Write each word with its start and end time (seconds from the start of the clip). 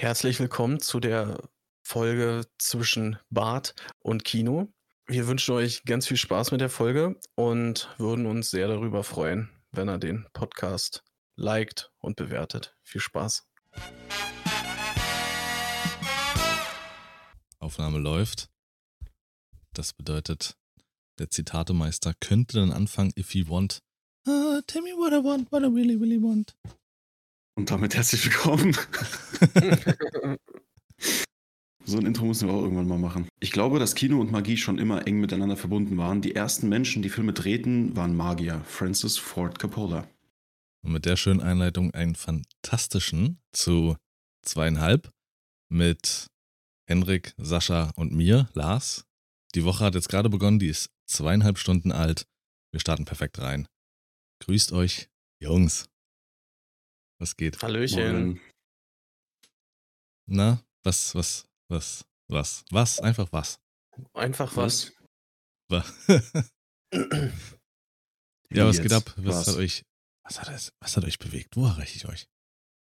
Herzlich 0.00 0.38
willkommen 0.38 0.78
zu 0.78 1.00
der 1.00 1.48
Folge 1.82 2.46
zwischen 2.56 3.18
Bad 3.30 3.74
und 3.98 4.24
Kino. 4.24 4.72
Wir 5.08 5.26
wünschen 5.26 5.56
euch 5.56 5.82
ganz 5.82 6.06
viel 6.06 6.16
Spaß 6.16 6.52
mit 6.52 6.60
der 6.60 6.70
Folge 6.70 7.18
und 7.34 7.92
würden 7.98 8.26
uns 8.26 8.48
sehr 8.48 8.68
darüber 8.68 9.02
freuen, 9.02 9.50
wenn 9.72 9.88
ihr 9.88 9.98
den 9.98 10.24
Podcast 10.34 11.02
liked 11.34 11.90
und 11.98 12.14
bewertet. 12.14 12.76
Viel 12.84 13.00
Spaß. 13.00 13.44
Aufnahme 17.58 17.98
läuft. 17.98 18.50
Das 19.74 19.92
bedeutet, 19.92 20.56
der 21.18 21.28
Zitatemeister 21.28 22.14
könnte 22.20 22.60
dann 22.60 22.70
anfangen, 22.70 23.12
if 23.18 23.34
you 23.34 23.48
want. 23.48 23.82
Uh, 24.28 24.60
tell 24.68 24.82
me 24.82 24.90
what 24.90 25.12
I 25.12 25.24
want, 25.24 25.50
what 25.50 25.62
I 25.62 25.66
really, 25.66 25.96
really 25.96 26.22
want. 26.22 26.54
Und 27.58 27.72
damit 27.72 27.96
herzlich 27.96 28.24
willkommen. 28.24 28.72
so 31.84 31.98
ein 31.98 32.06
Intro 32.06 32.24
müssen 32.26 32.46
wir 32.46 32.54
auch 32.54 32.62
irgendwann 32.62 32.86
mal 32.86 33.00
machen. 33.00 33.26
Ich 33.40 33.50
glaube, 33.50 33.80
dass 33.80 33.96
Kino 33.96 34.20
und 34.20 34.30
Magie 34.30 34.56
schon 34.56 34.78
immer 34.78 35.08
eng 35.08 35.18
miteinander 35.18 35.56
verbunden 35.56 35.96
waren. 35.96 36.22
Die 36.22 36.36
ersten 36.36 36.68
Menschen, 36.68 37.02
die 37.02 37.08
Filme 37.08 37.32
drehten, 37.32 37.96
waren 37.96 38.16
Magier. 38.16 38.62
Francis 38.64 39.18
Ford 39.18 39.58
Coppola. 39.58 40.06
Und 40.84 40.92
mit 40.92 41.04
der 41.04 41.16
schönen 41.16 41.40
Einleitung 41.40 41.92
einen 41.94 42.14
fantastischen 42.14 43.40
zu 43.50 43.96
zweieinhalb 44.42 45.10
mit 45.68 46.28
Henrik, 46.86 47.34
Sascha 47.38 47.90
und 47.96 48.12
mir, 48.12 48.48
Lars. 48.54 49.04
Die 49.56 49.64
Woche 49.64 49.84
hat 49.84 49.96
jetzt 49.96 50.08
gerade 50.08 50.30
begonnen, 50.30 50.60
die 50.60 50.68
ist 50.68 50.92
zweieinhalb 51.06 51.58
Stunden 51.58 51.90
alt. 51.90 52.28
Wir 52.70 52.78
starten 52.78 53.04
perfekt 53.04 53.40
rein. 53.40 53.66
Grüßt 54.44 54.70
euch, 54.70 55.08
Jungs. 55.42 55.88
Was 57.18 57.36
geht? 57.36 57.60
Hallöchen. 57.62 58.12
Moin. 58.12 58.40
Na, 60.26 60.62
was, 60.84 61.14
was, 61.14 61.48
was, 61.68 62.04
was, 62.28 62.64
was, 62.70 63.00
einfach 63.00 63.32
was. 63.32 63.60
Einfach 64.14 64.54
was. 64.56 64.92
Was? 65.68 65.92
Ja, 68.50 68.66
was 68.66 68.76
jetzt? 68.76 68.82
geht 68.84 68.92
ab? 68.92 69.12
Was 69.16 69.36
Was? 69.36 69.48
hat 69.48 69.56
euch, 69.56 69.84
was 70.22 70.40
hat, 70.40 70.48
es, 70.48 70.72
was 70.80 70.96
hat 70.96 71.04
euch 71.04 71.18
bewegt? 71.18 71.56
Wo 71.56 71.66
erreiche 71.66 71.96
ich 71.96 72.08
euch? 72.08 72.28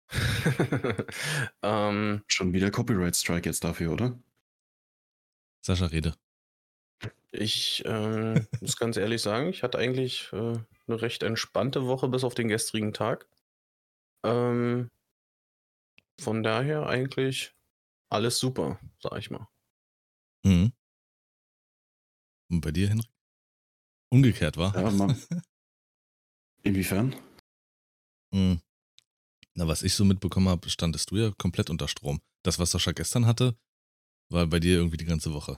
ähm, 1.63 2.23
Schon 2.27 2.53
wieder 2.53 2.71
Copyright 2.71 3.15
Strike 3.15 3.49
jetzt 3.49 3.63
dafür, 3.63 3.93
oder? 3.93 4.19
Sascha, 5.65 5.87
rede. 5.87 6.15
ich 7.31 7.83
ähm, 7.85 8.47
muss 8.61 8.77
ganz 8.77 8.97
ehrlich 8.97 9.21
sagen, 9.21 9.49
ich 9.49 9.63
hatte 9.63 9.77
eigentlich 9.77 10.31
äh, 10.33 10.59
eine 10.87 11.01
recht 11.01 11.23
entspannte 11.23 11.85
Woche 11.87 12.07
bis 12.09 12.23
auf 12.23 12.35
den 12.35 12.47
gestrigen 12.47 12.93
Tag. 12.93 13.27
Ähm, 14.23 14.89
von 16.19 16.43
daher 16.43 16.87
eigentlich 16.87 17.53
alles 18.09 18.39
super, 18.39 18.79
sag 18.99 19.17
ich 19.17 19.29
mal. 19.29 19.47
Mhm. 20.43 20.73
Und 22.49 22.61
bei 22.61 22.71
dir, 22.71 22.89
Henrik? 22.89 23.09
Umgekehrt, 24.11 24.57
war? 24.57 24.75
Ja, 24.75 24.89
mal. 24.89 25.15
Inwiefern? 26.63 27.15
Mhm. 28.31 28.59
Na, 29.53 29.67
was 29.67 29.83
ich 29.83 29.93
so 29.93 30.05
mitbekommen 30.05 30.49
habe, 30.49 30.69
standest 30.69 31.11
du 31.11 31.17
ja 31.17 31.31
komplett 31.37 31.69
unter 31.69 31.87
Strom. 31.87 32.21
Das, 32.43 32.59
was 32.59 32.71
Sascha 32.71 32.91
gestern 32.91 33.25
hatte, 33.25 33.57
war 34.29 34.47
bei 34.47 34.59
dir 34.59 34.77
irgendwie 34.77 34.97
die 34.97 35.05
ganze 35.05 35.33
Woche. 35.33 35.57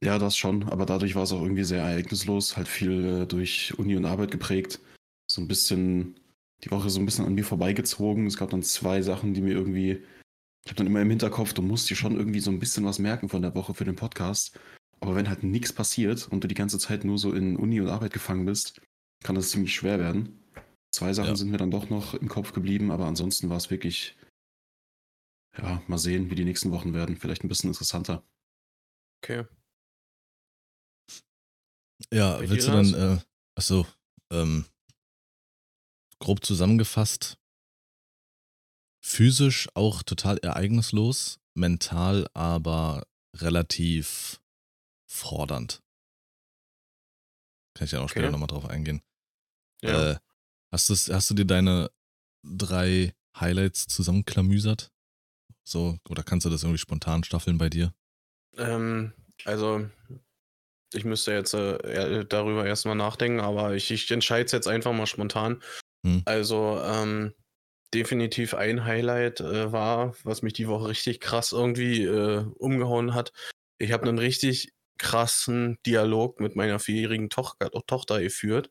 Ja, 0.00 0.18
das 0.18 0.36
schon, 0.36 0.62
aber 0.68 0.86
dadurch 0.86 1.14
war 1.16 1.24
es 1.24 1.32
auch 1.32 1.42
irgendwie 1.42 1.64
sehr 1.64 1.82
ereignislos, 1.82 2.56
halt 2.56 2.68
viel 2.68 3.22
äh, 3.22 3.26
durch 3.26 3.76
Uni 3.78 3.96
und 3.96 4.04
Arbeit 4.04 4.30
geprägt. 4.30 4.78
So 5.28 5.40
ein 5.40 5.48
bisschen, 5.48 6.20
die 6.64 6.70
Woche 6.70 6.90
so 6.90 6.98
ein 7.00 7.06
bisschen 7.06 7.24
an 7.24 7.34
mir 7.34 7.44
vorbeigezogen. 7.44 8.26
Es 8.26 8.36
gab 8.36 8.50
dann 8.50 8.62
zwei 8.62 9.02
Sachen, 9.02 9.34
die 9.34 9.40
mir 9.40 9.52
irgendwie, 9.54 10.04
ich 10.64 10.70
habe 10.70 10.76
dann 10.76 10.86
immer 10.86 11.00
im 11.02 11.10
Hinterkopf, 11.10 11.52
du 11.52 11.62
musst 11.62 11.88
dir 11.88 11.96
schon 11.96 12.16
irgendwie 12.16 12.40
so 12.40 12.50
ein 12.50 12.58
bisschen 12.58 12.84
was 12.84 12.98
merken 12.98 13.28
von 13.28 13.42
der 13.42 13.54
Woche 13.54 13.74
für 13.74 13.84
den 13.84 13.96
Podcast. 13.96 14.58
Aber 15.00 15.14
wenn 15.14 15.28
halt 15.28 15.44
nichts 15.44 15.72
passiert 15.72 16.26
und 16.28 16.42
du 16.42 16.48
die 16.48 16.56
ganze 16.56 16.78
Zeit 16.78 17.04
nur 17.04 17.18
so 17.18 17.32
in 17.32 17.56
Uni 17.56 17.80
und 17.80 17.88
Arbeit 17.88 18.12
gefangen 18.12 18.44
bist, 18.46 18.80
kann 19.22 19.36
das 19.36 19.50
ziemlich 19.50 19.74
schwer 19.74 19.98
werden. 19.98 20.42
Zwei 20.92 21.12
Sachen 21.12 21.30
Ja. 21.30 21.36
sind 21.36 21.50
mir 21.50 21.58
dann 21.58 21.70
doch 21.70 21.90
noch 21.90 22.14
im 22.14 22.28
Kopf 22.28 22.52
geblieben, 22.52 22.90
aber 22.90 23.06
ansonsten 23.06 23.48
war 23.50 23.56
es 23.58 23.70
wirklich, 23.70 24.16
ja, 25.56 25.82
mal 25.86 25.98
sehen, 25.98 26.30
wie 26.30 26.34
die 26.34 26.44
nächsten 26.44 26.70
Wochen 26.72 26.94
werden. 26.94 27.16
Vielleicht 27.16 27.44
ein 27.44 27.48
bisschen 27.48 27.70
interessanter. 27.70 28.24
Okay. 29.22 29.44
Ja, 32.12 32.40
willst 32.40 32.66
du 32.66 32.72
dann, 32.72 32.94
äh, 32.94 33.18
achso, 33.54 33.86
ähm, 34.30 34.64
grob 36.20 36.44
zusammengefasst, 36.44 37.38
physisch 39.04 39.68
auch 39.74 40.02
total 40.02 40.38
ereignislos, 40.38 41.38
mental 41.54 42.26
aber 42.34 43.06
relativ 43.36 44.40
fordernd. 45.10 45.82
Kann 47.74 47.84
ich 47.84 47.92
ja 47.92 48.00
auch 48.00 48.08
später 48.08 48.24
Okay. 48.24 48.32
nochmal 48.32 48.48
drauf 48.48 48.68
eingehen. 48.68 49.02
Ja. 49.82 50.12
Äh, 50.12 50.18
hast, 50.72 50.90
hast 50.90 51.30
du 51.30 51.34
dir 51.34 51.44
deine 51.44 51.90
drei 52.42 53.14
Highlights 53.38 53.86
zusammenklamüsert? 53.86 54.90
So, 55.64 55.98
oder 56.08 56.22
kannst 56.22 56.46
du 56.46 56.50
das 56.50 56.62
irgendwie 56.62 56.78
spontan 56.78 57.24
staffeln 57.24 57.58
bei 57.58 57.68
dir? 57.68 57.94
Ähm, 58.56 59.12
also, 59.44 59.88
ich 60.92 61.04
müsste 61.04 61.32
jetzt 61.32 61.54
äh, 61.54 62.24
darüber 62.24 62.66
erstmal 62.66 62.96
nachdenken, 62.96 63.40
aber 63.40 63.74
ich, 63.74 63.90
ich 63.90 64.10
entscheide 64.10 64.46
es 64.46 64.52
jetzt 64.52 64.66
einfach 64.66 64.92
mal 64.92 65.06
spontan. 65.06 65.62
Hm. 66.08 66.22
Also, 66.24 66.80
ähm, 66.82 67.34
definitiv 67.94 68.54
ein 68.54 68.84
Highlight 68.84 69.40
äh, 69.40 69.72
war, 69.72 70.14
was 70.24 70.42
mich 70.42 70.52
die 70.52 70.68
Woche 70.68 70.88
richtig 70.88 71.20
krass 71.20 71.52
irgendwie 71.52 72.04
äh, 72.04 72.44
umgehauen 72.58 73.14
hat. 73.14 73.32
Ich 73.78 73.92
habe 73.92 74.08
einen 74.08 74.18
richtig 74.18 74.72
krassen 74.98 75.78
Dialog 75.86 76.40
mit 76.40 76.56
meiner 76.56 76.78
vierjährigen 76.80 77.30
Tochter, 77.30 77.70
Tochter 77.86 78.20
geführt. 78.20 78.70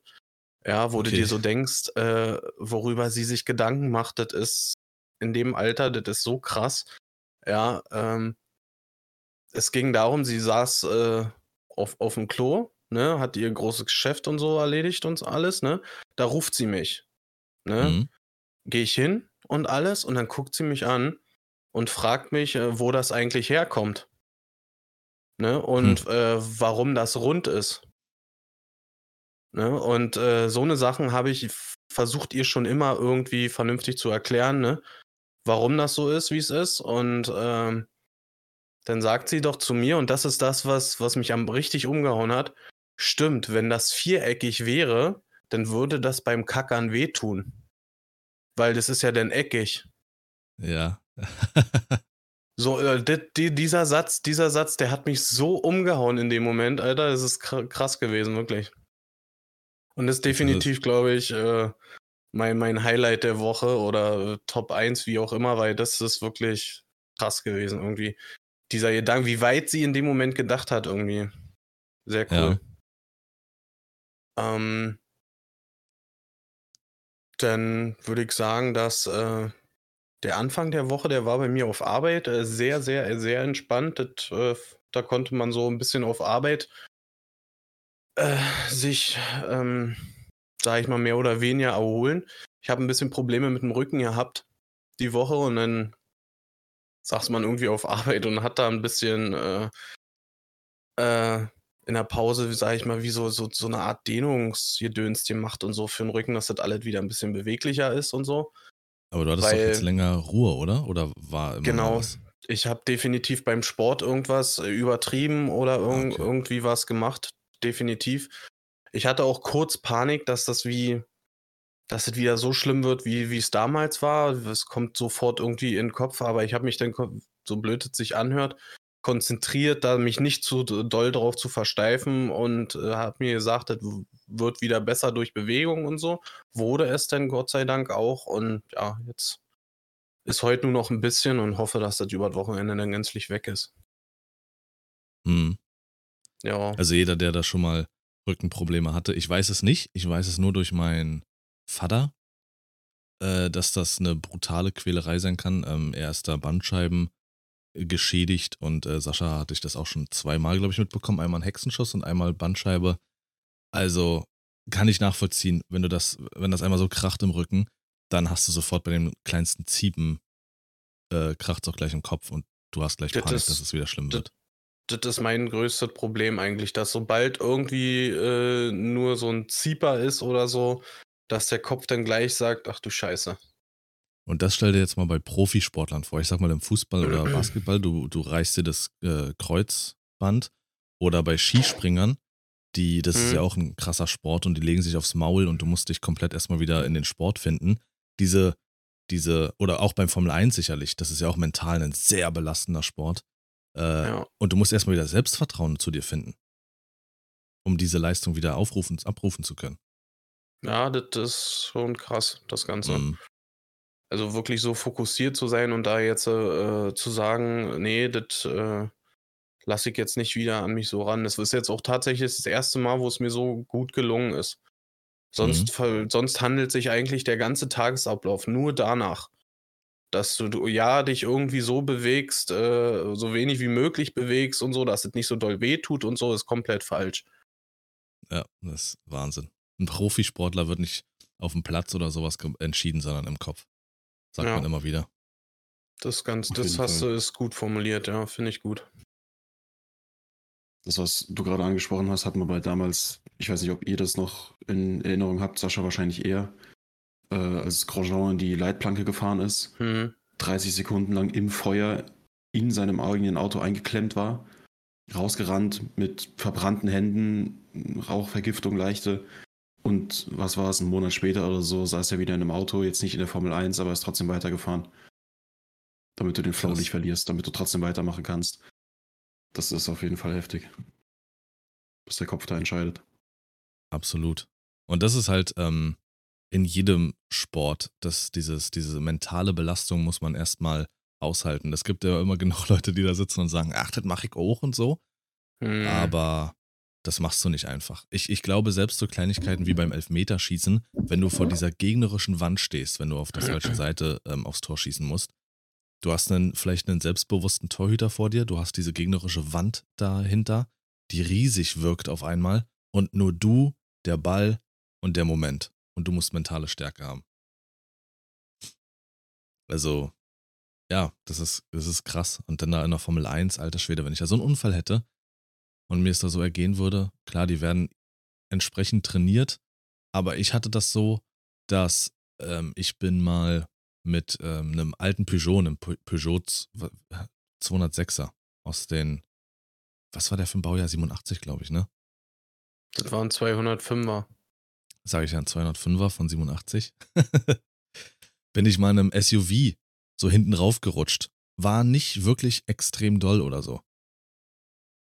Ja, 0.65 0.91
wo 0.91 1.01
du 1.01 1.09
Okay. 1.09 1.19
dir 1.19 1.27
so 1.27 1.37
denkst, 1.37 1.89
äh, 1.95 2.37
worüber 2.57 3.09
sie 3.09 3.23
sich 3.23 3.45
Gedanken 3.45 3.89
macht, 3.89 4.19
das 4.19 4.33
ist 4.33 4.73
in 5.19 5.33
dem 5.33 5.55
Alter, 5.55 5.89
das 5.89 6.17
ist 6.17 6.23
so 6.23 6.39
krass. 6.39 6.85
Ja, 7.45 7.81
ähm, 7.91 8.35
es 9.53 9.71
ging 9.71 9.93
darum, 9.93 10.25
sie 10.25 10.39
saß 10.39 10.83
äh, 10.83 11.25
auf, 11.69 11.95
auf 11.99 12.15
dem 12.15 12.27
Klo, 12.27 12.71
ne, 12.89 13.19
hat 13.19 13.37
ihr 13.37 13.49
großes 13.49 13.85
Geschäft 13.85 14.27
und 14.27 14.39
so 14.39 14.57
erledigt 14.59 15.05
und 15.05 15.25
alles, 15.25 15.61
ne. 15.61 15.81
Da 16.17 16.25
ruft 16.25 16.53
sie 16.53 16.67
mich. 16.67 17.06
Ne? 17.67 17.83
Mhm. 17.83 18.09
Gehe 18.65 18.83
ich 18.83 18.95
hin 18.95 19.29
und 19.47 19.69
alles 19.69 20.03
und 20.03 20.15
dann 20.15 20.27
guckt 20.27 20.55
sie 20.55 20.63
mich 20.63 20.85
an 20.85 21.17
und 21.71 21.89
fragt 21.89 22.31
mich, 22.31 22.55
äh, 22.55 22.79
wo 22.79 22.91
das 22.91 23.11
eigentlich 23.11 23.49
herkommt. 23.49 24.07
Ne? 25.37 25.61
Und 25.61 26.07
äh, 26.07 26.37
warum 26.59 26.95
das 26.95 27.17
rund 27.17 27.47
ist. 27.47 27.83
Ne? 29.51 29.79
Und 29.79 30.17
äh, 30.17 30.49
so 30.49 30.61
eine 30.61 30.77
Sachen 30.77 31.11
habe 31.11 31.29
ich 31.29 31.49
versucht, 31.91 32.33
ihr 32.33 32.43
schon 32.43 32.65
immer 32.65 32.95
irgendwie 32.95 33.49
vernünftig 33.49 33.97
zu 33.97 34.09
erklären, 34.09 34.59
ne? 34.59 34.81
warum 35.45 35.77
das 35.77 35.93
so 35.93 36.11
ist, 36.11 36.31
wie 36.31 36.37
es 36.37 36.49
ist. 36.49 36.79
Und 36.79 37.31
ähm, 37.35 37.87
dann 38.85 39.01
sagt 39.01 39.29
sie 39.29 39.41
doch 39.41 39.57
zu 39.57 39.73
mir, 39.73 39.97
und 39.97 40.09
das 40.09 40.25
ist 40.25 40.41
das, 40.41 40.65
was, 40.65 40.99
was 40.99 41.15
mich 41.15 41.33
am 41.33 41.47
richtig 41.49 41.87
umgehauen 41.87 42.31
hat, 42.31 42.53
stimmt, 42.95 43.53
wenn 43.53 43.69
das 43.69 43.91
viereckig 43.91 44.65
wäre, 44.65 45.21
dann 45.49 45.69
würde 45.69 45.99
das 45.99 46.21
beim 46.21 46.45
Kackern 46.45 46.91
wehtun. 46.91 47.53
Weil 48.57 48.73
das 48.73 48.89
ist 48.89 49.01
ja 49.01 49.11
dann 49.11 49.31
eckig. 49.31 49.85
Ja. 50.61 51.01
So, 52.59 52.79
äh, 52.79 53.03
di- 53.03 53.21
di- 53.37 53.53
dieser 53.53 53.85
Satz, 53.85 54.23
dieser 54.23 54.49
Satz, 54.49 54.77
der 54.77 54.89
hat 54.89 55.05
mich 55.05 55.23
so 55.23 55.57
umgehauen 55.57 56.17
in 56.17 56.31
dem 56.31 56.41
Moment, 56.41 56.81
Alter. 56.81 57.11
Das 57.11 57.21
ist 57.21 57.39
kr- 57.39 57.67
krass 57.67 57.99
gewesen, 57.99 58.35
wirklich. 58.35 58.71
Und 59.93 60.07
das 60.07 60.15
ist 60.15 60.25
definitiv, 60.25 60.81
glaube 60.81 61.13
ich, 61.13 61.29
äh, 61.29 61.69
mein, 62.31 62.57
mein 62.57 62.83
Highlight 62.83 63.23
der 63.23 63.37
Woche 63.37 63.77
oder 63.77 64.33
äh, 64.33 64.37
Top 64.47 64.71
1, 64.71 65.05
wie 65.05 65.19
auch 65.19 65.33
immer, 65.33 65.59
weil 65.59 65.75
das 65.75 66.01
ist 66.01 66.23
wirklich 66.23 66.81
krass 67.19 67.43
gewesen, 67.43 67.79
irgendwie. 67.79 68.17
Dieser 68.71 68.91
Gedanke, 68.91 69.27
wie 69.27 69.39
weit 69.39 69.69
sie 69.69 69.83
in 69.83 69.93
dem 69.93 70.05
Moment 70.05 70.33
gedacht 70.33 70.71
hat, 70.71 70.87
irgendwie. 70.87 71.29
Sehr 72.05 72.25
cool. 72.31 72.59
Ähm, 74.39 74.97
dann 77.37 77.95
würde 78.03 78.23
ich 78.23 78.31
sagen, 78.31 78.73
dass 78.73 79.07
äh, 79.07 79.49
der 80.23 80.37
Anfang 80.37 80.71
der 80.71 80.89
Woche, 80.89 81.09
der 81.09 81.25
war 81.25 81.37
bei 81.37 81.47
mir 81.47 81.67
auf 81.67 81.81
Arbeit 81.81 82.27
äh, 82.27 82.45
sehr, 82.45 82.81
sehr, 82.81 83.19
sehr 83.19 83.41
entspannt. 83.41 83.99
Das, 83.99 84.31
äh, 84.31 84.55
da 84.91 85.01
konnte 85.01 85.35
man 85.35 85.51
so 85.51 85.69
ein 85.69 85.77
bisschen 85.77 86.03
auf 86.03 86.21
Arbeit 86.21 86.69
äh, 88.15 88.37
sich, 88.69 89.17
ähm, 89.47 89.95
sag 90.61 90.81
ich 90.81 90.87
mal, 90.87 90.97
mehr 90.97 91.17
oder 91.17 91.39
weniger 91.39 91.71
erholen. 91.71 92.25
Ich 92.61 92.69
habe 92.69 92.83
ein 92.83 92.87
bisschen 92.87 93.09
Probleme 93.09 93.49
mit 93.49 93.61
dem 93.61 93.71
Rücken 93.71 93.99
gehabt 93.99 94.45
die 94.99 95.13
Woche 95.13 95.35
und 95.35 95.55
dann 95.55 95.95
saß 97.03 97.29
man 97.29 97.43
irgendwie 97.43 97.67
auf 97.69 97.87
Arbeit 97.87 98.25
und 98.25 98.43
hat 98.43 98.59
da 98.59 98.67
ein 98.67 98.81
bisschen 98.81 99.33
äh, 99.33 99.69
äh, 100.97 101.47
in 101.87 101.93
der 101.95 102.03
Pause, 102.03 102.53
sag 102.53 102.75
ich 102.75 102.85
mal, 102.85 103.01
wie 103.03 103.09
so, 103.09 103.29
so, 103.29 103.49
so 103.51 103.67
eine 103.67 103.79
Art 103.79 104.05
Dehnungsgedöns 104.07 105.23
gemacht 105.25 105.63
und 105.63 105.73
so 105.73 105.87
für 105.87 106.03
den 106.03 106.09
Rücken, 106.09 106.33
dass 106.33 106.47
das 106.47 106.59
alles 106.59 106.83
wieder 106.85 106.99
ein 106.99 107.07
bisschen 107.07 107.33
beweglicher 107.33 107.93
ist 107.93 108.13
und 108.13 108.25
so. 108.25 108.51
Aber 109.13 109.23
du 109.25 109.31
hattest 109.31 109.47
doch 109.47 109.53
Weil- 109.53 109.67
jetzt 109.67 109.81
länger 109.81 110.15
Ruhe, 110.15 110.55
oder? 110.55 110.85
Oder 110.87 111.11
war 111.15 111.53
immer 111.55 111.63
Genau. 111.63 111.97
was? 111.97 112.19
Ich 112.49 112.65
habe 112.65 112.81
definitiv 112.87 113.43
beim 113.43 113.63
Sport 113.63 114.01
irgendwas 114.01 114.57
äh, 114.57 114.67
übertrieben 114.69 115.49
oder 115.49 115.77
irg 115.79 116.13
Okay. 116.13 116.21
irgendwie 116.21 116.63
was 116.63 116.87
gemacht. 116.87 117.29
Definitiv. 117.63 118.29
Ich 118.91 119.05
hatte 119.05 119.23
auch 119.23 119.41
kurz 119.41 119.77
Panik, 119.77 120.25
dass 120.25 120.45
das 120.45 120.65
wie, 120.65 121.01
dass 121.89 122.07
es 122.07 122.15
wieder 122.15 122.37
so 122.37 122.53
schlimm 122.53 122.83
wird, 122.83 123.05
wie 123.05 123.29
wie 123.29 123.37
es 123.37 123.51
damals 123.51 124.01
war. 124.01 124.31
Es 124.33 124.65
kommt 124.65 124.97
sofort 124.97 125.39
irgendwie 125.39 125.75
in 125.77 125.87
den 125.87 125.91
Kopf, 125.93 126.21
aber 126.21 126.43
ich 126.43 126.53
habe 126.53 126.65
mich 126.65 126.77
dann, 126.77 126.93
so 127.47 127.57
blöd 127.57 127.85
es 127.85 127.97
sich 127.97 128.15
anhört, 128.15 128.55
konzentriert, 129.07 129.85
da 129.85 129.97
mich 129.97 130.19
nicht 130.19 130.43
zu 130.43 130.63
doll 130.65 131.13
drauf 131.13 131.37
zu 131.37 131.47
versteifen 131.47 132.29
und 132.29 132.75
äh, 132.75 132.91
habe 132.93 133.15
mir 133.19 133.35
gesagt, 133.35 133.69
das 133.69 133.77
wird 134.27 134.59
wieder 134.59 134.81
besser 134.81 135.13
durch 135.13 135.33
Bewegung 135.33 135.85
und 135.85 135.97
so. 135.97 136.19
Wurde 136.51 136.87
es 136.87 137.07
denn 137.07 137.29
Gott 137.29 137.49
sei 137.49 137.63
Dank 137.63 137.89
auch 137.89 138.25
und 138.25 138.63
ja, 138.73 138.99
jetzt 139.07 139.39
ist 140.25 140.43
heute 140.43 140.63
nur 140.67 140.73
noch 140.73 140.89
ein 140.89 140.99
bisschen 140.99 141.39
und 141.39 141.57
hoffe, 141.57 141.79
dass 141.79 141.95
das 141.95 142.11
über 142.11 142.27
das 142.27 142.35
Wochenende 142.35 142.75
dann 142.75 142.91
gänzlich 142.91 143.29
weg 143.29 143.47
ist. 143.47 143.73
Hm. 145.25 145.57
Ja. 146.43 146.71
Also 146.71 146.93
jeder, 146.93 147.15
der 147.15 147.31
da 147.31 147.43
schon 147.43 147.61
mal 147.61 147.87
Rückenprobleme 148.27 148.93
hatte, 148.93 149.13
ich 149.13 149.29
weiß 149.29 149.47
es 149.47 149.63
nicht. 149.63 149.89
Ich 149.93 150.09
weiß 150.09 150.27
es 150.27 150.37
nur 150.37 150.51
durch 150.51 150.73
meinen 150.73 151.23
Vater, 151.65 152.11
äh, 153.23 153.49
dass 153.49 153.71
das 153.71 153.99
eine 153.99 154.17
brutale 154.17 154.73
Quälerei 154.73 155.17
sein 155.19 155.37
kann. 155.37 155.63
Ähm, 155.65 155.93
er 155.93 156.11
ist 156.11 156.27
da 156.27 156.35
Bandscheiben 156.35 157.09
geschädigt 157.85 158.57
und 158.59 158.85
äh, 158.85 158.99
Sascha 159.01 159.39
hatte 159.39 159.53
ich 159.53 159.61
das 159.61 159.75
auch 159.75 159.85
schon 159.87 160.09
zweimal, 160.11 160.57
glaube 160.57 160.73
ich, 160.73 160.79
mitbekommen. 160.79 161.19
Einmal 161.19 161.39
ein 161.41 161.43
Hexenschuss 161.43 161.93
und 161.93 162.03
einmal 162.03 162.33
Bandscheibe. 162.33 162.97
Also 163.71 164.23
kann 164.71 164.87
ich 164.87 164.99
nachvollziehen, 164.99 165.61
wenn 165.69 165.81
du 165.81 165.87
das, 165.89 166.17
wenn 166.35 166.51
das 166.51 166.61
einmal 166.61 166.79
so 166.79 166.87
kracht 166.89 167.21
im 167.23 167.29
Rücken, 167.31 167.67
dann 168.09 168.29
hast 168.29 168.47
du 168.47 168.51
sofort 168.51 168.83
bei 168.83 168.91
dem 168.91 169.11
kleinsten 169.25 169.65
Ziepen 169.67 170.19
äh, 171.13 171.35
kracht 171.35 171.67
auch 171.67 171.75
gleich 171.75 171.93
im 171.93 172.01
Kopf 172.01 172.31
und 172.31 172.45
du 172.71 172.83
hast 172.83 172.97
gleich 172.97 173.11
Das 173.11 173.23
Panik, 173.23 173.37
ist- 173.37 173.49
dass 173.49 173.59
es 173.61 173.73
wieder 173.73 173.87
schlimm 173.87 174.09
das- 174.09 174.19
wird. 174.19 174.31
Das 174.89 175.05
ist 175.17 175.21
mein 175.21 175.49
größtes 175.49 175.93
Problem 175.93 176.39
eigentlich, 176.39 176.71
dass 176.71 176.93
sobald 176.93 177.41
irgendwie 177.41 178.07
äh, 178.07 178.71
nur 178.71 179.17
so 179.17 179.29
ein 179.29 179.49
Zieper 179.49 179.99
ist 179.99 180.21
oder 180.21 180.47
so, 180.47 180.81
dass 181.29 181.47
der 181.49 181.59
Kopf 181.59 181.87
dann 181.87 182.05
gleich 182.05 182.35
sagt, 182.35 182.69
ach 182.69 182.79
du 182.79 182.89
Scheiße. 182.89 183.37
Und 184.27 184.41
das 184.41 184.55
stell 184.55 184.73
dir 184.73 184.79
jetzt 184.79 184.97
mal 184.97 185.05
bei 185.05 185.19
Profisportlern 185.19 186.03
vor. 186.03 186.19
Ich 186.19 186.27
sag 186.27 186.41
mal 186.41 186.51
im 186.51 186.59
Fußball 186.61 187.05
oder 187.05 187.23
Basketball, 187.31 187.79
du, 187.79 188.07
du 188.07 188.21
reißt 188.21 188.57
dir 188.57 188.63
das 188.63 188.89
äh, 189.01 189.33
Kreuzband 189.37 190.51
oder 191.01 191.23
bei 191.23 191.37
Skispringern, 191.37 192.17
die, 192.75 193.01
das 193.01 193.15
ist 193.15 193.29
Mhm. 193.29 193.35
ja 193.35 193.41
auch 193.41 193.55
ein 193.55 193.75
krasser 193.75 194.07
Sport 194.07 194.45
und 194.45 194.55
die 194.55 194.61
legen 194.61 194.81
sich 194.81 194.97
aufs 194.97 195.13
Maul 195.15 195.47
und 195.47 195.61
du 195.61 195.65
musst 195.65 195.89
dich 195.89 196.01
komplett 196.01 196.33
erstmal 196.33 196.59
wieder 196.59 196.85
in 196.85 196.93
den 196.93 197.05
Sport 197.05 197.39
finden. 197.39 197.79
Diese, 198.19 198.55
diese, 199.09 199.53
oder 199.59 199.79
auch 199.79 199.93
beim 199.93 200.09
Formel 200.09 200.31
1 200.31 200.55
sicherlich, 200.55 200.95
das 200.97 201.09
ist 201.11 201.21
ja 201.21 201.29
auch 201.29 201.37
mental 201.37 201.81
ein 201.81 201.93
sehr 201.93 202.29
belastender 202.31 202.83
Sport. 202.83 203.21
Äh, 203.77 203.81
Ja. 204.09 204.27
Und 204.39 204.51
du 204.53 204.57
musst 204.57 204.73
erstmal 204.73 204.95
wieder 204.95 205.07
Selbstvertrauen 205.07 205.79
zu 205.79 205.89
dir 205.91 206.03
finden, 206.03 206.35
um 207.65 207.77
diese 207.77 207.97
Leistung 207.97 208.35
wieder 208.35 208.57
aufrufen, 208.57 208.97
abrufen 209.05 209.43
zu 209.45 209.55
können. 209.55 209.77
Ja, 210.65 210.89
das 210.89 211.15
ist 211.15 211.65
schon 211.71 211.95
krass, 211.95 212.43
das 212.47 212.65
Ganze. 212.67 212.97
Mhm. 212.97 213.17
Also 214.09 214.33
wirklich 214.33 214.61
so 214.61 214.73
fokussiert 214.73 215.35
zu 215.35 215.47
sein 215.47 215.73
und 215.73 215.83
da 215.83 215.99
jetzt 215.99 216.27
äh, 216.27 216.93
zu 216.93 217.09
sagen, 217.11 217.81
nee, 217.81 218.07
das 218.07 218.45
äh, 218.45 218.87
lasse 219.65 219.89
ich 219.91 219.97
jetzt 219.97 220.17
nicht 220.17 220.35
wieder 220.35 220.63
an 220.63 220.73
mich 220.73 220.89
so 220.89 221.03
ran. 221.03 221.23
Das 221.25 221.37
ist 221.37 221.53
jetzt 221.53 221.69
auch 221.69 221.81
tatsächlich 221.81 222.35
das 222.35 222.45
erste 222.45 222.79
Mal, 222.79 222.99
wo 222.99 223.07
es 223.07 223.19
mir 223.19 223.31
so 223.31 223.63
gut 223.65 223.93
gelungen 223.93 224.33
ist. 224.33 224.59
Sonst, 225.35 225.71
ver- 225.71 226.07
sonst 226.09 226.41
handelt 226.41 226.71
sich 226.71 226.89
eigentlich 226.89 227.23
der 227.25 227.37
ganze 227.37 227.69
Tagesablauf 227.69 228.47
nur 228.47 228.73
danach, 228.73 229.29
dass 230.11 230.37
du, 230.37 230.67
ja 230.67 231.03
dich 231.03 231.23
irgendwie 231.23 231.61
so 231.61 231.81
bewegst, 231.81 232.51
äh, 232.51 233.15
so 233.15 233.33
wenig 233.33 233.59
wie 233.59 233.67
möglich 233.67 234.13
bewegst 234.13 234.61
und 234.61 234.73
so, 234.73 234.85
dass 234.85 235.05
es 235.05 235.13
nicht 235.13 235.27
so 235.27 235.35
doll 235.35 235.61
weh 235.61 235.77
tut 235.77 236.05
und 236.05 236.17
so, 236.17 236.33
ist 236.33 236.45
komplett 236.45 236.83
falsch. 236.83 237.25
Ja, 238.31 238.45
das 238.61 238.81
ist 238.83 238.97
Wahnsinn. 239.05 239.49
Ein 239.79 239.85
Profisportler 239.85 240.67
wird 240.67 240.79
nicht 240.79 241.05
auf 241.39 241.53
dem 241.53 241.63
Platz 241.63 241.93
oder 241.93 242.09
sowas 242.09 242.37
entschieden, 242.59 243.01
sondern 243.01 243.27
im 243.27 243.37
Kopf. 243.37 243.65
Sagt 244.31 244.47
Ja. 244.47 244.55
man 244.55 244.65
immer 244.65 244.83
wieder. 244.83 245.09
Das 246.01 246.23
ganz, 246.23 246.51
Auf 246.51 246.57
das 246.57 246.77
hast 246.77 246.99
Fall. 246.99 247.09
du 247.09 247.15
ist 247.15 247.33
gut 247.33 247.55
formuliert, 247.55 248.07
ja, 248.07 248.25
finde 248.27 248.49
ich 248.49 248.61
gut. 248.61 248.89
Das, 250.85 250.97
was 250.99 251.25
du 251.29 251.43
gerade 251.43 251.63
angesprochen 251.63 252.09
hast, 252.09 252.25
hatten 252.25 252.39
wir 252.39 252.45
bei 252.45 252.59
damals, 252.59 253.21
ich 253.37 253.49
weiß 253.49 253.61
nicht, 253.61 253.71
ob 253.71 253.87
ihr 253.87 253.97
das 253.97 254.15
noch 254.15 254.55
in 254.67 255.01
Erinnerung 255.03 255.41
habt, 255.41 255.59
Sascha 255.59 255.83
wahrscheinlich 255.83 256.25
eher, 256.25 256.53
äh, 257.29 257.35
als 257.35 257.87
Grosjean 257.87 258.31
in 258.31 258.37
die 258.37 258.55
Leitplanke 258.55 259.03
gefahren 259.03 259.39
ist, 259.39 259.77
Hm. 259.79 260.13
30 260.37 260.73
Sekunden 260.75 261.11
lang 261.13 261.29
im 261.31 261.49
Feuer 261.49 262.05
in 262.53 262.71
seinem 262.71 262.99
eigenen 262.99 263.37
Auto 263.37 263.59
eingeklemmt 263.59 264.15
war, 264.15 264.45
rausgerannt 265.13 265.97
mit 265.97 266.29
verbrannten 266.37 266.87
Händen, 266.89 267.65
Rauchvergiftung 268.07 268.77
leichte. 268.77 269.25
Und 269.87 270.27
was 270.31 270.57
war 270.57 270.69
es, 270.69 270.81
einen 270.81 270.89
Monat 270.89 271.13
später 271.13 271.47
oder 271.47 271.61
so, 271.61 271.85
saß 271.85 272.11
er 272.11 272.19
wieder 272.19 272.35
in 272.35 272.41
einem 272.41 272.51
Auto, 272.51 272.83
jetzt 272.83 273.01
nicht 273.01 273.13
in 273.13 273.19
der 273.19 273.27
Formel 273.29 273.53
1, 273.53 273.79
aber 273.79 273.93
ist 273.93 274.03
trotzdem 274.03 274.27
weitergefahren. 274.27 274.85
Damit 276.17 276.37
du 276.37 276.41
den 276.41 276.51
Flow 276.51 276.71
Krass. 276.71 276.79
nicht 276.79 276.89
verlierst, 276.89 277.29
damit 277.29 277.47
du 277.47 277.51
trotzdem 277.51 277.79
weitermachen 277.79 278.21
kannst. 278.21 278.59
Das 279.53 279.71
ist 279.71 279.87
auf 279.87 280.01
jeden 280.01 280.17
Fall 280.17 280.35
heftig. 280.35 280.69
Bis 282.05 282.17
der 282.17 282.27
Kopf 282.27 282.45
da 282.47 282.57
entscheidet. 282.57 283.01
Absolut. 283.89 284.49
Und 284.89 285.03
das 285.03 285.15
ist 285.15 285.29
halt 285.29 285.53
ähm, 285.55 285.95
in 286.49 286.65
jedem 286.65 287.13
Sport, 287.31 287.89
dass 288.01 288.29
dieses, 288.29 288.71
diese 288.71 288.99
mentale 288.99 289.53
Belastung 289.53 290.03
muss 290.03 290.19
man 290.19 290.35
erstmal 290.35 290.87
aushalten. 291.21 291.71
Es 291.71 291.85
gibt 291.85 292.03
ja 292.03 292.19
immer 292.19 292.35
genug 292.37 292.67
Leute, 292.67 292.91
die 292.91 293.03
da 293.03 293.13
sitzen 293.13 293.39
und 293.39 293.47
sagen, 293.47 293.71
ach, 293.73 293.91
das 293.91 294.03
mache 294.03 294.27
ich 294.27 294.35
auch 294.35 294.63
und 294.63 294.75
so. 294.75 294.99
Hm. 295.63 295.87
Aber 295.87 296.57
das 297.07 297.21
machst 297.21 297.43
du 297.45 297.49
nicht 297.49 297.65
einfach. 297.65 298.05
Ich, 298.09 298.29
ich 298.29 298.41
glaube, 298.41 298.73
selbst 298.73 298.99
so 298.99 299.07
Kleinigkeiten 299.07 299.65
wie 299.65 299.73
beim 299.73 299.93
Elfmeterschießen, 299.93 300.85
wenn 300.91 301.21
du 301.21 301.29
vor 301.29 301.47
dieser 301.47 301.71
gegnerischen 301.71 302.41
Wand 302.41 302.59
stehst, 302.59 302.99
wenn 302.99 303.09
du 303.09 303.17
auf 303.17 303.31
der 303.31 303.43
falschen 303.43 303.75
Seite 303.75 304.21
ähm, 304.25 304.45
aufs 304.45 304.59
Tor 304.59 304.77
schießen 304.77 305.05
musst, 305.05 305.33
du 306.01 306.11
hast 306.11 306.31
einen, 306.31 306.53
vielleicht 306.53 306.89
einen 306.89 306.99
selbstbewussten 306.99 307.69
Torhüter 307.69 308.09
vor 308.09 308.29
dir, 308.29 308.43
du 308.43 308.59
hast 308.59 308.75
diese 308.75 308.91
gegnerische 308.91 309.53
Wand 309.53 309.85
dahinter, 309.95 310.69
die 311.11 311.21
riesig 311.21 311.81
wirkt 311.81 312.09
auf 312.09 312.23
einmal 312.23 312.67
und 312.91 313.13
nur 313.13 313.31
du, 313.31 313.73
der 314.05 314.17
Ball 314.17 314.59
und 315.01 315.15
der 315.15 315.23
Moment. 315.25 315.71
Und 315.95 316.07
du 316.07 316.11
musst 316.11 316.33
mentale 316.33 316.67
Stärke 316.67 317.05
haben. 317.05 317.23
Also, 319.69 320.11
ja, 320.91 321.13
das 321.25 321.39
ist, 321.39 321.63
das 321.71 321.87
ist 321.87 322.03
krass. 322.03 322.43
Und 322.45 322.61
dann 322.61 322.71
da 322.71 322.83
in 322.83 322.91
der 322.91 322.99
Formel 322.99 323.25
1, 323.25 323.59
alter 323.59 323.79
Schwede, 323.79 324.05
wenn 324.05 324.13
ich 324.13 324.19
da 324.19 324.27
so 324.27 324.35
einen 324.35 324.43
Unfall 324.43 324.73
hätte 324.73 325.05
und 325.89 326.01
mir 326.03 326.09
es 326.11 326.19
da 326.19 326.29
so 326.29 326.41
ergehen 326.41 326.77
würde, 326.77 327.11
klar, 327.25 327.47
die 327.47 327.61
werden 327.61 327.89
entsprechend 328.51 329.05
trainiert, 329.05 329.59
aber 330.13 330.37
ich 330.37 330.53
hatte 330.53 330.69
das 330.69 330.91
so, 330.91 331.19
dass 331.67 332.11
ähm, 332.41 332.73
ich 332.75 332.97
bin 332.97 333.21
mal 333.21 333.67
mit 334.05 334.37
ähm, 334.41 334.71
einem 334.71 334.95
alten 334.97 335.25
Peugeot, 335.25 335.59
einem 335.59 335.77
Pe- 335.77 335.97
Peugeot 336.05 336.39
z- 336.45 336.69
206er 337.63 338.31
aus 338.65 338.87
den, 338.87 339.21
was 340.13 340.31
war 340.31 340.37
der 340.37 340.47
für 340.47 340.57
ein 340.59 340.61
Baujahr? 340.61 340.87
87, 340.87 341.41
glaube 341.41 341.63
ich, 341.63 341.71
ne? 341.71 341.87
Das 342.93 343.11
waren 343.11 343.29
205er. 343.29 344.25
sage 345.03 345.25
ich 345.25 345.31
ja, 345.31 345.39
ein 345.39 345.45
205er 345.45 346.09
von 346.09 346.29
87, 346.29 346.93
bin 348.53 348.65
ich 348.65 348.77
mal 348.77 348.91
in 348.91 348.99
einem 348.99 349.11
SUV 349.21 349.75
so 350.19 350.29
hinten 350.29 350.53
raufgerutscht. 350.53 351.29
War 351.59 351.83
nicht 351.83 352.23
wirklich 352.23 352.63
extrem 352.67 353.19
doll 353.19 353.41
oder 353.41 353.61
so. 353.61 353.81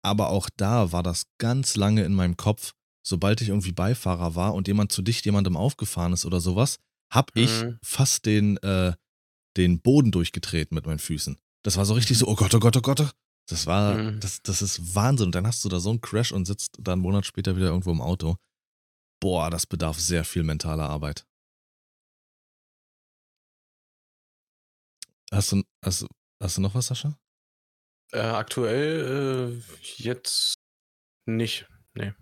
Aber 0.05 0.29
auch 0.29 0.49
da 0.57 0.91
war 0.91 1.01
das 1.03 1.25
ganz 1.39 1.75
lange 1.75 2.03
in 2.03 2.13
meinem 2.13 2.35
Kopf, 2.37 2.73
sobald 3.05 3.41
ich 3.41 3.49
irgendwie 3.49 3.71
Beifahrer 3.71 4.35
war 4.35 4.53
und 4.53 4.67
jemand 4.67 4.91
zu 4.91 5.01
dicht 5.01 5.25
jemandem 5.25 5.55
aufgefahren 5.57 6.13
ist 6.13 6.25
oder 6.25 6.39
sowas, 6.41 6.77
hab 7.11 7.35
ich 7.35 7.63
Mhm. 7.63 7.79
fast 7.83 8.25
den, 8.25 8.57
äh, 8.57 8.93
den 9.57 9.81
Boden 9.81 10.11
durchgetreten 10.11 10.75
mit 10.75 10.85
meinen 10.85 10.99
Füßen. 10.99 11.37
Das 11.63 11.77
war 11.77 11.85
so 11.85 11.93
richtig 11.93 12.17
so, 12.17 12.27
oh 12.27 12.35
Gott, 12.35 12.53
oh 12.53 12.59
Gott, 12.59 12.75
oh 12.77 12.81
Gott. 12.81 13.13
Das 13.49 13.65
war, 13.67 13.97
Mhm. 13.97 14.19
das, 14.19 14.41
das 14.41 14.61
ist 14.61 14.95
Wahnsinn. 14.95 15.27
Und 15.27 15.35
dann 15.35 15.47
hast 15.47 15.63
du 15.65 15.69
da 15.69 15.79
so 15.79 15.89
einen 15.89 16.01
Crash 16.01 16.31
und 16.31 16.45
sitzt 16.45 16.77
dann 16.79 16.93
einen 16.93 17.01
Monat 17.01 17.25
später 17.25 17.55
wieder 17.55 17.67
irgendwo 17.67 17.91
im 17.91 18.01
Auto. 18.01 18.37
Boah, 19.21 19.49
das 19.49 19.65
bedarf 19.65 19.99
sehr 19.99 20.23
viel 20.25 20.43
mentaler 20.43 20.89
Arbeit. 20.89 21.25
Hast 25.31 25.51
du, 25.51 25.63
hast, 25.83 26.05
hast 26.41 26.57
du 26.57 26.61
noch 26.61 26.75
was, 26.75 26.87
Sascha? 26.87 27.17
Äh, 28.13 28.19
aktuell 28.19 29.57
äh, 29.57 29.73
jetzt 29.95 30.55
nicht. 31.25 31.67
Nee. 31.95 32.13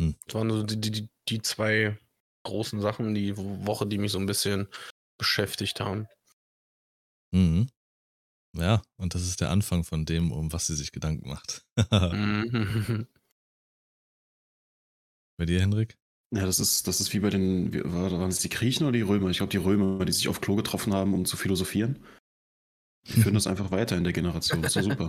Hm. 0.00 0.14
Das 0.26 0.34
waren 0.34 0.50
so 0.50 0.62
die, 0.62 0.78
die, 0.78 1.08
die 1.28 1.42
zwei 1.42 1.98
großen 2.44 2.80
Sachen 2.80 3.14
die 3.14 3.36
Woche, 3.36 3.86
die 3.86 3.98
mich 3.98 4.12
so 4.12 4.18
ein 4.18 4.26
bisschen 4.26 4.68
beschäftigt 5.18 5.80
haben. 5.80 6.06
Mhm. 7.34 7.68
Ja, 8.56 8.82
und 8.96 9.14
das 9.14 9.22
ist 9.22 9.40
der 9.40 9.50
Anfang 9.50 9.84
von 9.84 10.04
dem, 10.04 10.32
um 10.32 10.52
was 10.52 10.66
sie 10.66 10.74
sich 10.74 10.92
Gedanken 10.92 11.28
macht. 11.28 11.66
Mhm. 11.90 13.06
Bei 15.38 15.46
dir, 15.46 15.60
Hendrik? 15.60 15.96
Ja, 16.34 16.44
das 16.44 16.58
ist, 16.58 16.86
das 16.86 17.00
ist 17.00 17.14
wie 17.14 17.20
bei 17.20 17.30
den, 17.30 17.72
waren 17.90 18.28
es 18.28 18.40
die 18.40 18.50
Griechen 18.50 18.84
oder 18.84 18.92
die 18.92 19.02
Römer? 19.02 19.30
Ich 19.30 19.38
glaube, 19.38 19.50
die 19.50 19.56
Römer, 19.56 20.04
die 20.04 20.12
sich 20.12 20.28
auf 20.28 20.42
Klo 20.42 20.56
getroffen 20.56 20.92
haben, 20.92 21.14
um 21.14 21.24
zu 21.24 21.38
philosophieren. 21.38 22.04
Die 23.06 23.20
führen 23.22 23.34
das 23.34 23.46
einfach 23.46 23.70
weiter 23.70 23.96
in 23.96 24.04
der 24.04 24.12
Generation. 24.12 24.60
Das 24.62 24.76
ist 24.76 24.86
ja 24.86 24.90
super. 24.90 25.08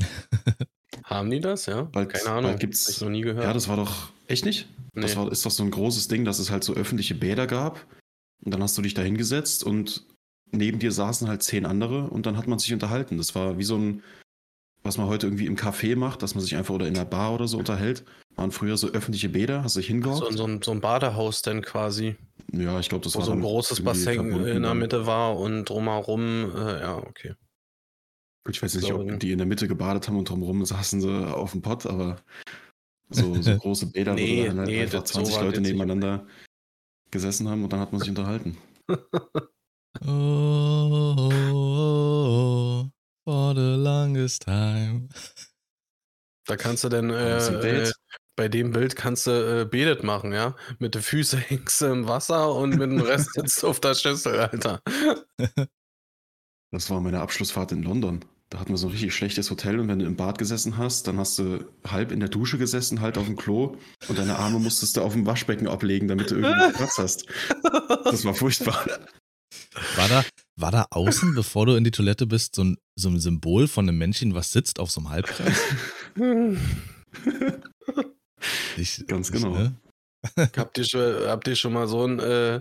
Haben 1.04 1.30
die 1.30 1.40
das, 1.40 1.66
ja? 1.66 1.82
Bald, 1.82 2.10
Keine 2.10 2.30
Ahnung. 2.30 2.50
Bald 2.50 2.60
gibt's, 2.60 2.88
ich 2.88 3.00
noch 3.00 3.08
nie 3.08 3.22
gehört. 3.22 3.44
Ja, 3.44 3.52
das 3.52 3.68
war 3.68 3.76
doch. 3.76 4.10
Echt 4.28 4.44
nicht? 4.44 4.68
Das 4.94 5.12
Nee. 5.14 5.20
war, 5.20 5.32
ist 5.32 5.44
doch 5.44 5.50
so 5.50 5.62
ein 5.62 5.70
großes 5.70 6.08
Ding, 6.08 6.24
dass 6.24 6.38
es 6.38 6.50
halt 6.50 6.62
so 6.64 6.74
öffentliche 6.74 7.14
Bäder 7.14 7.46
gab. 7.46 7.84
Und 8.44 8.52
dann 8.54 8.62
hast 8.62 8.76
du 8.78 8.82
dich 8.82 8.94
da 8.94 9.02
hingesetzt 9.02 9.64
und 9.64 10.06
neben 10.52 10.78
dir 10.78 10.92
saßen 10.92 11.28
halt 11.28 11.42
zehn 11.42 11.66
andere 11.66 12.08
und 12.10 12.26
dann 12.26 12.36
hat 12.36 12.46
man 12.46 12.58
sich 12.58 12.72
unterhalten. 12.72 13.18
Das 13.18 13.34
war 13.34 13.58
wie 13.58 13.64
so 13.64 13.76
ein, 13.76 14.02
was 14.82 14.96
man 14.98 15.06
heute 15.08 15.26
irgendwie 15.26 15.46
im 15.46 15.56
Café 15.56 15.94
macht, 15.96 16.22
dass 16.22 16.34
man 16.34 16.42
sich 16.42 16.56
einfach 16.56 16.74
oder 16.74 16.86
in 16.88 16.94
der 16.94 17.04
Bar 17.04 17.34
oder 17.34 17.46
so 17.48 17.58
unterhält. 17.58 18.04
Waren 18.36 18.50
früher 18.52 18.76
so 18.76 18.88
öffentliche 18.88 19.28
Bäder, 19.28 19.62
hast 19.62 19.76
dich 19.76 19.88
hingehockt. 19.88 20.24
so, 20.24 20.30
so, 20.36 20.44
ein, 20.46 20.62
so 20.62 20.70
ein 20.70 20.80
Badehaus 20.80 21.42
dann 21.42 21.60
quasi, 21.62 22.16
ja, 22.52 22.78
ich 22.80 22.88
glaube, 22.88 23.04
das 23.04 23.14
wo 23.14 23.18
war 23.20 23.26
so 23.26 23.32
ein 23.32 23.40
großes 23.40 23.82
Bassin 23.82 24.32
in 24.46 24.62
der. 24.62 24.74
Mitte 24.74 25.06
war 25.06 25.36
und 25.38 25.64
drumherum, 25.66 26.52
äh, 26.54 26.80
ja, 26.80 26.96
okay. 26.98 27.34
Gut, 28.44 28.56
ich 28.56 28.62
weiß 28.62 28.74
nicht, 28.74 28.86
glaube, 28.86 29.12
ob 29.12 29.20
die 29.20 29.32
in 29.32 29.38
der 29.38 29.46
Mitte 29.46 29.68
gebadet 29.68 30.08
haben 30.08 30.16
und 30.16 30.28
drumherum 30.28 30.64
saßen 30.64 31.00
sie 31.00 31.34
auf 31.34 31.52
dem 31.52 31.62
Pott, 31.62 31.86
aber 31.86 32.16
so, 33.10 33.34
so 33.34 33.56
große 33.58 33.86
Bäder, 33.86 34.14
Nee, 34.14 34.42
wo 34.42 34.48
dann 34.48 34.58
halt 34.60 34.68
nee, 34.68 34.82
einfach 34.82 35.00
das- 35.00 35.10
so 35.10 35.18
20 35.20 35.34
war 35.36 35.44
Leute 35.44 35.60
nebeneinander 35.60 36.26
gesessen 37.10 37.48
haben 37.48 37.64
und 37.64 37.72
dann 37.72 37.80
hat 37.80 37.92
man 37.92 38.00
sich 38.00 38.08
unterhalten. 38.10 38.56
Oh, 40.02 41.16
oh, 41.18 41.28
oh, 42.86 42.90
for 43.24 43.54
the 43.54 43.60
longest 43.76 44.42
time. 44.42 45.08
Da 46.46 46.56
kannst 46.56 46.84
du 46.84 46.88
dann 46.88 47.10
äh, 47.10 47.86
äh. 47.88 47.92
Bei 48.40 48.48
dem 48.48 48.72
Bild 48.72 48.96
kannst 48.96 49.26
du 49.26 49.32
äh, 49.32 49.64
Bedet 49.66 50.02
machen, 50.02 50.32
ja? 50.32 50.56
Mit 50.78 50.94
den 50.94 51.02
Füßen 51.02 51.38
hängst 51.40 51.82
du 51.82 51.92
im 51.92 52.08
Wasser 52.08 52.54
und 52.54 52.70
mit 52.70 52.90
dem 52.90 53.02
Rest 53.02 53.34
sitzt 53.34 53.62
du 53.62 53.68
auf 53.68 53.80
der 53.80 53.94
Schüssel, 53.94 54.40
Alter. 54.40 54.80
Das 56.70 56.88
war 56.88 57.02
meine 57.02 57.20
Abschlussfahrt 57.20 57.72
in 57.72 57.82
London. 57.82 58.24
Da 58.48 58.58
hatten 58.58 58.70
wir 58.70 58.78
so 58.78 58.86
ein 58.86 58.92
richtig 58.92 59.14
schlechtes 59.14 59.50
Hotel 59.50 59.78
und 59.78 59.88
wenn 59.88 59.98
du 59.98 60.06
im 60.06 60.16
Bad 60.16 60.38
gesessen 60.38 60.78
hast, 60.78 61.06
dann 61.06 61.18
hast 61.18 61.38
du 61.38 61.66
halb 61.86 62.12
in 62.12 62.20
der 62.20 62.30
Dusche 62.30 62.56
gesessen, 62.56 63.02
halt 63.02 63.18
auf 63.18 63.26
dem 63.26 63.36
Klo 63.36 63.76
und 64.08 64.18
deine 64.18 64.36
Arme 64.36 64.58
musstest 64.58 64.96
du 64.96 65.02
auf 65.02 65.12
dem 65.12 65.26
Waschbecken 65.26 65.68
ablegen, 65.68 66.08
damit 66.08 66.30
du 66.30 66.36
irgendwie 66.36 66.72
Platz 66.72 66.96
hast. 66.96 67.26
Das 68.04 68.24
war 68.24 68.32
furchtbar. 68.32 68.86
War 69.96 70.08
da, 70.08 70.24
war 70.56 70.70
da 70.70 70.86
außen, 70.90 71.34
bevor 71.34 71.66
du 71.66 71.74
in 71.74 71.84
die 71.84 71.90
Toilette 71.90 72.26
bist, 72.26 72.54
so 72.54 72.64
ein, 72.64 72.78
so 72.96 73.10
ein 73.10 73.20
Symbol 73.20 73.68
von 73.68 73.86
einem 73.86 73.98
Männchen, 73.98 74.32
was 74.32 74.50
sitzt 74.50 74.80
auf 74.80 74.90
so 74.90 75.00
einem 75.00 75.10
Halbkreis? 75.10 75.60
Ich, 78.76 79.04
Ganz 79.06 79.30
ich, 79.30 79.34
genau. 79.34 79.54
ne? 79.54 79.76
habt, 80.56 80.78
ihr 80.78 80.84
schon, 80.84 81.26
habt 81.26 81.48
ihr 81.48 81.56
schon 81.56 81.72
mal 81.72 81.88
so 81.88 82.06
ein 82.06 82.18
äh, 82.18 82.60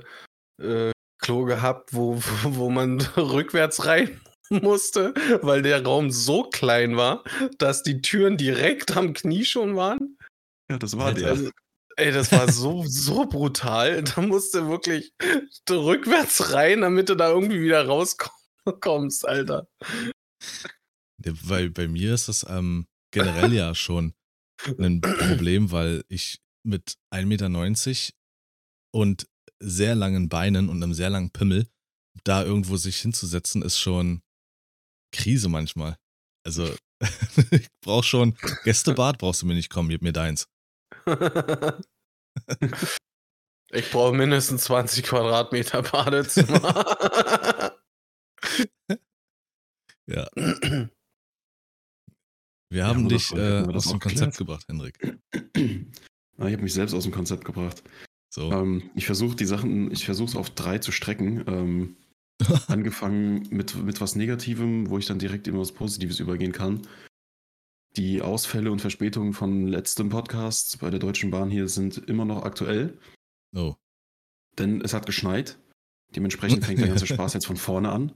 äh, 0.61 0.91
Klo 1.19 1.45
gehabt, 1.45 1.93
wo, 1.93 2.17
wo 2.43 2.69
man 2.69 3.01
rückwärts 3.17 3.85
rein 3.85 4.19
musste, 4.49 5.13
weil 5.41 5.61
der 5.61 5.83
Raum 5.83 6.09
so 6.09 6.43
klein 6.43 6.97
war, 6.97 7.23
dass 7.59 7.83
die 7.83 8.01
Türen 8.01 8.37
direkt 8.37 8.97
am 8.97 9.13
Knie 9.13 9.45
schon 9.45 9.75
waren? 9.75 10.17
Ja, 10.71 10.77
das 10.77 10.97
war 10.97 11.13
der. 11.13 11.29
Also, 11.29 11.51
ey, 11.97 12.11
das 12.11 12.31
war 12.31 12.51
so, 12.51 12.83
so 12.87 13.25
brutal. 13.25 14.03
Da 14.03 14.21
musst 14.21 14.55
du 14.55 14.67
wirklich 14.67 15.13
rückwärts 15.69 16.53
rein, 16.53 16.81
damit 16.81 17.09
du 17.09 17.15
da 17.15 17.29
irgendwie 17.29 17.61
wieder 17.61 17.85
rauskommst, 17.85 19.27
Alter. 19.27 19.67
Ja, 21.23 21.33
Weil 21.43 21.69
bei 21.69 21.87
mir 21.87 22.13
ist 22.13 22.27
das 22.27 22.45
ähm, 22.49 22.87
generell 23.11 23.53
ja 23.53 23.75
schon 23.75 24.13
ein 24.77 25.01
Problem, 25.01 25.71
weil 25.71 26.03
ich 26.09 26.39
mit 26.63 26.95
1,90 27.13 27.25
Meter 27.25 28.13
und 28.93 29.27
sehr 29.61 29.95
langen 29.95 30.29
Beinen 30.29 30.69
und 30.69 30.83
einem 30.83 30.93
sehr 30.93 31.09
langen 31.09 31.31
Pimmel 31.31 31.67
da 32.23 32.43
irgendwo 32.43 32.77
sich 32.77 32.97
hinzusetzen, 32.97 33.61
ist 33.61 33.79
schon 33.79 34.21
Krise 35.13 35.49
manchmal. 35.49 35.97
Also 36.45 36.73
ich 37.51 37.67
brauch 37.81 38.03
schon 38.03 38.35
Gästebad, 38.63 39.17
brauchst 39.17 39.41
du 39.41 39.45
mir 39.45 39.53
nicht 39.55 39.69
kommen, 39.69 39.89
gib 39.89 40.01
mir 40.01 40.13
deins. 40.13 40.47
Ich 43.71 43.91
brauche 43.91 44.13
mindestens 44.15 44.63
20 44.65 45.03
Quadratmeter 45.05 45.83
Badezimmer. 45.83 47.75
Ja. 50.09 50.27
Wir 52.69 52.85
haben 52.85 53.03
wundervoll, 53.05 53.39
dich 53.39 53.69
äh, 53.69 53.75
aus 53.75 53.87
dem 53.89 53.99
Konzept 53.99 54.37
gebracht, 54.37 54.65
Henrik. 54.67 55.17
Ah, 55.33 55.57
ich 56.47 56.53
habe 56.53 56.61
mich 56.61 56.73
selbst 56.73 56.93
aus 56.93 57.03
dem 57.03 57.11
Konzept 57.11 57.45
gebracht. 57.45 57.83
So. 58.29 58.51
Ähm, 58.51 58.91
ich 58.95 59.05
versuche 59.07 59.35
die 59.35 59.45
Sachen, 59.45 59.91
ich 59.91 60.05
versuche 60.05 60.29
es 60.29 60.35
auf 60.35 60.51
drei 60.51 60.77
zu 60.77 60.91
strecken. 60.91 61.43
Ähm, 61.47 61.97
angefangen 62.67 63.47
mit, 63.49 63.75
mit 63.75 63.99
was 63.99 64.15
Negativem, 64.15 64.89
wo 64.89 64.97
ich 64.97 65.05
dann 65.05 65.19
direkt 65.19 65.47
in 65.47 65.57
was 65.57 65.73
Positives 65.73 66.19
übergehen 66.19 66.51
kann. 66.51 66.87
Die 67.97 68.21
Ausfälle 68.21 68.71
und 68.71 68.79
Verspätungen 68.81 69.33
von 69.33 69.67
letztem 69.67 70.09
Podcast 70.09 70.79
bei 70.79 70.89
der 70.89 70.99
Deutschen 70.99 71.31
Bahn 71.31 71.49
hier 71.49 71.67
sind 71.67 71.97
immer 71.97 72.23
noch 72.23 72.43
aktuell, 72.43 72.97
Oh. 73.55 73.75
denn 74.59 74.81
es 74.81 74.93
hat 74.93 75.07
geschneit. 75.07 75.57
Dementsprechend 76.15 76.63
fängt 76.63 76.79
der 76.79 76.87
ganze 76.87 77.07
Spaß 77.07 77.33
jetzt 77.33 77.47
von 77.47 77.57
vorne 77.57 77.91
an. 77.91 78.13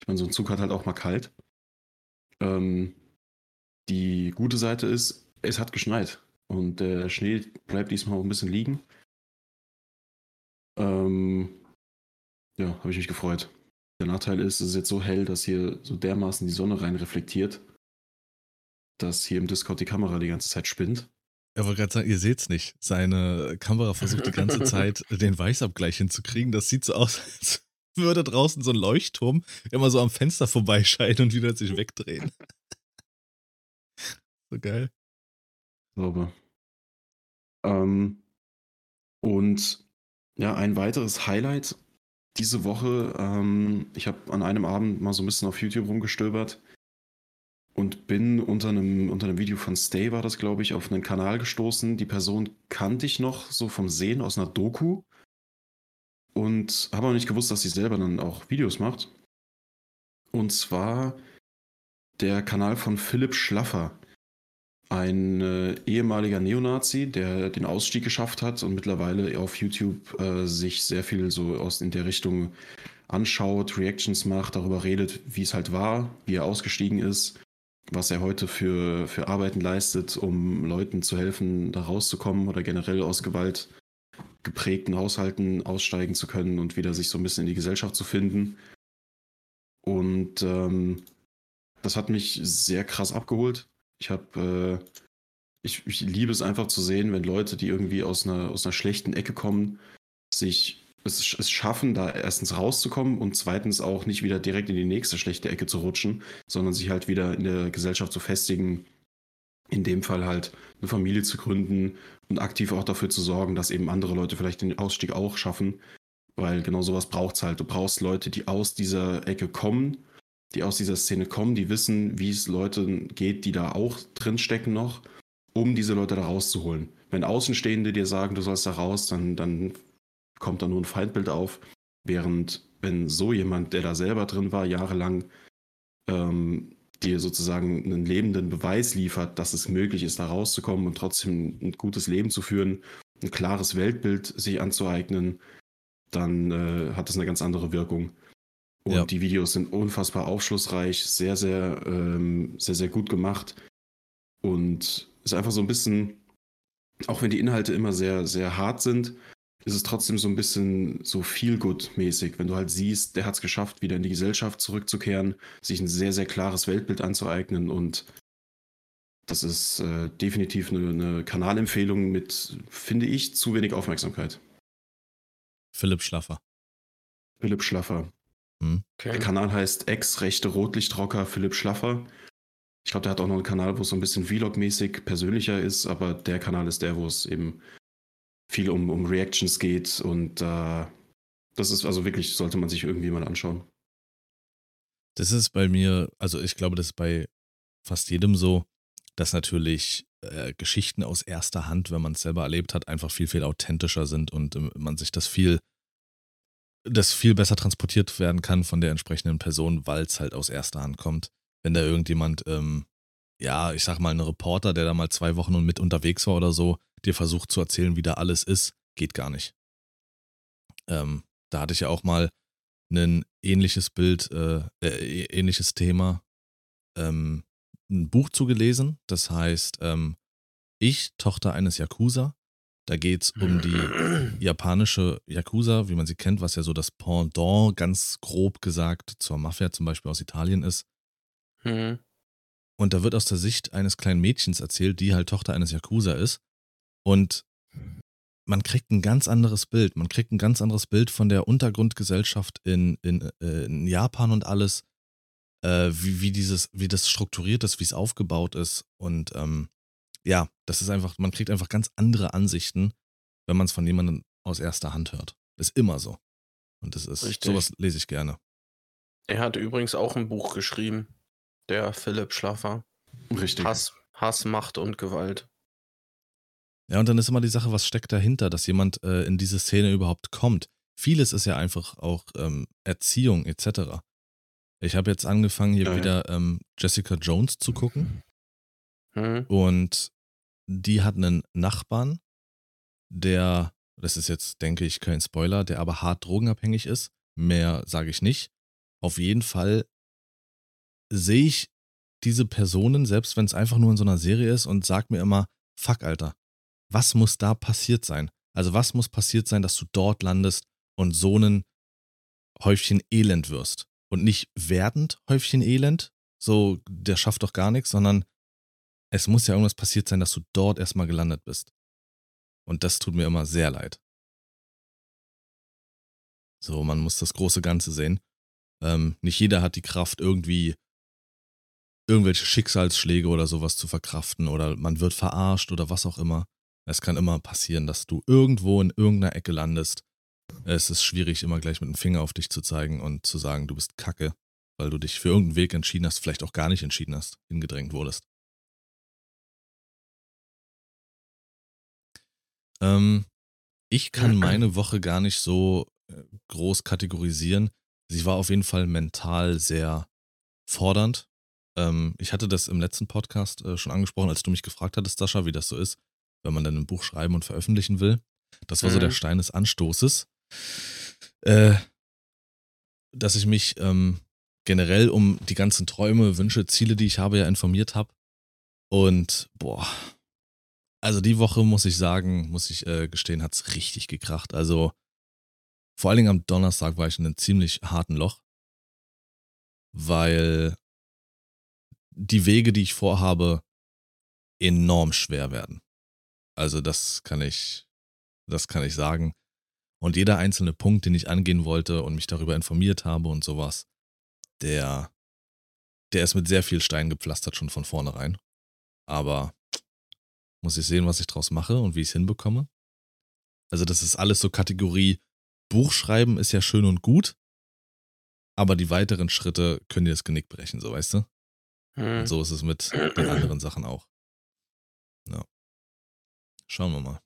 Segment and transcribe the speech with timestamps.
[0.00, 1.32] Ich meine, so ein Zug hat halt auch mal kalt.
[2.40, 2.94] Ähm,
[3.90, 8.50] die gute Seite ist, es hat geschneit und der Schnee bleibt diesmal auch ein bisschen
[8.50, 8.80] liegen.
[10.78, 11.50] Ähm,
[12.58, 13.50] ja, habe ich mich gefreut.
[14.00, 16.96] Der Nachteil ist, es ist jetzt so hell, dass hier so dermaßen die Sonne rein
[16.96, 17.60] reflektiert,
[18.98, 21.08] dass hier im Discord die Kamera die ganze Zeit spinnt.
[21.56, 22.76] Er wollte gerade sagen, ihr seht's nicht.
[22.80, 26.52] Seine Kamera versucht die ganze Zeit, den Weißabgleich hinzukriegen.
[26.52, 27.66] Das sieht so aus, als
[27.96, 32.30] würde draußen so ein Leuchtturm immer so am Fenster vorbeischeinen und wieder sich wegdrehen.
[34.50, 34.90] So geil.
[35.96, 36.32] Sauber.
[37.64, 38.22] Ähm,
[39.20, 39.88] und
[40.36, 41.76] ja, ein weiteres Highlight
[42.36, 43.14] diese Woche.
[43.18, 46.60] Ähm, ich habe an einem Abend mal so ein bisschen auf YouTube rumgestöbert
[47.74, 51.02] und bin unter einem, unter einem Video von Stay, war das, glaube ich, auf einen
[51.02, 51.96] Kanal gestoßen.
[51.96, 55.02] Die Person kannte ich noch so vom Sehen aus einer Doku
[56.34, 59.12] und habe auch nicht gewusst, dass sie selber dann auch Videos macht.
[60.32, 61.16] Und zwar
[62.20, 63.98] der Kanal von Philipp Schlaffer
[64.90, 70.82] ein äh, ehemaliger Neonazi, der den Ausstieg geschafft hat und mittlerweile auf YouTube äh, sich
[70.82, 72.52] sehr viel so aus in der Richtung
[73.06, 77.38] anschaut, Reactions macht, darüber redet, wie es halt war, wie er ausgestiegen ist,
[77.92, 83.02] was er heute für, für Arbeiten leistet, um Leuten zu helfen, da rauszukommen oder generell
[83.02, 83.68] aus Gewalt
[84.42, 88.04] geprägten Haushalten aussteigen zu können und wieder sich so ein bisschen in die Gesellschaft zu
[88.04, 88.56] finden.
[89.82, 91.02] Und ähm,
[91.82, 93.69] das hat mich sehr krass abgeholt.
[94.00, 94.84] Ich habe, äh,
[95.62, 98.72] ich, ich liebe es einfach zu sehen, wenn Leute, die irgendwie aus einer, aus einer
[98.72, 99.78] schlechten Ecke kommen,
[100.34, 104.84] sich es, es schaffen, da erstens rauszukommen und zweitens auch nicht wieder direkt in die
[104.84, 108.86] nächste schlechte Ecke zu rutschen, sondern sich halt wieder in der Gesellschaft zu festigen.
[109.68, 111.96] In dem Fall halt eine Familie zu gründen
[112.28, 115.80] und aktiv auch dafür zu sorgen, dass eben andere Leute vielleicht den Ausstieg auch schaffen.
[116.36, 117.60] Weil genau sowas braucht es halt.
[117.60, 119.98] Du brauchst Leute, die aus dieser Ecke kommen,
[120.54, 124.38] die aus dieser Szene kommen, die wissen, wie es Leuten geht, die da auch drin
[124.38, 125.02] stecken noch
[125.52, 126.88] um diese Leute da rauszuholen.
[127.10, 129.72] Wenn Außenstehende dir sagen, du sollst da raus, dann, dann
[130.38, 131.60] kommt da nur ein Feindbild auf.
[132.04, 135.24] Während wenn so jemand, der da selber drin war, jahrelang,
[136.08, 141.58] ähm, dir sozusagen einen lebenden Beweis liefert, dass es möglich ist, da rauszukommen und trotzdem
[141.60, 142.82] ein gutes Leben zu führen,
[143.22, 145.40] ein klares Weltbild sich anzueignen,
[146.10, 148.10] dann äh, hat das eine ganz andere Wirkung.
[148.84, 149.04] Und ja.
[149.04, 153.54] die Videos sind unfassbar aufschlussreich, sehr, sehr, ähm, sehr, sehr gut gemacht.
[154.42, 156.16] Und ist einfach so ein bisschen,
[157.06, 159.14] auch wenn die Inhalte immer sehr, sehr hart sind,
[159.64, 163.42] ist es trotzdem so ein bisschen so feel-good-mäßig, wenn du halt siehst, der hat es
[163.42, 168.06] geschafft, wieder in die Gesellschaft zurückzukehren, sich ein sehr, sehr klares Weltbild anzueignen und
[169.26, 174.40] das ist äh, definitiv eine, eine Kanalempfehlung mit, finde ich, zu wenig Aufmerksamkeit.
[175.72, 176.38] Philipp Schlaffer.
[177.40, 178.10] Philipp Schlaffer.
[178.62, 178.82] Hm.
[178.98, 179.12] Okay.
[179.12, 182.06] Der Kanal heißt Ex-Rechte Rotlichtrocker Philipp Schlaffer.
[182.84, 185.60] Ich glaube, der hat auch noch einen Kanal, wo es so ein bisschen Vlog-mäßig persönlicher
[185.60, 187.60] ist, aber der Kanal ist der, wo es eben
[188.50, 190.86] viel um, um Reactions geht und äh,
[191.56, 193.62] das ist also wirklich, sollte man sich irgendwie mal anschauen.
[195.16, 197.26] Das ist bei mir, also ich glaube, das ist bei
[197.86, 198.64] fast jedem so,
[199.16, 203.26] dass natürlich äh, Geschichten aus erster Hand, wenn man es selber erlebt hat, einfach viel,
[203.26, 205.58] viel authentischer sind und äh, man sich das viel,
[206.84, 210.80] das viel besser transportiert werden kann von der entsprechenden Person, weil es halt aus erster
[210.80, 211.30] Hand kommt.
[211.62, 212.86] Wenn da irgendjemand, ähm,
[213.40, 216.52] ja, ich sag mal, ein Reporter, der da mal zwei Wochen mit unterwegs war oder
[216.52, 219.54] so, dir versucht zu erzählen, wie da alles ist, geht gar nicht.
[220.88, 222.30] Ähm, da hatte ich ja auch mal
[222.92, 226.22] ein ähnliches Bild, äh, äh, ähnliches Thema,
[226.96, 227.44] ähm,
[227.90, 228.98] ein Buch zugelesen.
[229.06, 230.16] Das heißt, ähm,
[230.78, 232.34] ich, Tochter eines Yakuza.
[232.90, 236.90] Da geht es um die japanische Yakuza, wie man sie kennt, was ja so das
[236.90, 240.86] Pendant, ganz grob gesagt, zur Mafia zum Beispiel aus Italien ist.
[241.62, 242.00] Mhm.
[242.76, 246.14] Und da wird aus der Sicht eines kleinen Mädchens erzählt, die halt Tochter eines Yakuza
[246.14, 246.40] ist.
[247.04, 247.44] Und
[248.44, 249.94] man kriegt ein ganz anderes Bild.
[249.94, 254.46] Man kriegt ein ganz anderes Bild von der Untergrundgesellschaft in, in, äh, in Japan und
[254.46, 254.82] alles,
[255.62, 258.84] äh, wie, wie, dieses, wie das strukturiert ist, wie es aufgebaut ist.
[258.96, 259.68] Und ähm,
[260.24, 262.92] ja, das ist einfach, man kriegt einfach ganz andere Ansichten,
[263.46, 265.36] wenn man es von jemandem aus erster Hand hört.
[265.56, 266.18] Ist immer so.
[266.82, 267.50] Und das ist, Richtig.
[267.50, 268.38] sowas lese ich gerne.
[269.26, 271.08] Er hat übrigens auch ein Buch geschrieben,
[271.68, 272.84] der Philipp Schlaffer.
[273.30, 273.64] Richtig.
[273.64, 275.48] Hass, Hass, Macht und Gewalt.
[276.90, 279.58] Ja, und dann ist immer die Sache, was steckt dahinter, dass jemand äh, in diese
[279.58, 280.68] Szene überhaupt kommt.
[280.98, 284.00] Vieles ist ja einfach auch ähm, Erziehung etc.
[284.80, 288.22] Ich habe jetzt angefangen, hier ja, wieder ähm, Jessica Jones zu gucken.
[289.14, 289.46] Mhm.
[289.48, 290.12] Und
[290.68, 292.20] die hat einen Nachbarn,
[293.12, 297.10] der, das ist jetzt, denke ich, kein Spoiler, der aber hart drogenabhängig ist.
[297.36, 298.50] Mehr sage ich nicht.
[299.02, 299.86] Auf jeden Fall
[301.12, 301.70] sehe ich
[302.22, 305.20] diese Personen, selbst wenn es einfach nur in so einer Serie ist, und sag mir
[305.20, 305.46] immer,
[305.78, 306.34] fuck, Alter,
[306.92, 308.30] was muss da passiert sein?
[308.54, 311.64] Also was muss passiert sein, dass du dort landest und so ein
[312.62, 313.86] Häufchen Elend wirst?
[314.12, 318.24] Und nicht werdend Häufchen Elend, so der schafft doch gar nichts, sondern
[319.12, 321.72] es muss ja irgendwas passiert sein, dass du dort erstmal gelandet bist.
[322.66, 324.00] Und das tut mir immer sehr leid.
[326.62, 328.20] So, man muss das große Ganze sehen.
[328.82, 330.74] Ähm, nicht jeder hat die Kraft, irgendwie
[332.08, 336.46] irgendwelche Schicksalsschläge oder sowas zu verkraften oder man wird verarscht oder was auch immer.
[336.86, 340.02] Es kann immer passieren, dass du irgendwo in irgendeiner Ecke landest.
[340.64, 343.68] Es ist schwierig, immer gleich mit dem Finger auf dich zu zeigen und zu sagen,
[343.68, 344.34] du bist kacke,
[344.78, 347.92] weil du dich für irgendeinen Weg entschieden hast, vielleicht auch gar nicht entschieden hast, hingedrängt
[347.92, 348.29] wurdest.
[352.82, 353.24] Ähm,
[353.90, 357.70] ich kann meine Woche gar nicht so äh, groß kategorisieren.
[358.08, 360.06] Sie war auf jeden Fall mental sehr
[360.68, 361.28] fordernd.
[361.76, 365.18] Ähm, ich hatte das im letzten Podcast äh, schon angesprochen, als du mich gefragt hattest,
[365.18, 365.98] Sascha, wie das so ist
[366.42, 368.20] wenn man dann ein Buch schreiben und veröffentlichen will.
[368.66, 368.94] Das war mhm.
[368.94, 369.14] so der mhm.
[369.14, 370.26] Stein des Anstoßes,
[371.42, 371.74] äh,
[373.12, 374.20] dass ich mich ähm,
[374.64, 378.12] generell um die ganzen Träume, Wünsche, Ziele, die ich habe, ja informiert habe.
[378.88, 379.86] Und boah,
[381.02, 384.54] also die Woche muss ich sagen, muss ich äh, gestehen, hat es richtig gekracht.
[384.54, 384.92] Also
[385.98, 388.40] vor allen Dingen am Donnerstag war ich in einem ziemlich harten Loch,
[389.92, 390.76] weil
[392.10, 393.62] die Wege, die ich vorhabe,
[394.60, 395.80] enorm schwer werden.
[396.56, 397.86] Also das kann ich,
[398.46, 399.32] das kann ich sagen.
[400.02, 403.86] Und jeder einzelne Punkt, den ich angehen wollte und mich darüber informiert habe und sowas,
[404.60, 405.12] der,
[406.12, 408.38] der ist mit sehr viel Stein gepflastert schon von vornherein.
[409.06, 409.54] Aber
[410.62, 412.68] muss ich sehen, was ich draus mache und wie ich es hinbekomme.
[413.70, 415.20] Also das ist alles so Kategorie
[415.70, 417.36] Buchschreiben ist ja schön und gut,
[418.56, 421.24] aber die weiteren Schritte können dir das Genick brechen, so weißt du?
[421.94, 422.20] Hm.
[422.20, 424.08] Und so ist es mit den anderen Sachen auch.
[425.28, 425.44] Ja.
[426.66, 427.20] Schauen wir mal.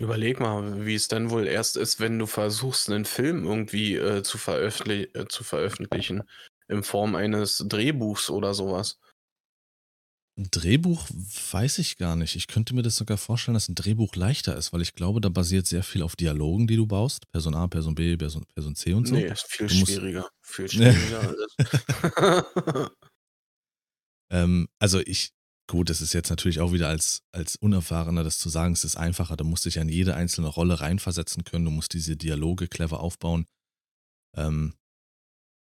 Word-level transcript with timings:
Überleg 0.00 0.40
mal, 0.40 0.84
wie 0.84 0.94
es 0.94 1.08
dann 1.08 1.30
wohl 1.30 1.46
erst 1.46 1.76
ist, 1.76 2.00
wenn 2.00 2.18
du 2.18 2.26
versuchst, 2.26 2.90
einen 2.90 3.04
Film 3.04 3.44
irgendwie 3.44 3.94
äh, 3.94 4.22
zu, 4.22 4.38
veröffentlich 4.38 5.14
äh, 5.14 5.28
zu 5.28 5.44
veröffentlichen. 5.44 6.24
In 6.66 6.82
Form 6.82 7.14
eines 7.14 7.58
Drehbuchs 7.68 8.30
oder 8.30 8.54
sowas. 8.54 8.98
Ein 10.36 10.48
Drehbuch 10.50 11.06
weiß 11.52 11.78
ich 11.78 11.96
gar 11.96 12.16
nicht. 12.16 12.34
Ich 12.34 12.48
könnte 12.48 12.74
mir 12.74 12.82
das 12.82 12.96
sogar 12.96 13.18
vorstellen, 13.18 13.54
dass 13.54 13.68
ein 13.68 13.76
Drehbuch 13.76 14.16
leichter 14.16 14.56
ist, 14.56 14.72
weil 14.72 14.82
ich 14.82 14.94
glaube, 14.94 15.20
da 15.20 15.28
basiert 15.28 15.66
sehr 15.68 15.84
viel 15.84 16.02
auf 16.02 16.16
Dialogen, 16.16 16.66
die 16.66 16.74
du 16.74 16.86
baust. 16.86 17.30
Person 17.30 17.54
A, 17.54 17.68
Person 17.68 17.94
B, 17.94 18.16
Person, 18.16 18.44
Person 18.54 18.74
C 18.74 18.94
und 18.94 19.06
so. 19.06 19.14
Nee, 19.14 19.26
ist 19.26 19.46
viel 19.48 19.66
musst- 19.66 19.92
schwieriger. 19.92 20.28
Viel 20.42 20.68
schwieriger 20.70 21.20
alles. 21.20 22.90
Ähm, 24.32 24.68
also 24.80 25.00
ich, 25.00 25.30
gut, 25.70 25.90
es 25.90 26.00
ist 26.00 26.14
jetzt 26.14 26.30
natürlich 26.30 26.58
auch 26.60 26.72
wieder 26.72 26.88
als, 26.88 27.22
als 27.32 27.56
Unerfahrener 27.56 28.24
das 28.24 28.38
zu 28.38 28.48
sagen, 28.48 28.72
es 28.72 28.82
ist 28.82 28.96
einfacher. 28.96 29.36
Du 29.36 29.44
musst 29.44 29.66
dich 29.66 29.78
an 29.78 29.88
jede 29.88 30.14
einzelne 30.16 30.48
Rolle 30.48 30.80
reinversetzen 30.80 31.44
können. 31.44 31.66
Du 31.66 31.70
musst 31.70 31.92
diese 31.92 32.16
Dialoge 32.16 32.66
clever 32.66 33.00
aufbauen. 33.00 33.46
Ähm, 34.36 34.74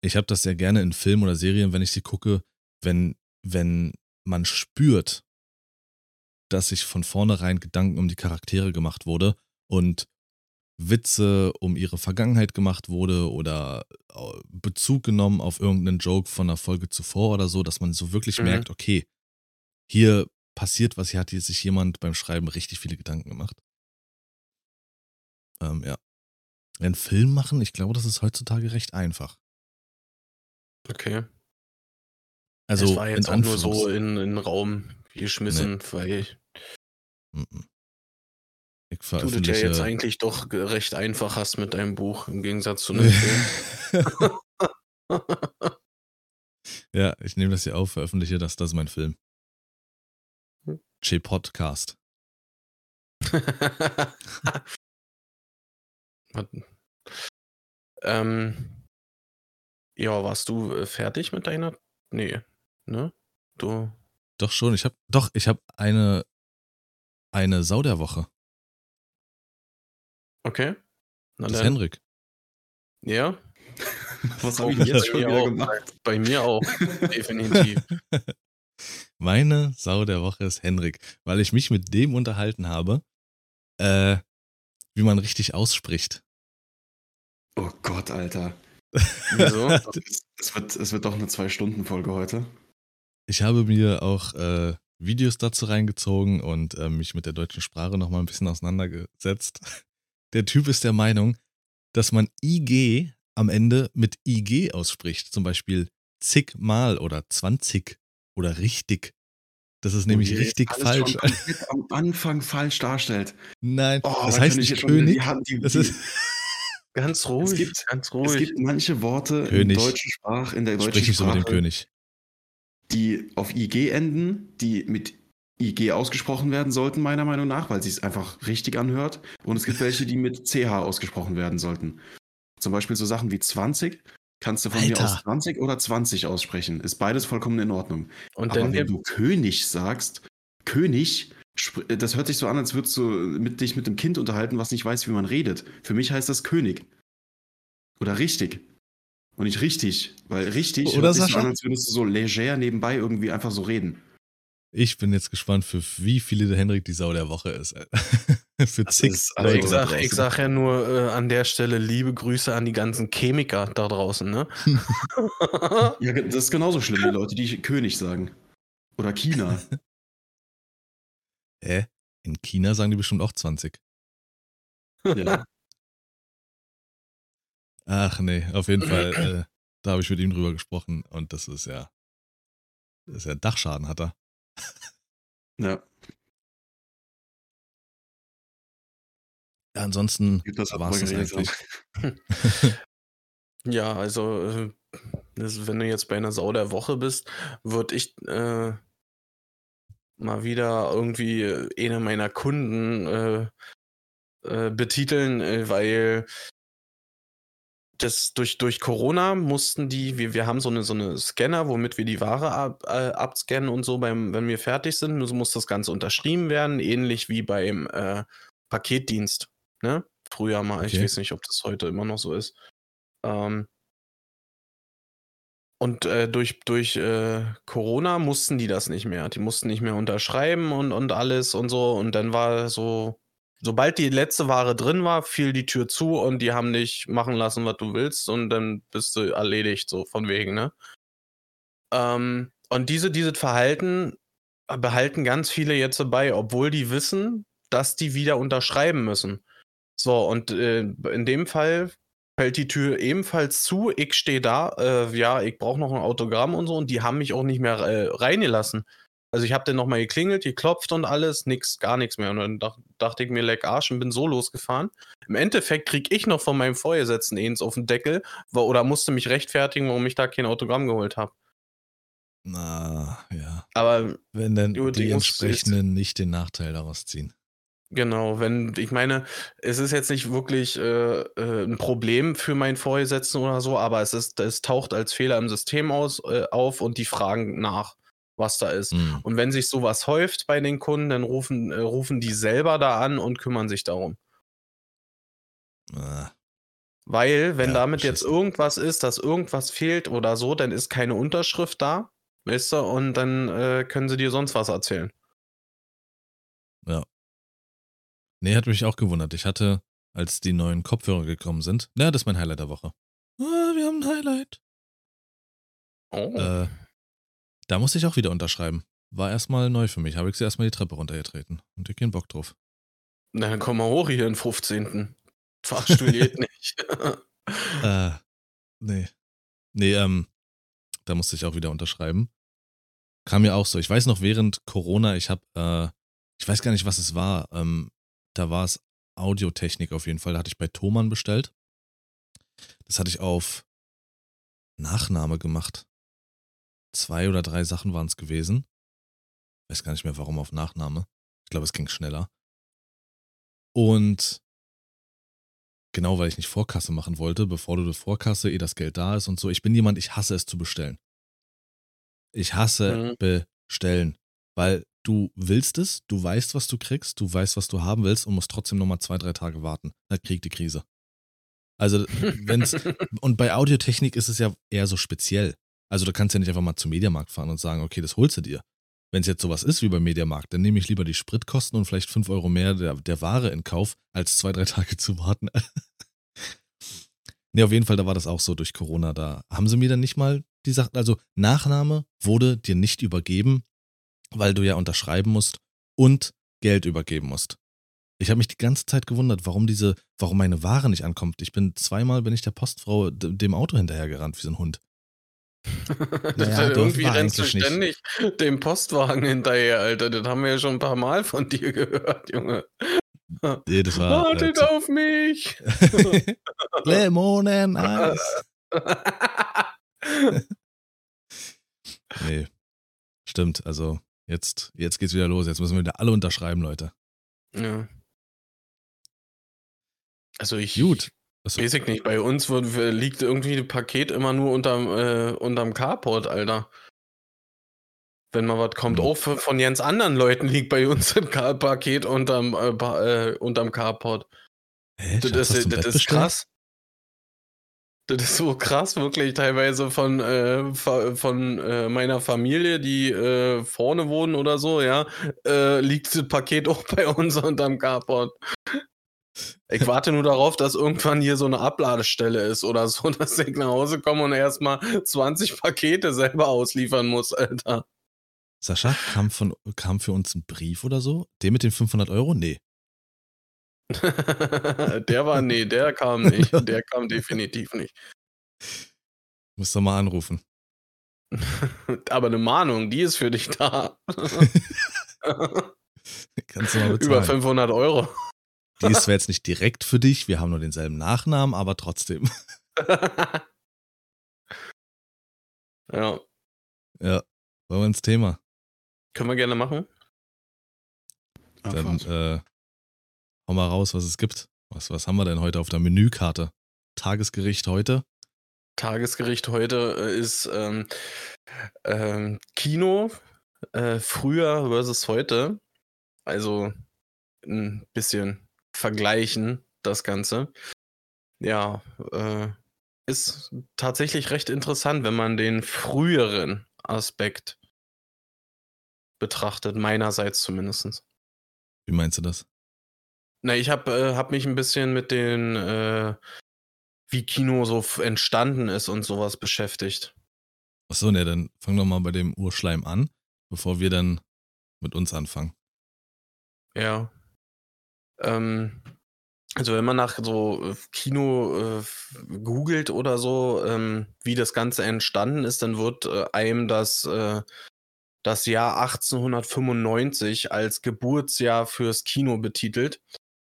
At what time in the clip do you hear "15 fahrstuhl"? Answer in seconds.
324.35-326.13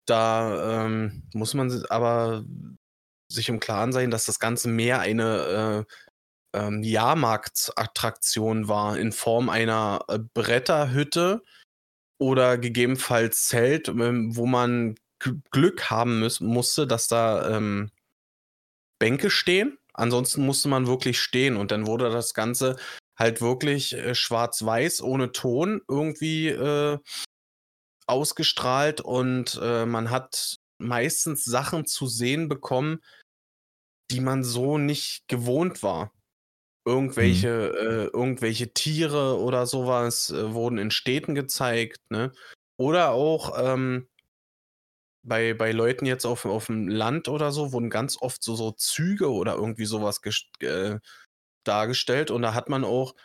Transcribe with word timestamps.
Da 0.06 0.86
ähm, 0.86 1.24
muss 1.34 1.54
man 1.54 1.84
aber 1.89 2.45
sich 3.28 3.50
im 3.50 3.60
Klaren 3.60 3.91
sein, 3.91 4.12
dass 4.12 4.26
das 4.26 4.39
Ganze 4.39 4.67
mehr 4.67 5.00
eine 5.00 5.86
äh, 6.54 6.60
ähm, 6.60 6.84
Jahrmarktsattraktion 6.84 8.67
war 8.67 8.97
in 8.97 9.12
Form 9.12 9.50
einer 9.50 10.04
äh, 10.08 10.19
Bretterhütte 10.19 11.43
oder 12.21 12.60
gegebenenfalls 12.60 13.47
Zelt, 13.47 13.88
ähm, 13.88 14.36
wo 14.36 14.45
man 14.45 14.93
Glück 15.49 15.89
haben 15.89 16.19
muss, 16.19 16.39
musste, 16.39 16.86
dass 16.86 17.07
da 17.07 17.57
ähm, 17.57 17.89
Bänke 18.99 19.31
stehen. 19.31 19.79
Ansonsten 19.93 20.45
musste 20.45 20.69
man 20.69 20.86
wirklich 20.86 21.19
stehen 21.19 21.57
und 21.57 21.71
dann 21.71 21.88
wurde 21.88 22.12
das 22.12 22.36
Ganze 22.36 22.77
halt 23.17 23.41
wirklich 23.41 23.93
äh, 23.93 24.13
schwarz-weiß 24.13 25.01
ohne 25.01 25.31
Ton 25.31 25.81
irgendwie 25.88 26.49
äh, 26.49 26.99
ausgestrahlt 28.05 29.01
und 29.01 29.60
äh, 29.60 29.88
man 29.88 30.12
hat 30.12 30.57
meistens 30.77 31.43
Sachen 31.43 31.88
zu 31.88 32.05
sehen 32.05 32.49
bekommen, 32.49 33.01
die 34.12 34.21
man 34.21 34.43
so 34.43 34.77
nicht 34.77 35.27
gewohnt 35.27 35.81
war. 35.81 36.12
Irgendwelche, 36.84 37.72
mhm. 37.74 37.88
äh, 37.88 38.04
irgendwelche 38.06 38.74
Tiere 38.74 39.39
oder 39.39 39.67
sowas 39.67 40.32
äh, 40.32 40.54
wurden 40.54 40.80
in 40.80 40.91
Städten 40.91 41.36
gezeigt, 41.36 42.00
ne? 42.10 42.32
Oder 42.78 43.12
auch 43.12 43.54
ähm, 43.63 44.08
bei, 45.24 45.54
bei 45.54 45.72
Leuten 45.72 46.06
jetzt 46.06 46.26
auf, 46.26 46.46
auf 46.46 46.67
dem 46.67 46.88
Land 46.88 47.28
oder 47.28 47.52
so 47.52 47.72
wurden 47.72 47.89
ganz 47.89 48.17
oft 48.20 48.44
so, 48.44 48.56
so 48.56 48.72
Züge 48.72 49.32
oder 49.32 49.56
irgendwie 49.56 49.86
sowas 49.86 50.20
äh, 50.62 50.98
dargestellt. 51.63 52.32
Und 52.32 52.41
da 52.41 52.54
hat 52.54 52.70
man 52.70 52.84
auch 52.84 53.15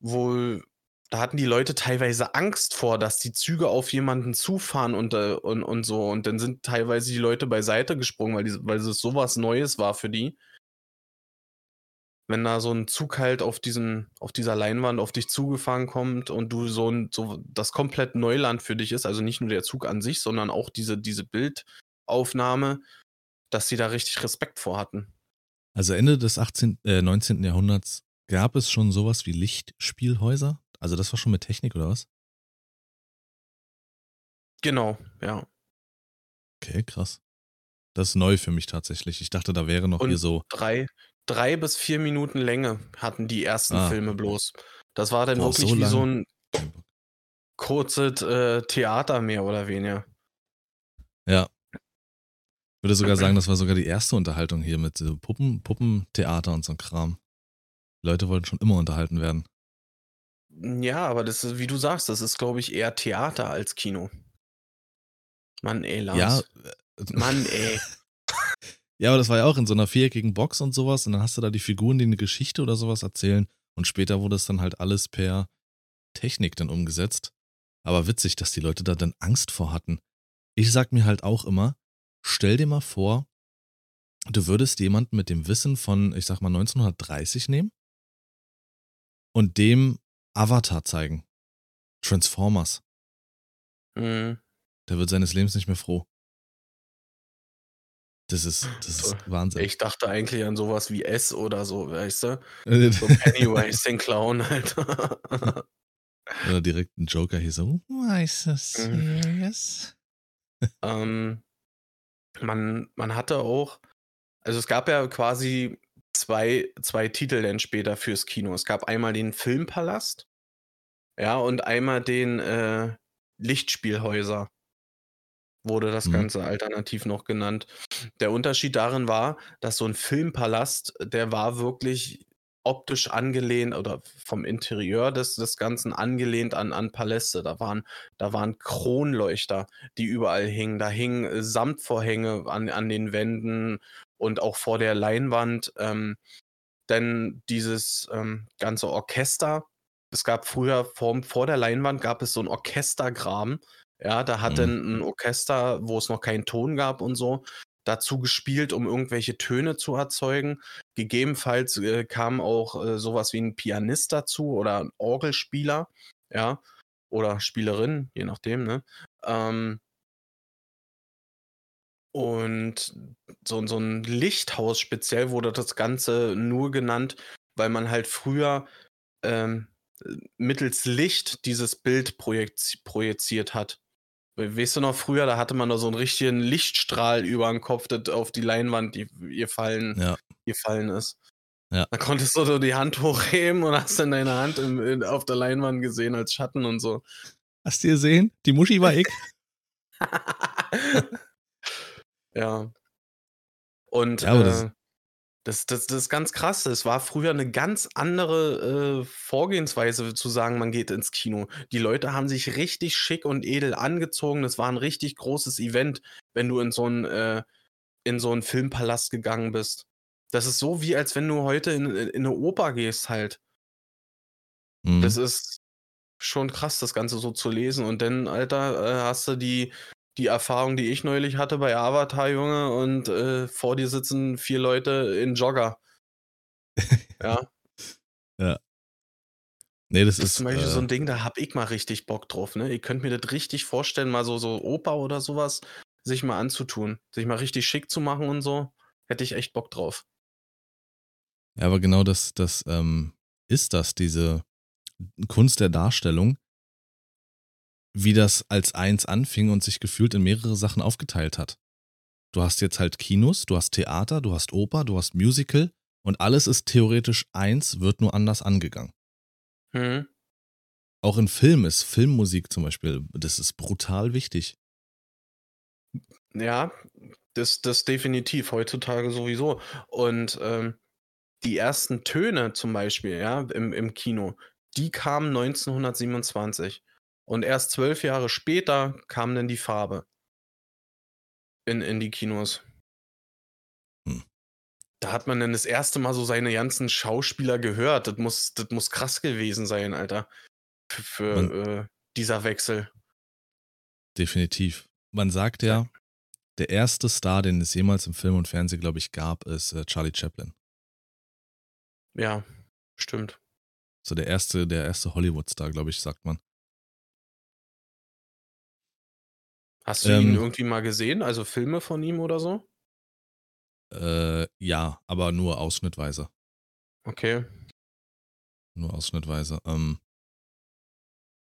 wohl, 0.00 0.62
da 1.10 1.18
hatten 1.18 1.36
die 1.36 1.46
Leute 1.46 1.74
teilweise 1.74 2.34
Angst 2.34 2.74
vor, 2.74 2.98
dass 2.98 3.18
die 3.18 3.32
Züge 3.32 3.68
auf 3.68 3.92
jemanden 3.92 4.34
zufahren 4.34 4.94
und, 4.94 5.14
äh, 5.14 5.32
und, 5.34 5.62
und 5.62 5.84
so. 5.84 6.10
Und 6.10 6.26
dann 6.26 6.38
sind 6.38 6.62
teilweise 6.62 7.10
die 7.12 7.18
Leute 7.18 7.46
beiseite 7.46 7.96
gesprungen, 7.96 8.36
weil, 8.36 8.44
die, 8.44 8.58
weil 8.62 8.78
es 8.78 9.00
sowas 9.00 9.36
Neues 9.36 9.78
war 9.78 9.94
für 9.94 10.10
die 10.10 10.36
wenn 12.30 12.44
da 12.44 12.60
so 12.60 12.72
ein 12.72 12.86
Zug 12.86 13.18
halt 13.18 13.42
auf 13.42 13.58
diesen, 13.58 14.08
auf 14.20 14.30
dieser 14.32 14.54
Leinwand 14.54 15.00
auf 15.00 15.10
dich 15.10 15.28
zugefahren 15.28 15.88
kommt 15.88 16.30
und 16.30 16.50
du 16.52 16.68
so 16.68 16.88
ein, 16.88 17.10
so 17.12 17.42
das 17.44 17.72
komplett 17.72 18.14
Neuland 18.14 18.62
für 18.62 18.76
dich 18.76 18.92
ist, 18.92 19.04
also 19.04 19.20
nicht 19.20 19.40
nur 19.40 19.50
der 19.50 19.64
Zug 19.64 19.84
an 19.84 20.00
sich, 20.00 20.20
sondern 20.20 20.48
auch 20.48 20.70
diese, 20.70 20.96
diese 20.96 21.24
Bildaufnahme, 21.24 22.80
dass 23.50 23.68
sie 23.68 23.76
da 23.76 23.88
richtig 23.88 24.22
Respekt 24.22 24.60
vor 24.60 24.78
hatten. 24.78 25.12
Also 25.74 25.92
Ende 25.92 26.18
des 26.18 26.38
18., 26.38 26.78
äh, 26.84 27.02
19. 27.02 27.42
Jahrhunderts 27.42 28.04
gab 28.28 28.54
es 28.54 28.70
schon 28.70 28.92
sowas 28.92 29.26
wie 29.26 29.32
Lichtspielhäuser? 29.32 30.62
Also 30.78 30.94
das 30.94 31.12
war 31.12 31.18
schon 31.18 31.32
mit 31.32 31.42
Technik 31.42 31.74
oder 31.74 31.88
was? 31.88 32.06
Genau, 34.62 34.98
ja. 35.20 35.48
Okay, 36.62 36.84
krass. 36.84 37.20
Das 37.94 38.10
ist 38.10 38.14
neu 38.14 38.36
für 38.36 38.52
mich 38.52 38.66
tatsächlich. 38.66 39.20
Ich 39.20 39.30
dachte, 39.30 39.52
da 39.52 39.66
wäre 39.66 39.88
noch 39.88 40.00
und 40.00 40.10
hier 40.10 40.18
so. 40.18 40.44
Drei, 40.48 40.86
drei 41.30 41.56
bis 41.56 41.76
vier 41.76 41.98
Minuten 41.98 42.38
Länge 42.38 42.80
hatten 42.96 43.28
die 43.28 43.44
ersten 43.44 43.76
ah. 43.76 43.88
Filme 43.88 44.14
bloß. 44.14 44.52
Das 44.94 45.12
war 45.12 45.26
dann 45.26 45.38
Boah, 45.38 45.46
wirklich 45.46 45.70
so 45.70 45.78
wie 45.78 45.84
so 45.84 46.04
ein 46.04 46.26
kurzes 47.56 48.22
äh, 48.22 48.62
Theater 48.62 49.20
mehr 49.20 49.44
oder 49.44 49.68
weniger. 49.68 50.04
Ja. 51.26 51.48
Ich 51.72 52.82
würde 52.82 52.94
sogar 52.94 53.16
sagen, 53.16 53.36
das 53.36 53.48
war 53.48 53.56
sogar 53.56 53.74
die 53.74 53.86
erste 53.86 54.16
Unterhaltung 54.16 54.62
hier 54.62 54.78
mit 54.78 54.98
so 54.98 55.16
Puppen, 55.16 55.62
Puppentheater 55.62 56.52
und 56.52 56.64
so 56.64 56.72
ein 56.72 56.78
Kram. 56.78 57.18
Die 58.02 58.08
Leute 58.08 58.28
wollten 58.28 58.46
schon 58.46 58.58
immer 58.58 58.76
unterhalten 58.76 59.20
werden. 59.20 59.44
Ja, 60.48 61.06
aber 61.06 61.22
das 61.22 61.44
ist, 61.44 61.58
wie 61.58 61.66
du 61.66 61.76
sagst, 61.76 62.08
das 62.08 62.20
ist, 62.20 62.38
glaube 62.38 62.58
ich, 62.58 62.74
eher 62.74 62.94
Theater 62.94 63.50
als 63.50 63.76
Kino. 63.76 64.10
Mann, 65.62 65.84
ey, 65.84 66.00
Lars. 66.00 66.18
Ja. 66.18 66.70
Äh, 66.70 67.12
Mann, 67.12 67.46
ey. 67.52 67.78
Ja, 69.00 69.10
aber 69.10 69.18
das 69.18 69.30
war 69.30 69.38
ja 69.38 69.46
auch 69.46 69.56
in 69.56 69.66
so 69.66 69.72
einer 69.72 69.86
viereckigen 69.86 70.34
Box 70.34 70.60
und 70.60 70.74
sowas. 70.74 71.06
Und 71.06 71.12
dann 71.12 71.22
hast 71.22 71.34
du 71.36 71.40
da 71.40 71.50
die 71.50 71.58
Figuren, 71.58 71.96
die 71.96 72.04
eine 72.04 72.16
Geschichte 72.16 72.60
oder 72.60 72.76
sowas 72.76 73.02
erzählen. 73.02 73.48
Und 73.74 73.86
später 73.86 74.20
wurde 74.20 74.36
es 74.36 74.44
dann 74.44 74.60
halt 74.60 74.78
alles 74.78 75.08
per 75.08 75.48
Technik 76.14 76.54
dann 76.56 76.68
umgesetzt. 76.68 77.32
Aber 77.82 78.06
witzig, 78.06 78.36
dass 78.36 78.52
die 78.52 78.60
Leute 78.60 78.84
da 78.84 78.94
dann 78.94 79.14
Angst 79.18 79.52
vor 79.52 79.72
hatten. 79.72 80.00
Ich 80.54 80.70
sag 80.70 80.92
mir 80.92 81.06
halt 81.06 81.22
auch 81.22 81.46
immer, 81.46 81.76
stell 82.22 82.58
dir 82.58 82.66
mal 82.66 82.82
vor, 82.82 83.26
du 84.26 84.46
würdest 84.46 84.80
jemanden 84.80 85.16
mit 85.16 85.30
dem 85.30 85.48
Wissen 85.48 85.78
von, 85.78 86.14
ich 86.14 86.26
sag 86.26 86.42
mal, 86.42 86.48
1930 86.48 87.48
nehmen 87.48 87.72
und 89.34 89.56
dem 89.56 89.98
Avatar 90.34 90.84
zeigen. 90.84 91.24
Transformers. 92.04 92.82
Mhm. 93.96 94.38
Der 94.90 94.98
wird 94.98 95.08
seines 95.08 95.32
Lebens 95.32 95.54
nicht 95.54 95.68
mehr 95.68 95.76
froh. 95.76 96.06
Das 98.30 98.44
ist, 98.44 98.68
das 98.78 98.88
ist 98.88 99.16
Wahnsinn. 99.26 99.62
Ich 99.64 99.76
dachte 99.76 100.08
eigentlich 100.08 100.44
an 100.44 100.54
sowas 100.54 100.92
wie 100.92 101.02
S 101.02 101.32
oder 101.32 101.64
so, 101.64 101.90
weißt 101.90 102.22
du? 102.22 102.40
so 102.92 103.06
Pennywise, 103.08 103.82
den 103.84 103.98
Clown 103.98 104.48
halt. 104.48 104.76
oder 106.48 106.60
direkt 106.60 106.96
ein 106.96 107.06
Joker 107.06 107.38
hier 107.38 107.50
so, 107.50 107.80
why 107.88 108.24
so 108.26 108.52
mhm. 108.52 108.56
serious? 109.22 109.96
ähm, 110.82 111.42
man, 112.40 112.88
man 112.94 113.16
hatte 113.16 113.38
auch, 113.38 113.80
also 114.42 114.60
es 114.60 114.68
gab 114.68 114.88
ja 114.88 115.08
quasi 115.08 115.80
zwei, 116.12 116.72
zwei 116.82 117.08
Titel 117.08 117.42
dann 117.42 117.58
später 117.58 117.96
fürs 117.96 118.26
Kino. 118.26 118.54
Es 118.54 118.64
gab 118.64 118.84
einmal 118.84 119.12
den 119.12 119.32
Filmpalast, 119.32 120.28
ja, 121.18 121.36
und 121.36 121.64
einmal 121.64 122.00
den 122.00 122.38
äh, 122.38 122.96
Lichtspielhäuser 123.38 124.48
wurde 125.62 125.90
das 125.90 126.06
mhm. 126.06 126.12
Ganze 126.12 126.44
alternativ 126.44 127.06
noch 127.06 127.24
genannt. 127.24 127.66
Der 128.20 128.32
Unterschied 128.32 128.76
darin 128.76 129.08
war, 129.08 129.38
dass 129.60 129.76
so 129.76 129.86
ein 129.86 129.94
Filmpalast, 129.94 130.94
der 131.00 131.32
war 131.32 131.58
wirklich 131.58 132.26
optisch 132.62 133.10
angelehnt 133.10 133.74
oder 133.74 134.02
vom 134.24 134.44
Interieur 134.44 135.12
des, 135.12 135.34
des 135.34 135.56
Ganzen 135.56 135.92
angelehnt 135.92 136.54
an, 136.54 136.72
an 136.72 136.92
Paläste. 136.92 137.42
Da 137.42 137.58
waren, 137.58 137.86
da 138.18 138.32
waren 138.32 138.58
Kronleuchter, 138.58 139.66
die 139.96 140.04
überall 140.04 140.46
hingen. 140.46 140.78
Da 140.78 140.88
hingen 140.88 141.42
Samtvorhänge 141.42 142.44
an, 142.46 142.68
an 142.68 142.88
den 142.88 143.12
Wänden 143.12 143.78
und 144.18 144.42
auch 144.42 144.56
vor 144.56 144.78
der 144.78 144.94
Leinwand. 144.94 145.72
Ähm, 145.78 146.16
denn 146.88 147.42
dieses 147.48 148.08
ähm, 148.12 148.46
ganze 148.58 148.88
Orchester, 148.88 149.64
es 150.12 150.24
gab 150.24 150.46
früher 150.46 150.84
vor, 150.84 151.22
vor 151.22 151.46
der 151.46 151.56
Leinwand 151.56 152.00
gab 152.02 152.20
es 152.20 152.32
so 152.32 152.40
ein 152.40 152.48
Orchestergraben 152.48 153.60
ja, 154.02 154.24
da 154.24 154.40
hat 154.40 154.52
mhm. 154.52 154.56
dann 154.56 154.96
ein 154.96 155.02
Orchester, 155.02 155.80
wo 155.82 155.98
es 155.98 156.08
noch 156.08 156.20
keinen 156.20 156.44
Ton 156.44 156.76
gab 156.76 157.00
und 157.00 157.14
so, 157.14 157.44
dazu 157.84 158.18
gespielt, 158.18 158.72
um 158.72 158.86
irgendwelche 158.86 159.38
Töne 159.38 159.76
zu 159.76 159.94
erzeugen. 159.96 160.60
Gegebenenfalls 160.94 161.76
äh, 161.78 162.04
kam 162.04 162.40
auch 162.40 162.84
äh, 162.84 162.98
sowas 162.98 163.32
wie 163.32 163.40
ein 163.40 163.56
Pianist 163.56 164.12
dazu 164.12 164.52
oder 164.52 164.80
ein 164.80 164.90
Orgelspieler, 164.98 165.88
ja, 166.30 166.62
oder 167.10 167.40
Spielerin, 167.40 168.10
je 168.14 168.24
nachdem, 168.24 168.64
ne? 168.64 168.84
Ähm, 169.24 169.80
und 172.12 172.94
so, 173.46 173.64
so 173.66 173.78
ein 173.78 174.02
Lichthaus 174.02 174.80
speziell 174.80 175.30
wurde 175.30 175.52
das 175.52 175.76
Ganze 175.76 176.34
nur 176.36 176.72
genannt, 176.72 177.16
weil 177.56 177.68
man 177.68 177.90
halt 177.90 178.08
früher 178.08 178.66
ähm, 179.22 179.68
mittels 180.36 180.86
Licht 180.86 181.44
dieses 181.44 181.76
Bild 181.76 182.18
projiziert 182.18 183.54
hat. 183.54 183.80
Weißt 184.40 184.76
du 184.76 184.80
noch, 184.80 184.94
früher, 184.94 185.26
da 185.26 185.36
hatte 185.36 185.54
man 185.54 185.68
da 185.68 185.78
so 185.78 185.86
einen 185.86 185.96
richtigen 185.96 186.40
Lichtstrahl 186.40 187.24
über 187.24 187.50
den 187.50 187.60
Kopf, 187.60 187.88
das 187.88 188.08
auf 188.08 188.32
die 188.32 188.40
Leinwand, 188.40 188.94
die 188.94 189.06
ihr 189.30 189.48
fallen, 189.48 190.00
ja. 190.00 190.16
gefallen 190.46 190.88
ist. 190.88 191.18
Ja. 191.72 191.86
Da 191.90 191.98
konntest 191.98 192.36
du 192.36 192.44
so 192.44 192.58
die 192.58 192.74
Hand 192.74 193.00
hochheben 193.00 193.62
und 193.62 193.74
hast 193.74 193.98
dann 193.98 194.10
deine 194.10 194.32
Hand 194.32 194.58
in, 194.58 194.78
in, 194.78 195.04
auf 195.04 195.24
der 195.24 195.36
Leinwand 195.36 195.82
gesehen 195.82 196.14
als 196.14 196.32
Schatten 196.32 196.64
und 196.64 196.80
so. 196.80 197.02
Hast 197.64 197.84
du 197.84 197.88
gesehen? 197.88 198.32
Die 198.46 198.52
Muschi 198.52 198.80
war 198.80 198.94
ich. 198.94 199.06
ja. 202.34 202.72
Und 203.86 204.22
ja, 204.22 204.40
äh, 204.40 204.44
das, 204.44 204.66
das, 205.50 205.66
das 205.66 205.86
ist 205.86 206.08
ganz 206.08 206.32
krass. 206.32 206.64
Es 206.66 206.84
war 206.84 207.00
früher 207.00 207.30
eine 207.30 207.50
ganz 207.50 207.88
andere 207.94 209.00
äh, 209.00 209.04
Vorgehensweise 209.04 210.14
zu 210.14 210.28
sagen, 210.28 210.58
man 210.58 210.70
geht 210.70 210.92
ins 210.92 211.10
Kino. 211.10 211.48
Die 211.72 211.78
Leute 211.78 212.12
haben 212.12 212.28
sich 212.28 212.56
richtig 212.56 212.96
schick 212.96 213.24
und 213.24 213.44
edel 213.44 213.74
angezogen. 213.74 214.42
Das 214.42 214.58
war 214.58 214.68
ein 214.68 214.76
richtig 214.76 215.16
großes 215.16 215.58
Event, 215.58 216.02
wenn 216.34 216.48
du 216.48 216.60
in 216.60 216.70
so 216.70 216.84
einen, 216.84 217.04
äh, 217.04 217.42
in 218.04 218.20
so 218.20 218.30
einen 218.30 218.42
Filmpalast 218.42 219.10
gegangen 219.10 219.50
bist. 219.50 219.86
Das 220.30 220.46
ist 220.46 220.60
so 220.60 220.82
wie, 220.82 220.94
als 220.94 221.16
wenn 221.16 221.26
du 221.26 221.42
heute 221.42 221.72
in, 221.72 221.86
in 221.86 222.26
eine 222.26 222.30
Oper 222.30 222.72
gehst 222.72 223.08
halt. 223.08 223.40
Mhm. 224.84 225.02
Das 225.02 225.16
ist 225.16 225.60
schon 226.18 226.52
krass, 226.52 226.78
das 226.78 226.94
Ganze 226.94 227.18
so 227.18 227.32
zu 227.32 227.50
lesen. 227.50 227.84
Und 227.84 228.02
dann, 228.02 228.28
Alter, 228.28 228.86
äh, 228.86 229.00
hast 229.02 229.26
du 229.26 229.34
die 229.34 229.72
die 230.20 230.26
Erfahrung, 230.26 230.76
die 230.76 230.90
ich 230.90 231.02
neulich 231.02 231.36
hatte 231.36 231.56
bei 231.56 231.74
Avatar, 231.74 232.28
Junge, 232.28 232.70
und 232.70 233.08
äh, 233.08 233.48
vor 233.48 233.74
dir 233.74 233.88
sitzen 233.88 234.36
vier 234.36 234.58
Leute 234.58 235.18
in 235.22 235.34
Jogger. 235.34 235.78
ja. 237.22 237.40
Ja. 238.38 238.58
Nee, 239.88 240.04
das, 240.04 240.16
Das 240.16 240.26
ist. 240.26 240.34
zum 240.36 240.44
Beispiel 240.44 240.64
äh, 240.64 240.70
so 240.70 240.78
ein 240.78 240.88
Ding, 240.88 241.06
da 241.06 241.24
hab 241.24 241.38
ich 241.38 241.54
mal 241.54 241.64
richtig 241.64 242.04
Bock 242.04 242.28
drauf, 242.28 242.54
ne? 242.54 242.70
Ihr 242.70 242.80
könnt 242.80 243.02
mir 243.02 243.16
das 243.16 243.32
richtig 243.32 243.64
vorstellen, 243.64 244.10
mal 244.10 244.24
so, 244.24 244.36
so 244.36 244.62
Oper 244.62 244.96
oder 244.96 245.22
sowas 245.22 245.62
sich 246.04 246.22
mal 246.22 246.38
anzutun. 246.38 246.98
Sich 247.14 247.24
mal 247.24 247.36
richtig 247.36 247.66
schick 247.66 247.90
zu 247.90 248.00
machen 248.00 248.28
und 248.28 248.42
so. 248.42 248.72
Hätte 249.08 249.24
ich 249.24 249.32
echt 249.32 249.54
Bock 249.54 249.70
drauf. 249.70 250.04
Ja, 251.58 251.66
aber 251.66 251.80
genau 251.80 252.04
das, 252.04 252.34
das 252.34 252.62
ähm, 252.66 253.14
ist 253.48 253.72
das, 253.72 253.94
diese 253.94 254.44
Kunst 255.28 255.60
der 255.60 255.70
Darstellung, 255.70 256.36
wie 257.92 258.12
das 258.12 258.44
als 258.48 258.74
eins 258.74 259.06
anfing 259.06 259.50
und 259.50 259.64
sich 259.64 259.80
gefühlt 259.80 260.14
in 260.14 260.22
mehrere 260.22 260.56
Sachen 260.56 260.82
aufgeteilt 260.82 261.38
hat. 261.38 261.58
Du 262.32 262.42
hast 262.42 262.60
jetzt 262.60 262.78
halt 262.78 262.98
Kinos, 262.98 263.44
du 263.46 263.56
hast 263.56 263.70
Theater, 263.70 264.20
du 264.20 264.32
hast 264.32 264.52
Oper, 264.52 264.84
du 264.84 264.96
hast 264.96 265.14
Musical 265.14 265.72
und 266.04 266.20
alles 266.20 266.46
ist 266.46 266.66
theoretisch 266.66 267.26
eins, 267.32 267.80
wird 267.80 268.00
nur 268.00 268.14
anders 268.14 268.42
angegangen. 268.42 268.92
Hm. 269.72 270.06
Auch 271.02 271.18
in 271.18 271.28
Film 271.28 271.64
ist 271.64 271.82
Filmmusik 271.82 272.52
zum 272.52 272.62
Beispiel, 272.62 273.04
das 273.12 273.38
ist 273.38 273.54
brutal 273.54 274.12
wichtig. 274.12 274.56
Ja, 276.34 276.70
das, 277.34 277.60
das 277.60 277.84
definitiv, 277.84 278.52
heutzutage 278.52 279.10
sowieso. 279.10 279.60
Und 279.88 280.38
ähm, 280.42 280.78
die 281.42 281.56
ersten 281.56 282.04
Töne 282.04 282.52
zum 282.52 282.72
Beispiel, 282.72 283.18
ja, 283.18 283.40
im, 283.40 283.72
im 283.72 283.94
Kino, 283.94 284.36
die 284.76 284.90
kamen 284.90 285.28
1927. 285.28 286.84
Und 287.28 287.44
erst 287.44 287.70
zwölf 287.70 288.02
Jahre 288.02 288.28
später 288.28 289.00
kam 289.08 289.34
dann 289.34 289.48
die 289.48 289.56
Farbe 289.56 290.06
in, 291.66 291.80
in 291.80 292.00
die 292.00 292.10
Kinos. 292.10 292.62
Hm. 294.08 294.24
Da 295.00 295.12
hat 295.12 295.26
man 295.26 295.40
dann 295.40 295.52
das 295.52 295.66
erste 295.66 295.98
Mal 295.98 296.14
so 296.14 296.24
seine 296.24 296.52
ganzen 296.52 296.88
Schauspieler 296.88 297.58
gehört. 297.58 298.06
Das 298.06 298.16
muss, 298.18 298.54
das 298.54 298.70
muss 298.70 298.90
krass 298.90 299.22
gewesen 299.22 299.66
sein, 299.66 299.94
Alter. 299.94 300.28
Für, 300.90 301.02
für 301.02 301.78
äh, 301.80 301.86
dieser 302.16 302.42
Wechsel. 302.44 302.90
Definitiv. 304.18 304.88
Man 305.12 305.30
sagt 305.30 305.62
ja, 305.62 305.88
der 306.58 306.68
erste 306.68 307.08
Star, 307.08 307.42
den 307.42 307.60
es 307.60 307.74
jemals 307.74 308.06
im 308.06 308.14
Film 308.14 308.36
und 308.36 308.48
Fernsehen, 308.48 308.80
glaube 308.80 308.98
ich, 308.98 309.12
gab, 309.12 309.46
ist 309.46 309.72
äh, 309.72 309.84
Charlie 309.86 310.12
Chaplin. 310.14 310.52
Ja, 312.14 312.44
stimmt. 312.96 313.40
So 314.06 314.14
der 314.14 314.26
erste, 314.26 314.66
der 314.66 314.84
erste 314.84 315.14
Hollywood-Star, 315.14 315.70
glaube 315.70 315.90
ich, 315.90 316.00
sagt 316.00 316.24
man. 316.24 316.38
Hast 319.90 320.04
du 320.04 320.10
Ähm. 320.10 320.22
ihn 320.28 320.34
irgendwie 320.36 320.62
mal 320.62 320.82
gesehen? 320.82 321.20
Also 321.20 321.44
Filme 321.44 321.80
von 321.80 322.00
ihm 322.04 322.20
oder 322.20 322.38
so? 322.38 322.64
Äh, 323.92 324.46
ja, 324.62 325.00
aber 325.08 325.32
nur 325.32 325.58
ausschnittweise. 325.58 326.30
Okay. 327.04 327.44
Nur 328.78 328.94
ausschnittweise. 328.94 329.58
Ähm, 329.64 329.98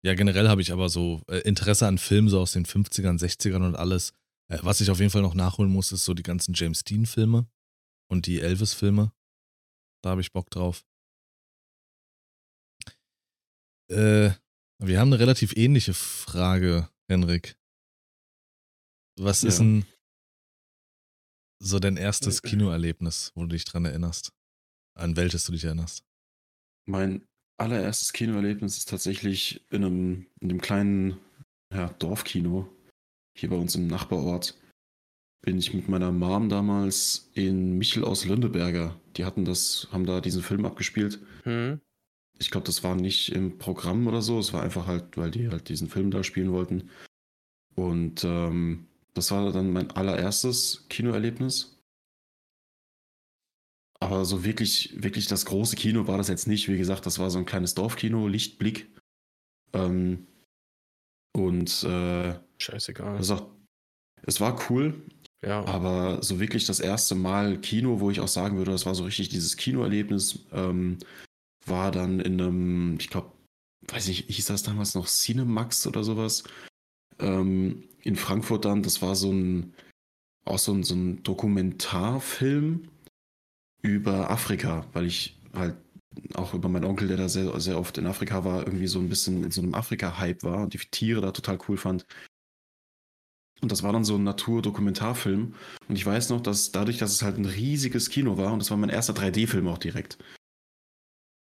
ja, 0.06 0.16
generell 0.16 0.48
habe 0.48 0.62
ich 0.62 0.72
aber 0.72 0.88
so 0.88 1.22
äh, 1.28 1.40
Interesse 1.40 1.88
an 1.88 1.98
Filmen 1.98 2.30
so 2.30 2.40
aus 2.40 2.54
den 2.54 2.66
50ern, 2.66 3.20
60ern 3.20 3.66
und 3.68 3.76
alles. 3.76 4.14
Äh, 4.50 4.60
was 4.62 4.80
ich 4.80 4.90
auf 4.92 5.00
jeden 5.00 5.12
Fall 5.12 5.24
noch 5.24 5.34
nachholen 5.34 5.70
muss, 5.70 5.92
ist 5.92 6.06
so 6.06 6.14
die 6.14 6.24
ganzen 6.24 6.54
James 6.54 6.86
Dean-Filme 6.86 7.50
und 8.10 8.28
die 8.28 8.40
Elvis-Filme. 8.40 9.12
Da 10.04 10.12
habe 10.12 10.22
ich 10.22 10.32
Bock 10.32 10.50
drauf. 10.52 10.86
Äh, 13.90 14.32
wir 14.80 15.00
haben 15.02 15.10
eine 15.12 15.20
relativ 15.20 15.58
ähnliche 15.58 15.94
Frage, 15.94 16.90
Henrik. 17.10 17.58
Was 19.18 19.44
ist 19.44 19.60
Ja. 19.60 19.66
denn 19.66 19.86
so 21.60 21.80
dein 21.80 21.98
erstes 21.98 22.42
Kinoerlebnis, 22.42 23.32
wo 23.36 23.42
du 23.42 23.50
dich 23.50 23.66
dran 23.66 23.86
erinnerst? 23.86 24.32
An 24.96 25.16
welches 25.16 25.46
du 25.46 25.52
dich 25.52 25.64
erinnerst? 25.64 26.04
Mein 26.86 27.28
allererstes 27.58 28.14
Kinoerlebnis 28.14 28.78
ist 28.78 28.90
tatsächlich 28.90 29.66
in 29.70 29.84
einem, 29.86 30.26
in 30.40 30.50
einem 30.50 30.62
kleinen 30.62 31.18
ja, 31.74 31.90
Dorfkino 32.00 32.68
hier 33.38 33.50
bei 33.50 33.56
uns 33.56 33.76
im 33.76 33.88
Nachbarort. 33.88 34.58
Bin 35.44 35.58
ich 35.58 35.74
mit 35.74 35.88
meiner 35.88 36.12
Mom 36.12 36.50
damals 36.50 37.30
in 37.34 37.78
Michel 37.78 38.04
aus 38.04 38.26
Lönneberger. 38.26 39.00
Die 39.18 39.26
hatten 39.26 39.46
das, 39.46 39.88
haben 39.92 40.06
da 40.06 40.22
diesen 40.22 40.44
Film 40.44 40.66
abgespielt. 40.66 41.20
Hm. 41.44 41.80
Ich 42.40 42.50
glaube, 42.52 42.66
das 42.66 42.84
war 42.84 42.96
nicht 42.96 43.32
im 43.32 43.58
Programm 43.58 44.08
oder 44.08 44.22
so. 44.22 44.40
Es 44.40 44.54
war 44.54 44.64
einfach 44.64 44.88
halt, 44.88 45.16
weil 45.18 45.32
die 45.32 45.50
halt 45.50 45.70
diesen 45.70 45.90
Film 45.90 46.12
da 46.12 46.24
spielen 46.24 46.52
wollten. 46.52 46.90
Und 47.76 48.24
ähm, 48.24 48.88
das 49.14 49.32
war 49.32 49.52
dann 49.52 49.72
mein 49.72 49.92
allererstes 49.92 50.86
Kinoerlebnis. 50.90 51.78
Aber 54.00 54.26
so 54.26 54.44
wirklich, 54.44 55.02
wirklich 55.02 55.28
das 55.28 55.46
große 55.46 55.76
Kino 55.76 56.08
war 56.08 56.18
das 56.18 56.28
jetzt 56.28 56.48
nicht. 56.48 56.68
Wie 56.68 56.78
gesagt, 56.78 57.06
das 57.06 57.20
war 57.20 57.30
so 57.30 57.38
ein 57.38 57.46
kleines 57.46 57.76
Dorfkino, 57.76 58.28
Lichtblick. 58.28 58.90
Ähm, 59.74 60.28
und 61.34 61.84
äh, 61.84 62.40
Scheißegal. 62.58 63.18
auch, 63.32 63.52
es 64.24 64.42
war 64.42 64.70
cool, 64.70 65.02
ja. 65.44 65.64
aber 65.66 66.22
so 66.24 66.40
wirklich 66.40 66.66
das 66.66 66.80
erste 66.80 67.16
Mal 67.16 67.60
Kino, 67.60 68.00
wo 68.00 68.12
ich 68.12 68.20
auch 68.20 68.28
sagen 68.28 68.58
würde, 68.58 68.72
das 68.72 68.86
war 68.86 68.96
so 68.96 69.04
richtig 69.04 69.30
dieses 69.30 69.56
Kinoerlebnis, 69.56 70.46
ähm, 70.52 70.98
war 71.66 71.92
dann 71.92 72.20
in 72.20 72.42
einem, 72.42 72.98
ich 73.00 73.10
glaube, 73.10 73.32
weiß 73.88 74.08
ich, 74.10 74.26
hieß 74.28 74.48
das 74.48 74.64
damals 74.64 74.96
noch 74.96 75.08
Cinemax 75.08 75.88
oder 75.88 76.04
sowas, 76.04 76.44
ähm, 77.20 77.84
in 78.04 78.16
Frankfurt 78.16 78.66
dann. 78.66 78.84
Das 78.84 79.02
war 79.02 79.16
so 79.16 79.32
ein, 79.32 79.74
auch 80.46 80.60
so 80.60 80.74
ein, 80.74 80.84
so 80.84 80.96
ein 80.96 81.24
Dokumentarfilm 81.24 82.90
über 83.82 84.30
Afrika, 84.30 84.86
weil 84.94 85.06
ich 85.06 85.40
halt 85.54 85.76
auch 86.34 86.54
über 86.54 86.70
meinen 86.70 86.86
Onkel, 86.86 87.08
der 87.08 87.18
da 87.18 87.30
sehr, 87.30 87.60
sehr 87.60 87.80
oft 87.80 87.98
in 87.98 88.06
Afrika 88.06 88.44
war, 88.44 88.66
irgendwie 88.66 88.88
so 88.88 89.00
ein 89.00 89.10
bisschen 89.10 89.44
in 89.44 89.52
so 89.52 89.62
einem 89.62 89.74
Afrika-Hype 89.74 90.44
war 90.44 90.64
und 90.64 90.74
die 90.74 90.78
Tiere 90.78 91.22
da 91.22 91.32
total 91.32 91.58
cool 91.68 91.78
fand. 91.78 92.06
Und 93.62 93.72
das 93.72 93.84
war 93.84 93.94
dann 93.94 94.04
so 94.04 94.16
ein 94.16 94.24
Naturdokumentarfilm. 94.24 95.54
Und 95.88 95.96
ich 95.96 96.06
weiß 96.06 96.30
noch, 96.30 96.42
dass 96.42 96.72
dadurch, 96.72 96.98
dass 96.98 97.12
es 97.12 97.22
halt 97.22 97.38
ein 97.38 97.46
riesiges 97.46 98.10
Kino 98.10 98.38
war, 98.38 98.52
und 98.52 98.60
das 98.60 98.72
war 98.72 98.78
mein 98.78 98.90
erster 98.90 99.14
3D-Film 99.14 99.68
auch 99.68 99.78
direkt. 99.78 100.18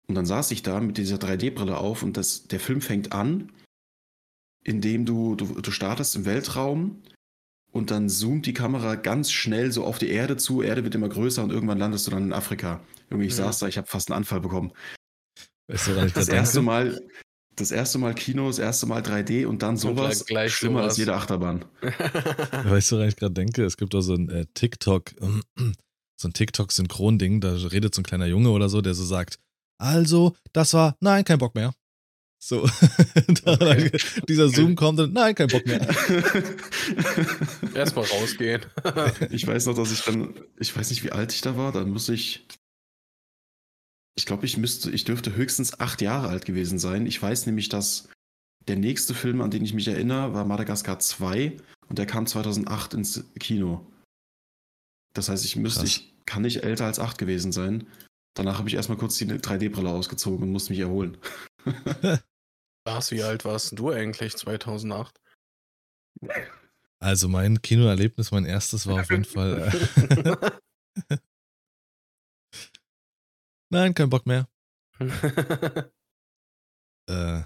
Und 0.08 0.16
dann 0.16 0.26
saß 0.26 0.52
ich 0.52 0.64
da 0.64 0.80
mit 0.80 0.98
dieser 0.98 1.18
3D-Brille 1.18 1.78
auf 1.78 2.04
und 2.04 2.16
das, 2.16 2.48
der 2.48 2.60
Film 2.60 2.82
fängt 2.82 3.12
an, 3.12 3.52
indem 4.66 5.06
du, 5.06 5.36
du, 5.36 5.62
du 5.62 5.72
startest 5.72 6.16
im 6.18 6.26
Weltraum 6.26 7.02
und 7.72 7.92
dann 7.92 8.10
zoomt 8.10 8.46
die 8.46 8.54
Kamera 8.54 8.96
ganz 8.96 9.32
schnell 9.32 9.72
so 9.72 9.86
auf 9.86 9.98
die 10.00 10.10
Erde 10.10 10.36
zu. 10.38 10.62
Erde 10.62 10.84
wird 10.84 10.96
immer 10.96 11.08
größer 11.10 11.44
und 11.44 11.52
irgendwann 11.52 11.78
landest 11.78 12.08
du 12.08 12.12
dann 12.12 12.24
in 12.24 12.34
Afrika. 12.34 12.82
Irgendwie, 13.10 13.28
ich 13.28 13.38
Ja. 13.38 13.46
saß 13.46 13.60
da, 13.60 13.68
ich 13.68 13.78
habe 13.78 13.88
fast 13.88 14.10
einen 14.12 14.18
Anfall 14.18 14.42
bekommen. 14.42 14.72
Weißt 15.68 15.88
du, 15.88 15.94
Das 15.96 16.14
grad 16.14 16.30
erste? 16.30 16.62
Mal, 16.62 17.02
das 17.56 17.72
erste 17.72 17.98
Mal 18.00 18.14
Kino, 18.16 18.48
das 18.48 18.60
erste 18.60 18.86
Mal 18.86 19.02
3D 19.02 19.46
und 19.46 19.62
dann 19.62 19.78
sowas 19.78 20.26
gleich- 20.26 20.50
gleich 20.50 20.54
schlimmer 20.56 20.80
als 20.82 20.96
sowas. 20.96 20.98
jede 20.98 21.14
Achterbahn. 21.16 21.64
Weißt 22.64 22.92
du, 22.92 22.96
woran 22.98 23.08
ich 23.10 23.16
gerade 23.16 23.34
denke? 23.34 23.64
Es 23.64 23.78
gibt 23.78 23.96
auch 23.96 24.02
so 24.02 24.14
ein 24.14 24.30
äh, 24.30 24.46
TikTok, 24.54 25.12
so 26.20 26.28
ein 26.28 26.34
TikTok-Synchron-Ding, 26.34 27.40
da 27.42 27.54
redet 27.56 27.94
so 27.96 28.02
ein 28.02 28.06
kleiner 28.06 28.26
Junge 28.26 28.50
oder 28.50 28.68
so, 28.70 28.82
der 28.82 28.94
so 28.94 29.04
sagt, 29.06 29.40
also, 29.78 30.36
das 30.54 30.74
war, 30.74 30.96
nein, 31.02 31.24
kein 31.26 31.38
Bock 31.40 31.54
mehr. 31.56 31.74
So, 32.46 32.62
Okay. 33.46 33.98
dieser 34.30 34.50
Zoom 34.50 34.76
kommt 34.76 35.00
und, 35.00 35.14
nein, 35.14 35.34
kein 35.34 35.48
Bock 35.48 35.66
mehr. 35.66 35.82
Erstmal 37.74 38.06
rausgehen. 38.06 38.62
ich 39.32 39.48
weiß 39.48 39.66
noch, 39.66 39.74
dass 39.74 39.92
ich 39.92 40.02
dann, 40.04 40.36
ich 40.60 40.78
weiß 40.78 40.92
nicht, 40.92 41.04
wie 41.04 41.12
alt 41.12 41.34
ich 41.34 41.42
da 41.42 41.58
war, 41.58 41.72
dann 41.72 41.90
muss 41.90 42.08
ich, 42.08 42.46
ich 44.16 44.28
glaube, 44.28 44.46
ich 44.46 44.58
müsste, 44.58 44.92
ich 44.92 45.06
dürfte 45.06 45.36
höchstens 45.36 45.80
acht 45.80 46.04
Jahre 46.04 46.28
alt 46.28 46.46
gewesen 46.46 46.78
sein. 46.78 47.08
Ich 47.08 47.20
weiß 47.20 47.48
nämlich, 47.48 47.70
dass 47.70 48.10
der 48.68 48.76
nächste 48.76 49.16
Film, 49.16 49.42
an 49.42 49.50
den 49.50 49.66
ich 49.66 49.74
mich 49.74 49.88
erinnere, 49.88 50.36
war 50.36 50.46
Madagaskar 50.46 51.00
2 51.00 51.58
und 51.88 51.98
der 51.98 52.06
kam 52.06 52.28
2008 52.28 52.94
ins 52.94 53.24
Kino. 53.40 53.92
Das 55.16 55.30
heißt, 55.30 55.46
ich 55.46 55.56
müsste, 55.56 55.80
Krass. 55.80 55.90
ich 55.90 56.14
kann 56.28 56.44
nicht 56.44 56.64
älter 56.64 56.86
als 56.86 57.00
acht 57.00 57.18
gewesen 57.18 57.52
sein. 57.52 57.88
Danach 58.36 58.60
habe 58.60 58.70
ich 58.70 58.76
erstmal 58.76 59.00
kurz 59.00 59.18
die 59.18 59.26
3D-Brille 59.26 59.90
ausgezogen 59.90 60.44
und 60.44 60.52
musste 60.52 60.74
mich 60.74 60.82
erholen. 60.82 61.18
Was, 62.86 63.12
wie 63.12 63.24
alt 63.24 63.46
warst 63.46 63.78
du 63.78 63.90
eigentlich 63.92 64.38
2008? 64.38 65.20
Also 67.00 67.28
mein 67.28 67.62
Kinoerlebnis, 67.62 68.32
mein 68.32 68.46
erstes 68.46 68.86
war 68.88 69.02
auf 69.02 69.10
jeden 69.10 69.26
Fall, 69.26 69.72
äh, 71.10 71.18
nein, 73.70 73.94
kein 73.94 74.10
Bock 74.10 74.26
mehr. 74.26 74.48
Äh, 77.08 77.44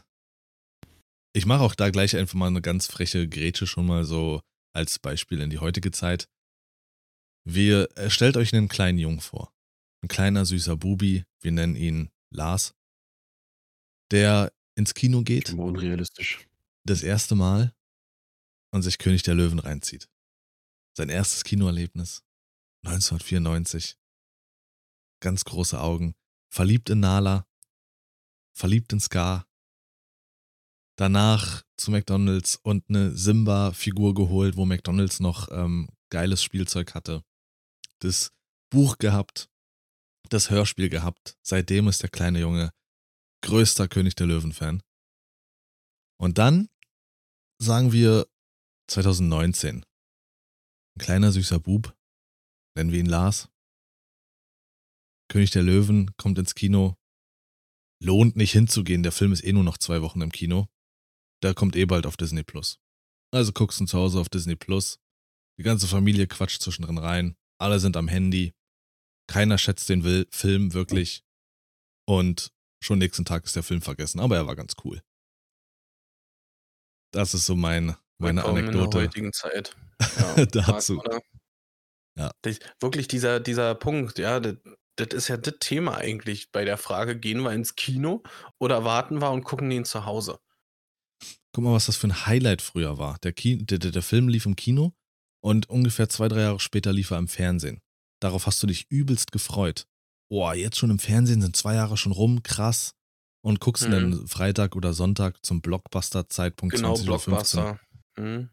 ich 1.36 1.46
mache 1.46 1.64
auch 1.64 1.76
da 1.76 1.90
gleich 1.90 2.16
einfach 2.16 2.36
mal 2.36 2.48
eine 2.48 2.62
ganz 2.62 2.88
freche 2.88 3.28
Grätsche 3.28 3.68
schon 3.68 3.86
mal 3.86 4.06
so 4.06 4.40
als 4.74 5.00
Beispiel 5.00 5.42
in 5.42 5.50
die 5.50 5.60
heutige 5.60 5.92
Zeit. 5.92 6.30
Wir, 7.46 7.90
äh, 7.98 8.10
stellt 8.10 8.38
euch 8.38 8.56
einen 8.56 8.70
kleinen 8.70 9.00
Jungen 9.00 9.20
vor. 9.20 9.52
Ein 10.02 10.08
kleiner, 10.08 10.46
süßer 10.46 10.78
Bubi, 10.78 11.26
wir 11.42 11.52
nennen 11.52 11.76
ihn 11.76 12.10
Lars, 12.34 12.74
der 14.12 14.54
ins 14.80 14.94
Kino 14.96 15.22
geht, 15.22 15.50
Immer 15.50 15.66
unrealistisch. 15.66 16.48
das 16.86 17.04
erste 17.04 17.36
Mal 17.36 17.76
und 18.72 18.82
sich 18.82 18.98
König 18.98 19.22
der 19.24 19.36
Löwen 19.36 19.60
reinzieht. 19.60 20.10
Sein 20.98 21.10
erstes 21.10 21.44
Kinoerlebnis. 21.44 22.24
1994. 22.86 23.98
Ganz 25.22 25.44
große 25.44 25.80
Augen. 25.80 26.16
Verliebt 26.50 26.90
in 26.90 27.02
Nala. 27.02 27.46
verliebt 28.54 28.92
in 28.94 29.00
Scar. 29.00 29.46
Danach 30.98 31.64
zu 31.78 31.92
McDonalds 31.92 32.56
und 32.58 32.90
eine 32.90 33.12
Simba-Figur 33.16 34.14
geholt, 34.14 34.58
wo 34.58 34.66
McDonalds 34.66 35.20
noch 35.20 35.50
ähm, 35.52 35.90
geiles 36.10 36.44
Spielzeug 36.44 36.94
hatte. 36.94 37.24
Das 38.00 38.32
Buch 38.70 38.98
gehabt, 38.98 39.50
das 40.30 40.50
Hörspiel 40.50 40.90
gehabt. 40.90 41.38
Seitdem 41.42 41.88
ist 41.88 42.02
der 42.02 42.10
kleine 42.10 42.40
Junge 42.40 42.72
größter 43.42 43.88
König 43.88 44.16
der 44.16 44.28
Löwen-Fan. 44.28 44.82
Und 46.20 46.38
dann 46.38 46.70
sagen 47.62 47.92
wir 47.92 48.28
2019. 48.88 49.78
Ein 49.78 49.86
kleiner 51.00 51.32
süßer 51.32 51.60
Bub, 51.60 51.96
nennen 52.76 52.92
wir 52.92 53.00
ihn 53.00 53.06
Lars. 53.06 53.50
König 55.30 55.52
der 55.52 55.64
Löwen 55.64 56.16
kommt 56.18 56.40
ins 56.40 56.56
Kino. 56.56 56.96
Lohnt 58.02 58.36
nicht 58.36 58.52
hinzugehen, 58.52 59.04
der 59.04 59.12
Film 59.12 59.32
ist 59.32 59.44
eh 59.44 59.54
nur 59.54 59.64
noch 59.64 59.78
zwei 59.78 60.02
Wochen 60.02 60.22
im 60.22 60.32
Kino. 60.32 60.68
Der 61.44 61.54
kommt 61.54 61.76
eh 61.76 61.86
bald 61.86 62.06
auf 62.06 62.18
Disney 62.18 62.44
Plus. 62.44 62.80
Also 63.32 63.54
guckst 63.54 63.80
du 63.80 63.86
zu 63.86 63.98
Hause 63.98 64.20
auf 64.20 64.30
Disney 64.30 64.56
Plus. 64.56 65.00
Die 65.60 65.64
ganze 65.64 65.88
Familie 65.88 66.28
quatscht 66.28 66.62
zwischendrin 66.62 66.98
rein. 66.98 67.36
Alle 67.60 67.80
sind 67.80 67.96
am 67.98 68.08
Handy. 68.08 68.54
Keiner 69.28 69.58
schätzt 69.58 69.90
den 69.90 70.26
Film 70.32 70.74
wirklich. 70.74 71.24
Und 72.08 72.52
schon 72.80 73.00
nächsten 73.00 73.26
Tag 73.26 73.46
ist 73.46 73.56
der 73.56 73.64
Film 73.64 73.82
vergessen. 73.82 74.20
Aber 74.20 74.36
er 74.36 74.48
war 74.48 74.56
ganz 74.56 74.74
cool. 74.84 75.02
Das 77.12 77.34
ist 77.34 77.46
so 77.46 77.56
mein, 77.56 77.96
meine 78.18 78.42
Willkommen 78.42 78.68
Anekdote. 78.70 78.84
In 78.84 78.90
der 78.92 79.02
heutigen 79.02 79.34
Zeit. 79.34 79.76
Ja, 80.18 80.46
Dazu. 80.46 81.02
Ja. 82.18 82.32
Das, 82.42 82.60
wirklich 82.80 83.08
dieser, 83.08 83.40
dieser 83.42 83.76
Punkt, 83.76 84.18
ja, 84.18 84.40
das, 84.40 84.56
das 84.96 85.10
ist 85.14 85.28
ja 85.28 85.38
das 85.38 85.56
Thema 85.60 85.98
eigentlich 85.98 86.52
bei 86.52 86.66
der 86.66 86.78
Frage, 86.78 87.18
gehen 87.20 87.42
wir 87.42 87.52
ins 87.52 87.76
Kino 87.76 88.24
oder 88.60 88.86
warten 88.86 89.22
wir 89.22 89.32
und 89.32 89.44
gucken 89.44 89.70
den 89.70 89.86
zu 89.86 90.06
Hause? 90.06 90.40
Guck 91.54 91.64
mal, 91.64 91.74
was 91.74 91.88
das 91.88 91.98
für 91.98 92.08
ein 92.08 92.26
Highlight 92.26 92.62
früher 92.62 92.98
war. 92.98 93.18
Der, 93.20 93.34
Ki 93.34 93.58
der, 93.66 93.80
der, 93.80 93.92
der 93.92 94.02
Film 94.02 94.28
lief 94.30 94.46
im 94.46 94.56
Kino 94.56 94.94
und 95.42 95.70
ungefähr 95.70 96.10
zwei, 96.10 96.28
drei 96.28 96.42
Jahre 96.42 96.60
später 96.60 96.94
lief 96.94 97.12
er 97.12 97.18
im 97.18 97.28
Fernsehen. 97.28 97.82
Darauf 98.22 98.46
hast 98.46 98.62
du 98.62 98.68
dich 98.68 98.86
übelst 98.90 99.32
gefreut. 99.32 99.88
Boah, 100.30 100.54
jetzt 100.54 100.78
schon 100.78 100.92
im 100.92 101.00
Fernsehen 101.00 101.42
sind 101.42 101.56
zwei 101.56 101.76
Jahre 101.76 101.98
schon 101.98 102.12
rum, 102.12 102.44
krass. 102.44 102.94
Und 103.42 103.60
guckst 103.62 103.88
Mhm. 103.88 103.92
dann 103.92 104.28
Freitag 104.28 104.76
oder 104.76 104.94
Sonntag 104.94 105.44
zum 105.46 105.62
Blockbuster-Zeitpunkt 105.62 106.76
Genau, 106.76 106.94
20.15 106.94 107.00
Uhr. 107.00 107.06
Blockbuster. 107.06 107.80
Mhm. 108.18 108.50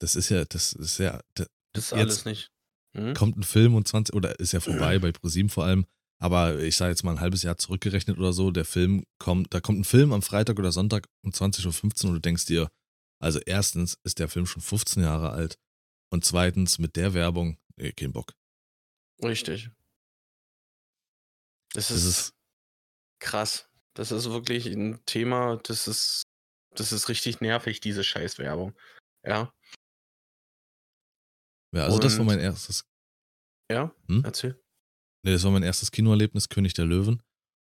Das 0.00 0.16
ist 0.16 0.28
ja, 0.28 0.44
das 0.44 0.72
ist 0.74 0.98
ja, 0.98 1.20
da 1.34 1.46
Das 1.72 1.84
ist 1.86 1.92
alles 1.94 2.24
nicht. 2.24 2.50
Mhm. 2.92 3.14
kommt 3.14 3.36
ein 3.38 3.42
Film 3.42 3.74
und 3.74 3.86
20, 3.88 4.14
oder 4.14 4.38
ist 4.38 4.52
ja 4.52 4.60
vorbei 4.94 4.98
bei 4.98 5.12
ProSieben 5.12 5.48
vor 5.48 5.64
allem, 5.64 5.86
aber 6.18 6.58
ich 6.60 6.76
sage 6.76 6.90
jetzt 6.90 7.04
mal 7.04 7.12
ein 7.12 7.20
halbes 7.20 7.42
Jahr 7.42 7.56
zurückgerechnet 7.56 8.18
oder 8.18 8.32
so, 8.32 8.50
der 8.50 8.64
Film 8.66 9.04
kommt, 9.18 9.54
da 9.54 9.60
kommt 9.60 9.78
ein 9.80 9.84
Film 9.84 10.12
am 10.12 10.22
Freitag 10.22 10.58
oder 10.58 10.72
Sonntag 10.72 11.08
um 11.22 11.30
20.15 11.30 12.04
Uhr 12.04 12.08
und 12.10 12.14
du 12.16 12.20
denkst 12.20 12.44
dir, 12.46 12.70
also 13.18 13.38
erstens 13.46 13.96
ist 14.04 14.18
der 14.18 14.28
Film 14.28 14.44
schon 14.46 14.60
15 14.62 15.02
Jahre 15.02 15.30
alt 15.30 15.56
und 16.10 16.24
zweitens 16.24 16.78
mit 16.78 16.96
der 16.96 17.14
Werbung, 17.14 17.56
nee, 17.76 17.92
kein 17.92 18.12
Bock. 18.12 18.34
Richtig. 19.22 19.70
Das 21.72 21.88
Das 21.88 21.96
ist, 21.98 22.04
ist- 22.06 22.34
krass. 23.20 23.68
Das 23.94 24.12
ist 24.12 24.30
wirklich 24.30 24.66
ein 24.66 25.04
Thema, 25.06 25.56
das 25.64 25.86
ist, 25.88 26.22
das 26.74 26.92
ist 26.92 27.08
richtig 27.08 27.40
nervig, 27.40 27.80
diese 27.80 28.04
Scheißwerbung. 28.04 28.74
Ja, 29.24 29.52
Ja, 31.74 31.84
also 31.84 31.98
das 31.98 32.14
war 32.14 32.20
Und- 32.20 32.26
mein 32.26 32.40
erstes, 32.40 32.84
ja, 33.70 33.94
Hm? 34.08 34.22
erzähl. 34.24 34.60
nee, 35.24 35.32
das 35.32 35.44
war 35.44 35.50
mein 35.52 35.62
erstes 35.62 35.90
Kinoerlebnis, 35.92 36.48
König 36.48 36.74
der 36.74 36.84
Löwen. 36.86 37.22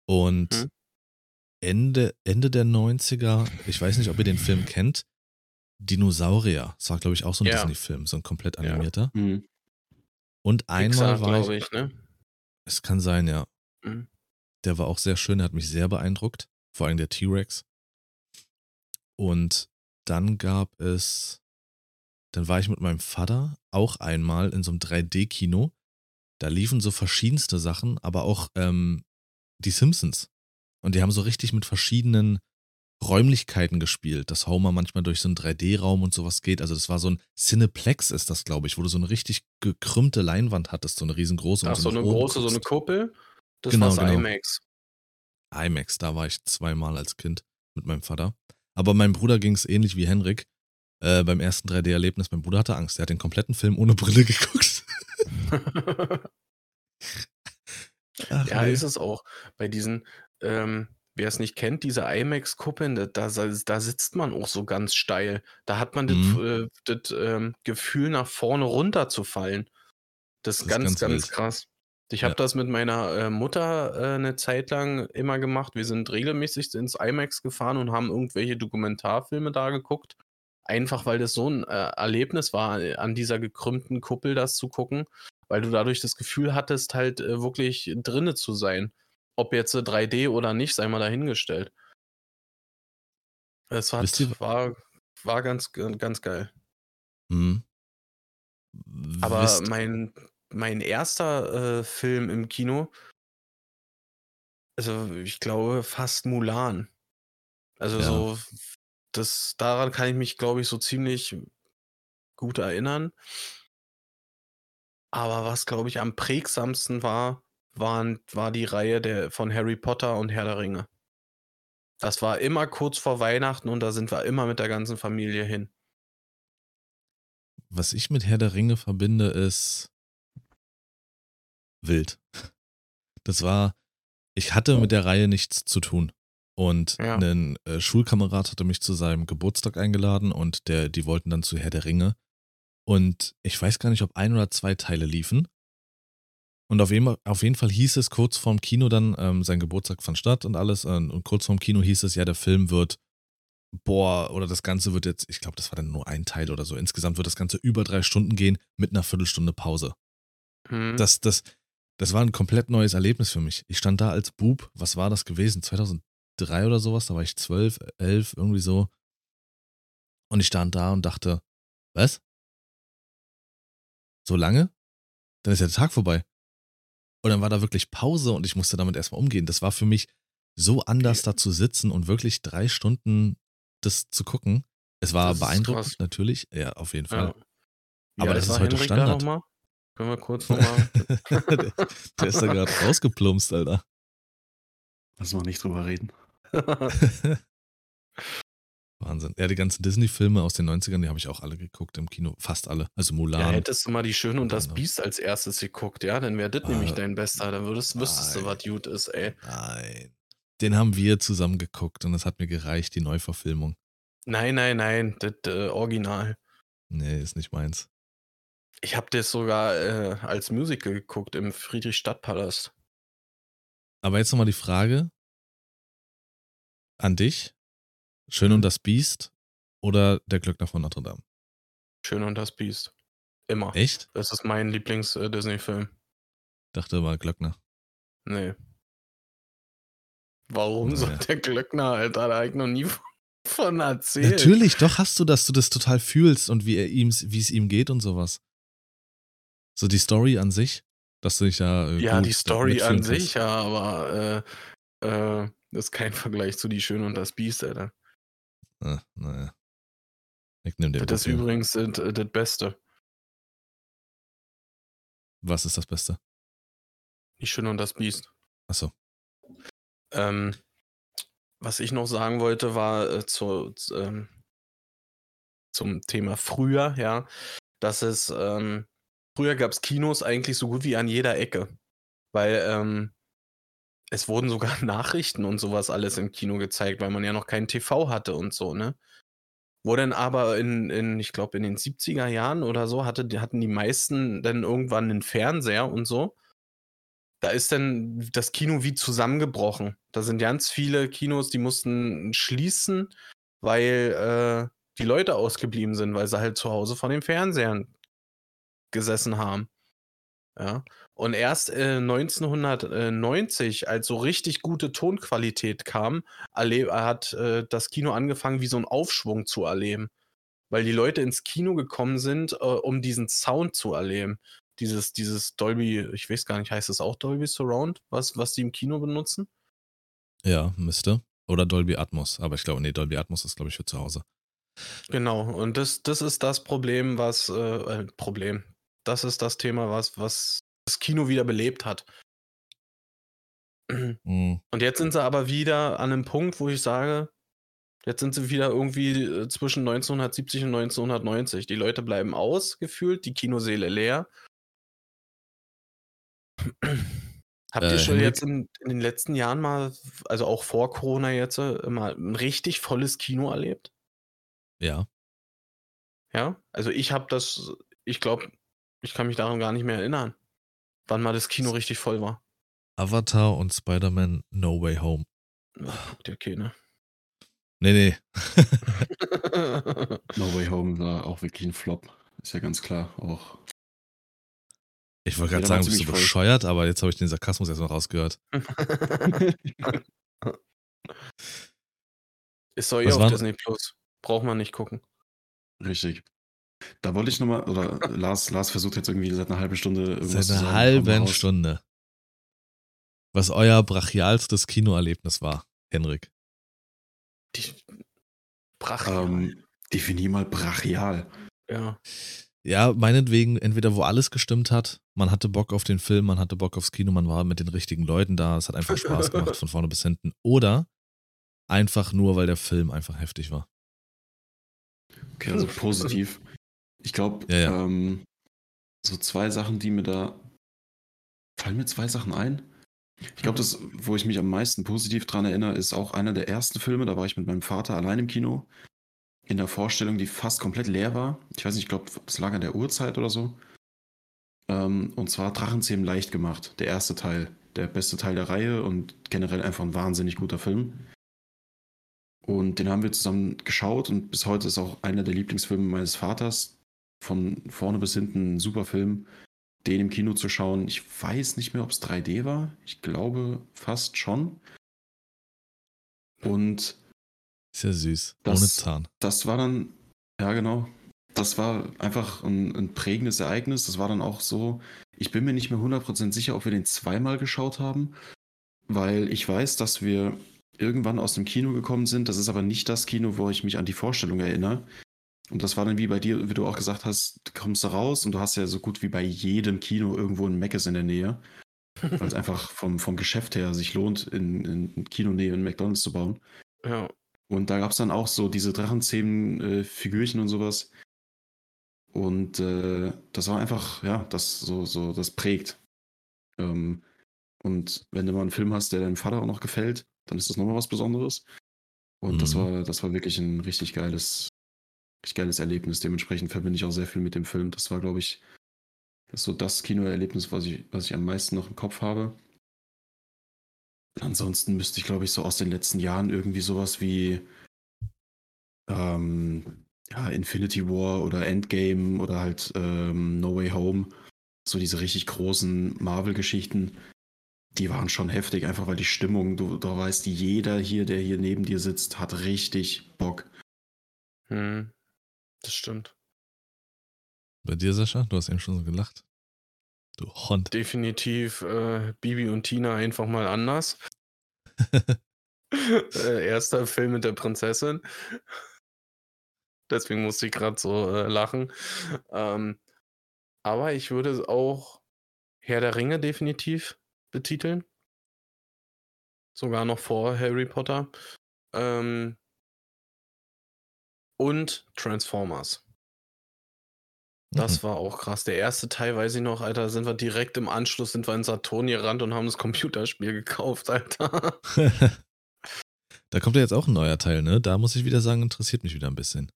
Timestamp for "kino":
102.47-102.91, 148.61-148.89, 151.59-151.81, 202.09-202.35, 286.31-286.57, 298.51-298.81, 317.89-318.13, 321.43-321.75, 328.71-328.99, 340.99-341.27, 363.19-363.51, 371.47-371.71, 416.91-417.11, 438.27-438.67, 460.09-460.33, 481.43-481.73, 483.07-483.35, 489.79-490.17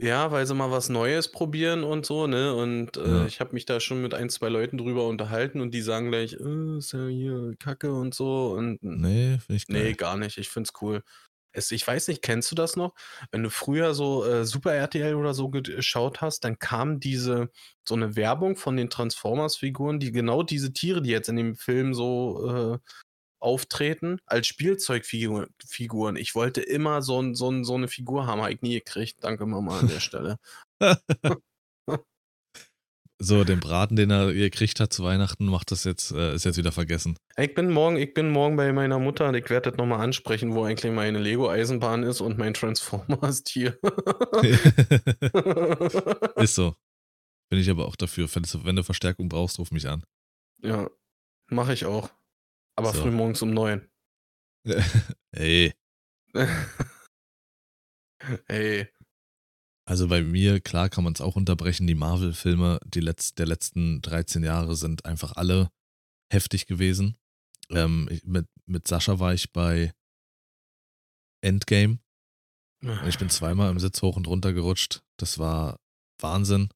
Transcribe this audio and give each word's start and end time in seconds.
Ja, 0.00 0.30
weil 0.30 0.46
sie 0.46 0.54
mal 0.54 0.70
was 0.70 0.88
Neues 0.88 1.30
probieren 1.30 1.82
und 1.82 2.06
so, 2.06 2.28
ne? 2.28 2.54
Und 2.54 2.96
äh, 2.96 3.08
ja. 3.08 3.26
ich 3.26 3.40
habe 3.40 3.52
mich 3.52 3.66
da 3.66 3.80
schon 3.80 4.00
mit 4.00 4.14
ein, 4.14 4.30
zwei 4.30 4.48
Leuten 4.48 4.78
drüber 4.78 5.08
unterhalten 5.08 5.60
und 5.60 5.72
die 5.74 5.82
sagen 5.82 6.10
gleich, 6.10 6.34
äh, 6.34 6.78
ist 6.78 6.92
ja 6.92 7.06
hier 7.08 7.54
Kacke 7.58 7.92
und 7.92 8.14
so. 8.14 8.52
Und 8.52 8.80
nee, 8.80 9.38
finde 9.38 9.56
ich 9.56 9.66
geil. 9.66 9.82
Nee, 9.82 9.92
gar 9.94 10.16
nicht. 10.16 10.38
Ich 10.38 10.50
find's 10.50 10.72
cool. 10.80 11.02
Es, 11.52 11.70
ich 11.70 11.86
weiß 11.86 12.08
nicht, 12.08 12.22
kennst 12.22 12.50
du 12.50 12.54
das 12.54 12.76
noch? 12.76 12.94
Wenn 13.30 13.42
du 13.42 13.50
früher 13.50 13.94
so 13.94 14.24
äh, 14.24 14.44
Super 14.44 14.74
RTL 14.74 15.14
oder 15.14 15.34
so 15.34 15.48
geschaut 15.48 16.20
hast, 16.20 16.44
dann 16.44 16.58
kam 16.58 17.00
diese, 17.00 17.50
so 17.84 17.94
eine 17.94 18.16
Werbung 18.16 18.56
von 18.56 18.76
den 18.76 18.90
Transformers-Figuren, 18.90 19.98
die 20.00 20.12
genau 20.12 20.42
diese 20.42 20.72
Tiere, 20.72 21.02
die 21.02 21.10
jetzt 21.10 21.28
in 21.28 21.36
dem 21.36 21.56
Film 21.56 21.94
so 21.94 22.76
äh, 22.76 22.78
auftreten 23.40 24.20
als 24.26 24.46
Spielzeugfiguren. 24.46 26.16
Ich 26.16 26.34
wollte 26.34 26.60
immer 26.60 27.02
so, 27.02 27.34
so, 27.34 27.62
so 27.62 27.74
eine 27.74 27.88
Figur 27.88 28.26
haben, 28.26 28.40
habe 28.42 28.52
ich 28.52 28.62
nie 28.62 28.74
gekriegt. 28.74 29.18
Danke 29.22 29.46
Mama 29.46 29.78
an 29.78 29.88
der 29.88 30.00
Stelle. 30.00 30.38
so, 33.20 33.42
den 33.42 33.58
Braten, 33.58 33.96
den 33.96 34.10
er 34.10 34.32
gekriegt 34.32 34.78
hat 34.78 34.92
zu 34.92 35.02
Weihnachten, 35.02 35.46
macht 35.46 35.72
das 35.72 35.82
jetzt, 35.84 36.12
äh, 36.12 36.34
ist 36.34 36.44
jetzt 36.44 36.56
wieder 36.56 36.70
vergessen. 36.70 37.18
Ich 37.36 37.52
bin 37.54 37.70
morgen, 37.70 37.96
ich 37.96 38.14
bin 38.14 38.30
morgen 38.30 38.54
bei 38.56 38.72
meiner 38.72 39.00
Mutter 39.00 39.28
und 39.28 39.34
ich 39.34 39.50
werde 39.50 39.70
das 39.70 39.78
nochmal 39.78 40.00
ansprechen, 40.00 40.54
wo 40.54 40.64
eigentlich 40.64 40.92
meine 40.92 41.18
Lego-Eisenbahn 41.18 42.04
ist 42.04 42.20
und 42.20 42.38
mein 42.38 42.54
Transformers-Tier. 42.54 43.76
ist 46.36 46.54
so. 46.54 46.76
Bin 47.50 47.58
ich 47.58 47.68
aber 47.70 47.86
auch 47.86 47.96
dafür. 47.96 48.28
Wenn 48.32 48.76
du, 48.76 48.84
Verstärkung 48.84 49.28
brauchst, 49.28 49.58
ruf 49.58 49.72
mich 49.72 49.88
an. 49.88 50.04
Ja, 50.62 50.88
mache 51.48 51.72
ich 51.72 51.86
auch. 51.86 52.10
Aber 52.76 52.92
so. 52.92 53.02
früh 53.02 53.10
morgens 53.10 53.42
um 53.42 53.50
neun. 53.50 53.88
hey. 55.32 55.72
hey. 58.46 58.88
Also 59.88 60.06
bei 60.06 60.22
mir, 60.22 60.60
klar 60.60 60.90
kann 60.90 61.02
man 61.02 61.14
es 61.14 61.22
auch 61.22 61.34
unterbrechen, 61.34 61.86
die 61.86 61.94
Marvel-Filme 61.94 62.78
die 62.84 63.00
Letz 63.00 63.34
der 63.34 63.46
letzten 63.46 64.02
13 64.02 64.44
Jahre 64.44 64.76
sind 64.76 65.06
einfach 65.06 65.36
alle 65.36 65.70
heftig 66.30 66.66
gewesen. 66.66 67.16
Ähm, 67.70 68.06
ich, 68.10 68.22
mit, 68.24 68.46
mit 68.66 68.86
Sascha 68.86 69.18
war 69.18 69.32
ich 69.32 69.50
bei 69.50 69.94
Endgame. 71.40 72.00
Ich 73.06 73.18
bin 73.18 73.30
zweimal 73.30 73.70
im 73.70 73.80
Sitz 73.80 74.02
hoch 74.02 74.16
und 74.16 74.26
runter 74.26 74.52
gerutscht. 74.52 75.00
Das 75.16 75.38
war 75.38 75.80
Wahnsinn. 76.20 76.68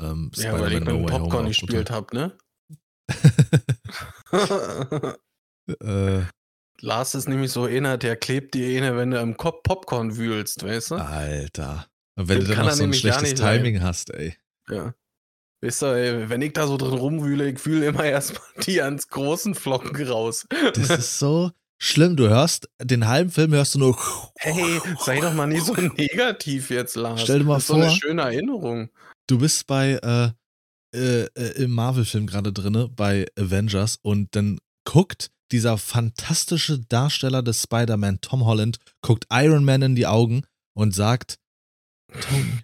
Ähm, 0.00 0.30
ja, 0.36 0.58
weil 0.58 0.72
ich 0.72 0.80
mit 0.80 0.88
no 0.88 1.04
Popcorn 1.04 1.48
gespielt 1.48 1.90
habe, 1.90 2.16
ne? 2.16 2.38
äh, 5.82 6.22
Lars 6.80 7.14
ist 7.14 7.28
nämlich 7.28 7.52
so 7.52 7.64
einer, 7.64 7.98
der 7.98 8.16
klebt 8.16 8.54
dir 8.54 8.78
eine, 8.78 8.96
wenn 8.96 9.10
du 9.10 9.20
im 9.20 9.36
Kopf 9.36 9.62
Popcorn 9.64 10.16
wühlst, 10.16 10.64
weißt 10.64 10.92
du? 10.92 10.94
Alter. 10.94 11.91
Und 12.16 12.28
wenn 12.28 12.38
Dem 12.38 12.48
du 12.48 12.54
dann 12.54 12.66
noch 12.66 12.72
so 12.72 12.84
ein 12.84 12.94
schlechtes 12.94 13.34
Timing 13.34 13.76
sein. 13.76 13.84
hast, 13.84 14.10
ey. 14.10 14.36
Ja. 14.68 14.94
Weißt 15.62 15.82
du, 15.82 15.86
ey, 15.86 16.28
wenn 16.28 16.42
ich 16.42 16.52
da 16.52 16.66
so 16.66 16.76
drin 16.76 16.98
rumwühle, 16.98 17.50
ich 17.50 17.58
fühle 17.58 17.86
immer 17.86 18.04
erstmal 18.04 18.42
die 18.66 18.74
ganz 18.74 19.08
großen 19.08 19.54
Flocken 19.54 20.08
raus. 20.08 20.46
Das 20.74 20.90
ist 20.90 21.18
so 21.18 21.52
schlimm. 21.78 22.16
Du 22.16 22.28
hörst, 22.28 22.68
den 22.80 23.06
halben 23.06 23.30
Film 23.30 23.52
hörst 23.52 23.74
du 23.74 23.78
nur. 23.78 23.98
Hey, 24.36 24.80
sei 25.00 25.20
doch 25.20 25.32
mal 25.32 25.46
nicht 25.46 25.64
so 25.64 25.74
negativ 25.96 26.70
jetzt, 26.70 26.96
Lars. 26.96 27.22
Stell 27.22 27.40
dir 27.40 27.44
mal 27.44 27.54
das 27.54 27.64
ist 27.64 27.68
vor. 27.68 27.76
So 27.76 27.82
eine 27.82 27.92
schöne 27.92 28.22
Erinnerung. 28.22 28.90
Du 29.28 29.38
bist 29.38 29.66
bei, 29.66 29.92
äh, 30.02 30.30
äh, 30.94 31.26
äh, 31.34 31.62
im 31.62 31.70
Marvel-Film 31.70 32.26
gerade 32.26 32.52
drinne, 32.52 32.88
bei 32.88 33.26
Avengers, 33.38 33.98
und 34.02 34.34
dann 34.34 34.58
guckt 34.84 35.30
dieser 35.52 35.78
fantastische 35.78 36.80
Darsteller 36.80 37.42
des 37.42 37.62
Spider-Man, 37.62 38.20
Tom 38.20 38.44
Holland, 38.44 38.78
guckt 39.00 39.26
Iron 39.30 39.64
Man 39.64 39.82
in 39.82 39.94
die 39.94 40.06
Augen 40.06 40.42
und 40.74 40.94
sagt, 40.94 41.36
Tony, 42.20 42.60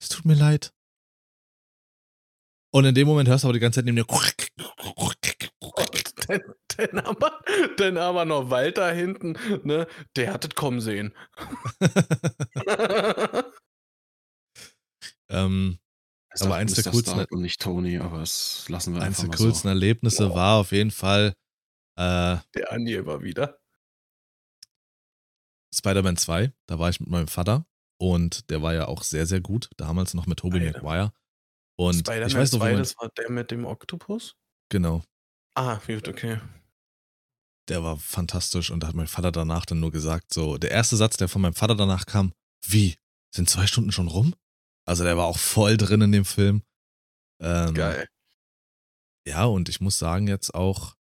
es 0.00 0.08
tut 0.08 0.24
mir 0.24 0.34
leid. 0.34 0.72
Und 2.74 2.86
in 2.86 2.94
dem 2.94 3.06
Moment 3.06 3.28
hörst 3.28 3.44
du 3.44 3.48
aber 3.48 3.52
die 3.52 3.60
ganze 3.60 3.80
Zeit 3.80 3.84
neben 3.84 3.96
dir. 3.96 4.06
Dann, 6.28 6.40
dann, 6.76 6.98
aber, 7.00 7.42
dann 7.76 7.98
aber 7.98 8.24
noch 8.24 8.48
Walter 8.48 8.92
hinten, 8.92 9.36
ne? 9.64 9.86
Der 10.16 10.32
hat 10.32 10.44
es 10.44 10.54
kommen 10.54 10.80
sehen. 10.80 11.14
ähm, 15.28 15.78
aber 16.40 16.54
eins 16.54 16.74
der 16.74 16.90
coolsten. 16.92 17.26
Und 17.30 17.42
nicht 17.42 17.60
Tony, 17.60 17.98
aber 17.98 18.20
das 18.20 18.68
lassen 18.68 18.94
wir 18.94 19.02
eins 19.02 19.18
der 19.18 19.28
coolsten 19.30 19.64
so. 19.64 19.68
Erlebnisse 19.68 20.30
oh. 20.30 20.34
war 20.34 20.60
auf 20.60 20.72
jeden 20.72 20.92
Fall. 20.92 21.34
Äh, 21.96 22.38
der 22.54 22.70
Andi 22.72 22.94
immer 22.94 23.22
wieder. 23.22 23.58
Spider-Man 25.74 26.16
2, 26.16 26.52
da 26.66 26.78
war 26.78 26.88
ich 26.90 27.00
mit 27.00 27.08
meinem 27.08 27.28
Vater 27.28 27.66
und 28.02 28.50
der 28.50 28.62
war 28.62 28.74
ja 28.74 28.88
auch 28.88 29.04
sehr, 29.04 29.26
sehr 29.26 29.40
gut. 29.40 29.70
Damals 29.76 30.12
noch 30.12 30.26
mit 30.26 30.40
Tobey 30.40 30.58
Maguire. 30.58 31.12
Und 31.78 32.00
Spider-Man 32.00 32.28
ich 32.28 32.34
weiß 32.34 32.52
noch, 32.52 32.58
2, 32.58 32.74
das 32.74 32.96
war 32.98 33.08
der 33.16 33.30
mit 33.30 33.52
dem 33.52 33.64
Oktopus? 33.64 34.34
Genau. 34.70 35.04
Ah, 35.54 35.80
gut, 35.86 36.08
okay. 36.08 36.40
Der 37.68 37.84
war 37.84 37.96
fantastisch 37.96 38.72
und 38.72 38.80
da 38.80 38.88
hat 38.88 38.96
mein 38.96 39.06
Vater 39.06 39.30
danach 39.30 39.66
dann 39.66 39.78
nur 39.78 39.92
gesagt, 39.92 40.34
so, 40.34 40.58
der 40.58 40.72
erste 40.72 40.96
Satz, 40.96 41.16
der 41.16 41.28
von 41.28 41.42
meinem 41.42 41.54
Vater 41.54 41.76
danach 41.76 42.04
kam, 42.04 42.32
wie, 42.66 42.96
sind 43.32 43.48
zwei 43.48 43.68
Stunden 43.68 43.92
schon 43.92 44.08
rum? 44.08 44.34
Also 44.84 45.04
der 45.04 45.16
war 45.16 45.26
auch 45.26 45.38
voll 45.38 45.76
drin 45.76 46.00
in 46.00 46.10
dem 46.10 46.24
Film. 46.24 46.64
Ähm, 47.40 47.72
Geil. 47.72 48.08
Ja, 49.28 49.44
und 49.44 49.68
ich 49.68 49.80
muss 49.80 50.00
sagen, 50.00 50.26
jetzt 50.26 50.56
auch 50.56 50.96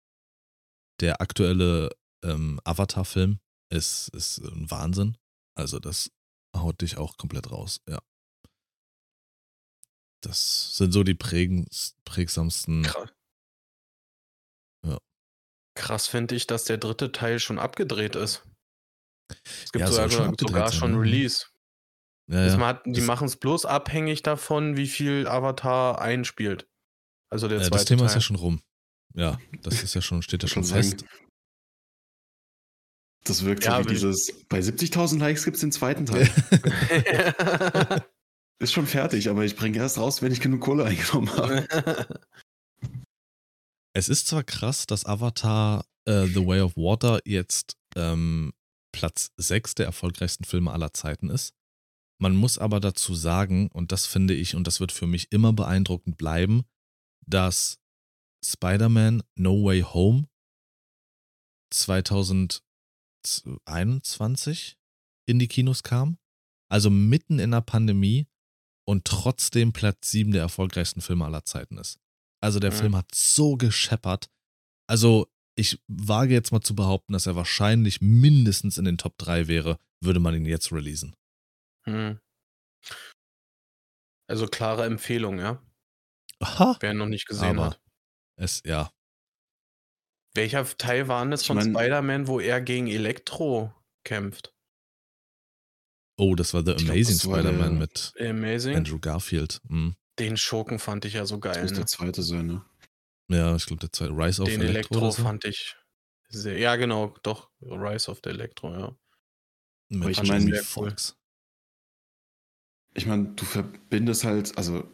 der 0.99 1.21
aktuelle 1.21 1.91
ähm, 2.25 2.59
Avatar-Film 2.65 3.39
ist, 3.69 4.09
ist 4.09 4.39
ein 4.39 4.69
Wahnsinn. 4.69 5.15
Also 5.55 5.79
das 5.79 6.11
haut 6.55 6.81
dich 6.81 6.97
auch 6.97 7.17
komplett 7.17 7.51
raus, 7.51 7.81
ja. 7.87 7.99
Das 10.21 10.75
sind 10.75 10.91
so 10.91 11.03
die 11.03 11.13
prägsamsten. 11.15 12.83
Krass. 12.83 13.09
Ja. 14.85 14.97
Krass 15.75 16.07
finde 16.07 16.35
ich, 16.35 16.45
dass 16.47 16.65
der 16.65 16.77
dritte 16.77 17.11
Teil 17.11 17.39
schon 17.39 17.57
abgedreht 17.57 18.15
ist. 18.15 18.43
Es 19.63 19.71
gibt 19.71 19.81
Ja, 19.81 19.87
sogar, 19.87 20.09
schon 20.09 20.35
sogar 20.37 20.71
schon 20.73 20.91
ne? 20.93 20.99
Release. 21.01 21.45
Ja, 22.29 22.47
ja. 22.47 22.57
ma- 22.57 22.81
die 22.85 23.01
machen 23.01 23.27
es 23.27 23.37
bloß 23.37 23.65
abhängig 23.65 24.21
davon, 24.21 24.75
wie 24.75 24.87
viel 24.87 25.27
Avatar 25.27 26.01
einspielt. 26.01 26.67
Also 27.31 27.47
der 27.47 27.59
Äh, 27.59 27.61
zweite 27.61 27.75
das 27.75 27.85
Thema 27.85 27.99
Teil. 27.99 28.07
ist 28.07 28.15
ja 28.15 28.21
schon 28.21 28.35
rum. 28.35 28.61
Ja, 29.15 29.39
das 29.61 29.81
ist 29.83 29.93
ja 29.93 30.01
schon, 30.01 30.21
steht 30.21 30.43
ja 30.43 30.49
schon 30.49 30.63
fest. 30.63 31.05
Das 33.23 33.43
wirkt 33.45 33.65
Ja, 33.65 33.77
so 33.83 33.89
wie 33.89 33.93
ich- 33.93 33.99
dieses, 33.99 34.45
bei 34.47 34.59
70.000 34.59 35.19
Likes 35.19 35.43
gibt 35.43 35.55
es 35.55 35.61
den 35.61 35.71
zweiten 35.71 36.05
Teil. 36.05 36.29
Ist 38.61 38.73
schon 38.73 38.87
fertig, 38.87 39.29
aber 39.29 39.45
ich 39.45 39.55
bringe 39.55 39.77
erst 39.77 39.97
raus, 39.97 40.21
wenn 40.21 40.31
ich 40.33 40.41
genug 40.41 40.61
Kohle 40.61 40.85
eingenommen 40.85 41.31
habe. 41.35 41.67
Es 43.95 44.07
ist 44.07 44.27
zwar 44.27 44.43
krass, 44.43 44.85
dass 44.85 45.05
Avatar 45.05 45.83
äh, 46.05 46.27
The 46.27 46.45
Way 46.45 46.61
of 46.61 46.77
Water 46.77 47.19
jetzt 47.25 47.75
ähm, 47.95 48.53
Platz 48.93 49.31
6 49.37 49.75
der 49.75 49.87
erfolgreichsten 49.87 50.43
Filme 50.43 50.71
aller 50.71 50.93
Zeiten 50.93 51.29
ist. 51.31 51.53
Man 52.21 52.35
muss 52.35 52.59
aber 52.59 52.79
dazu 52.79 53.15
sagen, 53.15 53.67
und 53.73 53.91
das 53.91 54.05
finde 54.05 54.35
ich, 54.35 54.55
und 54.55 54.67
das 54.67 54.79
wird 54.79 54.91
für 54.91 55.07
mich 55.07 55.31
immer 55.31 55.53
beeindruckend 55.53 56.17
bleiben, 56.17 56.65
dass 57.25 57.79
Spider-Man 58.45 59.23
No 59.35 59.63
Way 59.63 59.81
Home 59.81 60.27
2021 63.23 64.77
in 65.27 65.39
die 65.39 65.47
Kinos 65.47 65.83
kam. 65.83 66.17
Also 66.71 66.89
mitten 66.89 67.39
in 67.39 67.51
der 67.51 67.61
Pandemie 67.61 68.27
und 68.87 69.05
trotzdem 69.05 69.73
Platz 69.73 70.11
7 70.11 70.31
der 70.31 70.41
erfolgreichsten 70.41 71.01
Filme 71.01 71.25
aller 71.25 71.43
Zeiten 71.45 71.77
ist. 71.77 71.99
Also 72.41 72.59
der 72.59 72.71
Mhm. 72.71 72.75
Film 72.75 72.95
hat 72.95 73.13
so 73.13 73.55
gescheppert. 73.57 74.29
Also 74.87 75.27
ich 75.55 75.81
wage 75.87 76.33
jetzt 76.33 76.51
mal 76.51 76.61
zu 76.61 76.75
behaupten, 76.75 77.13
dass 77.13 77.25
er 77.25 77.35
wahrscheinlich 77.35 78.01
mindestens 78.01 78.77
in 78.77 78.85
den 78.85 78.97
Top 78.97 79.17
3 79.17 79.47
wäre, 79.47 79.77
würde 80.01 80.19
man 80.19 80.33
ihn 80.35 80.45
jetzt 80.45 80.71
releasen. 80.71 81.15
Hm. 81.85 82.19
Also 84.29 84.45
klare 84.47 84.85
Empfehlung, 84.85 85.39
ja. 85.39 85.61
Aha. 86.39 86.77
Wer 86.79 86.91
ihn 86.91 86.97
noch 86.97 87.07
nicht 87.07 87.27
gesehen 87.27 87.57
Aber- 87.59 87.71
hat. 87.71 87.81
Es, 88.37 88.61
ja. 88.65 88.91
Welcher 90.39 90.65
Teil 90.77 91.09
war 91.09 91.21
denn 91.21 91.31
das 91.31 91.41
Ich 91.41 91.47
von 91.47 91.57
mein- 91.57 91.71
Spider-Man, 91.71 92.27
wo 92.27 92.39
er 92.39 92.61
gegen 92.61 92.87
Elektro 92.87 93.73
kämpft? 94.05 94.53
Oh, 96.17 96.33
das 96.33 96.53
war 96.53 96.63
The 96.65 96.75
Ich 96.77 96.85
Amazing 96.89 97.15
das 97.17 97.23
Spider-Man 97.23 97.71
der- 97.71 97.79
mit 97.79 98.13
Amazing. 98.21 98.75
Andrew 98.77 98.99
Garfield. 98.99 99.59
Hm. 99.67 99.95
Den 100.17 100.37
Schurken 100.37 100.79
fand 100.79 101.03
ich 101.03 101.13
ja 101.15 101.25
so 101.25 101.35
Das 101.37 101.53
geil. 101.53 101.63
muss 101.63 101.71
Ne? 101.71 101.77
der 101.79 101.87
zweite 101.87 102.23
sein, 102.23 102.47
ne? 102.47 102.65
Ja, 103.29 103.53
ich 103.55 103.65
glaube, 103.65 103.81
der 103.81 103.91
zweite 103.91 104.11
Rise 104.13 104.41
of 104.41 104.47
Den 104.47 104.61
Electro. 104.61 104.71
Elektro 104.77 104.97
oder 104.99 105.11
so. 105.11 105.23
fand 105.23 105.43
ich 105.43 105.75
sehr. 106.29 106.57
Ja, 106.57 106.77
genau, 106.77 107.13
doch. 107.23 107.49
Rise 107.61 108.09
of 108.09 108.21
the 108.23 108.29
Electro, 108.29 108.71
ja. 108.73 108.95
Mit 109.89 110.09
ich 110.09 110.17
Jamie 110.19 110.29
mein- 110.29 110.53
sehr 110.53 110.63
cool. 110.77 110.95
Ich 112.93 113.05
meine, 113.05 113.25
du 113.35 113.43
verbindest 113.43 114.23
halt, 114.23 114.57
also 114.57 114.89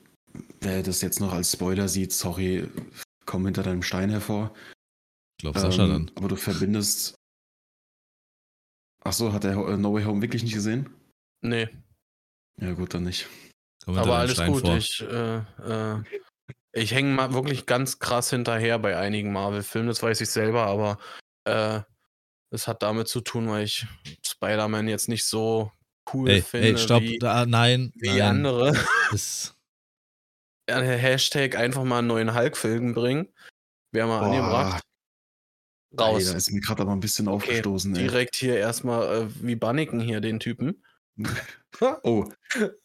wer 0.60 0.82
das 0.82 1.02
jetzt 1.02 1.20
noch 1.20 1.34
als 1.34 1.52
Spoiler 1.52 1.88
sieht, 1.88 2.14
sorry, 2.14 2.68
komm 3.28 3.46
hinter 3.46 3.62
deinem 3.62 3.84
Stein 3.84 4.10
hervor. 4.10 4.56
Ich 5.38 5.42
glaube, 5.42 5.60
Sascha 5.60 5.84
Ähm, 5.84 5.90
dann. 5.90 6.12
Aber 6.16 6.28
du 6.28 6.36
verbindest. 6.36 7.16
Ach 9.04 9.14
so, 9.14 9.34
hat 9.34 9.44
er 9.44 9.56
äh, 9.68 9.78
No 9.78 9.94
Way 9.94 10.04
Home 10.06 10.22
wirklich 10.22 10.44
nicht 10.44 10.54
gesehen? 10.54 10.90
Nee, 11.42 11.70
Ja, 12.60 12.74
gut, 12.74 12.94
dann 12.94 13.04
nicht. 13.04 13.28
Aber 13.86 14.18
alles 14.18 14.34
Stein 14.34 14.52
gut. 14.54 14.62
vor. 14.62 14.78
Ich, 14.78 15.02
äh, 15.02 15.38
äh, 15.38 16.04
ich 16.74 16.92
hänge 16.94 17.14
mal 17.14 17.34
wirklich 17.34 17.66
ganz 17.68 18.00
krass 18.00 18.32
hinterher 18.32 18.80
bei 18.80 18.98
einigen 18.98 19.32
Marvel-Filmen, 19.32 19.90
das 19.90 20.02
weiß 20.02 20.22
ich 20.22 20.30
selber, 20.30 20.66
aber 20.66 20.98
äh, 21.44 21.82
das 22.50 22.68
hat 22.68 22.82
damit 22.82 23.08
zu 23.08 23.22
tun, 23.22 23.48
weil 23.50 23.66
ich 23.66 23.86
Spider-Man 24.26 24.88
jetzt 24.88 25.08
nicht 25.08 25.26
so 25.26 25.72
cool 26.14 26.30
Ey, 26.30 26.42
finde 26.42 26.68
ey, 26.70 26.78
stopp. 26.78 27.04
wie, 27.04 27.20
Da, 27.20 27.46
nein, 27.46 27.92
wie 27.96 28.08
nein. 28.08 28.22
andere. 28.22 28.74
Das, 29.12 29.56
Hashtag 30.68 31.56
einfach 31.56 31.84
mal 31.84 32.00
einen 32.00 32.08
neuen 32.08 32.34
Hulk-Film 32.34 32.96
bringen. 32.96 33.32
Wäre 33.92 34.08
mal 34.08 34.20
Boah, 34.20 34.26
angebracht. 34.26 34.84
Raus. 36.00 36.26
da 36.26 36.34
ist 36.38 36.52
mir 36.52 36.60
gerade 36.62 36.82
aber 36.82 36.92
ein 36.92 37.00
bisschen 37.00 37.28
Okay, 37.28 37.36
aufgestoßen, 37.50 37.96
ey. 37.96 38.04
Direkt 38.04 38.36
hier 38.36 38.58
erstmal 38.58 39.24
äh, 39.24 39.28
wie 39.42 39.56
Banniken 39.56 40.00
hier, 40.00 40.22
den 40.22 40.40
Typen. 40.40 40.84
Oh, 42.04 42.30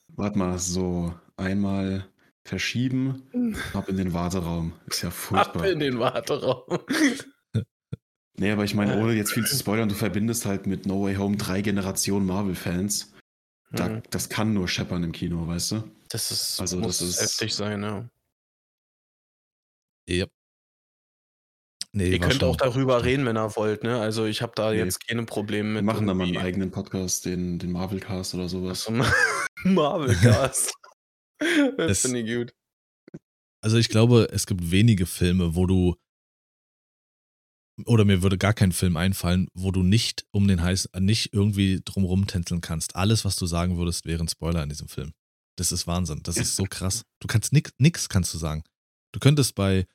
warte 0.08 0.36
mal, 0.38 0.58
so 0.58 1.14
einmal 1.36 2.06
verschieben, 2.44 3.22
ab 3.72 3.88
in 3.88 3.96
den 3.96 4.12
Warteraum. 4.12 4.72
Ist 4.86 5.02
ja 5.02 5.08
Ab 5.10 5.14
furchtbar. 5.14 5.68
in 5.68 5.78
den 5.80 5.98
Warteraum. 5.98 6.62
Nee, 8.38 8.52
aber 8.52 8.64
ich 8.64 8.74
meine, 8.74 8.96
ohne 8.98 9.12
jetzt 9.12 9.32
viel 9.32 9.44
zu 9.44 9.54
spoilern, 9.54 9.90
du 9.90 9.94
verbindest 9.94 10.46
halt 10.46 10.66
mit 10.66 10.86
No 10.86 11.02
Way 11.04 11.16
Home 11.16 11.36
drei 11.36 11.60
Generationen 11.60 12.24
Marvel-Fans. 12.24 13.12
Da, 13.72 13.86
Hm, 13.86 14.02
Das 14.08 14.30
kann 14.30 14.54
nur 14.54 14.66
scheppern 14.66 15.04
im 15.04 15.12
Kino, 15.12 15.46
weißt 15.46 15.72
du? 15.72 15.84
Das 16.08 16.30
ist, 16.30 16.58
also 16.58 16.78
muss 16.78 16.98
das 16.98 17.08
ist- 17.10 17.20
heftig 17.20 17.54
sein, 17.54 17.82
ja. 17.82 18.08
ja. 20.08 20.26
Nee, 21.92 22.10
Ihr 22.12 22.18
könnt 22.20 22.34
schon- 22.34 22.44
auch 22.48 22.56
darüber 22.56 23.04
reden, 23.04 23.26
wenn 23.26 23.36
ihr 23.36 23.56
wollt, 23.56 23.82
ne? 23.82 24.00
Also 24.00 24.24
ich 24.26 24.42
habe 24.42 24.52
da 24.54 24.70
Nee. 24.70 24.78
jetzt 24.78 25.04
keine 25.06 25.24
Probleme 25.24 25.70
Wir 25.70 25.74
mit. 25.82 25.84
machen 25.84 26.06
da 26.06 26.14
mal 26.14 26.26
einen 26.26 26.36
eigenen 26.36 26.70
Podcast, 26.70 27.24
den, 27.24 27.58
den 27.58 27.72
Marvel-Cast 27.72 28.34
oder 28.34 28.48
sowas. 28.48 28.84
so 28.84 28.92
Marvel-Cast. 29.64 30.72
das 31.76 31.90
Es- 31.90 32.02
finde 32.02 32.20
ich 32.20 32.26
gut. 32.38 32.54
Also 33.62 33.76
ich 33.76 33.88
glaube, 33.88 34.28
es 34.32 34.46
gibt 34.46 34.70
wenige 34.70 35.04
Filme, 35.06 35.54
wo 35.54 35.66
du 35.66 35.96
oder 37.86 38.04
mir 38.04 38.22
würde 38.22 38.36
gar 38.38 38.52
kein 38.54 38.72
Film 38.72 38.96
einfallen, 38.96 39.48
wo 39.54 39.70
du 39.70 39.82
nicht 39.82 40.24
um 40.32 40.46
den 40.46 40.62
heiß 40.62 40.90
nicht 40.98 41.32
irgendwie 41.32 41.80
drumrum 41.84 42.26
tänzeln 42.26 42.60
kannst. 42.60 42.94
Alles, 42.94 43.24
was 43.24 43.36
du 43.36 43.46
sagen 43.46 43.78
würdest, 43.78 44.04
wäre 44.04 44.22
ein 44.22 44.28
Spoiler 44.28 44.62
in 44.62 44.68
diesem 44.68 44.88
Film. 44.88 45.12
Das 45.56 45.72
ist 45.72 45.86
Wahnsinn. 45.86 46.20
Das 46.22 46.36
ist 46.36 46.56
so 46.56 46.64
krass. 46.70 47.02
Du 47.20 47.26
kannst 47.26 47.52
nix, 47.52 47.72
nix 47.78 48.08
kannst 48.08 48.32
du 48.34 48.38
sagen. 48.38 48.64
Du 49.12 49.20
könntest 49.20 49.54
bei 49.54 49.86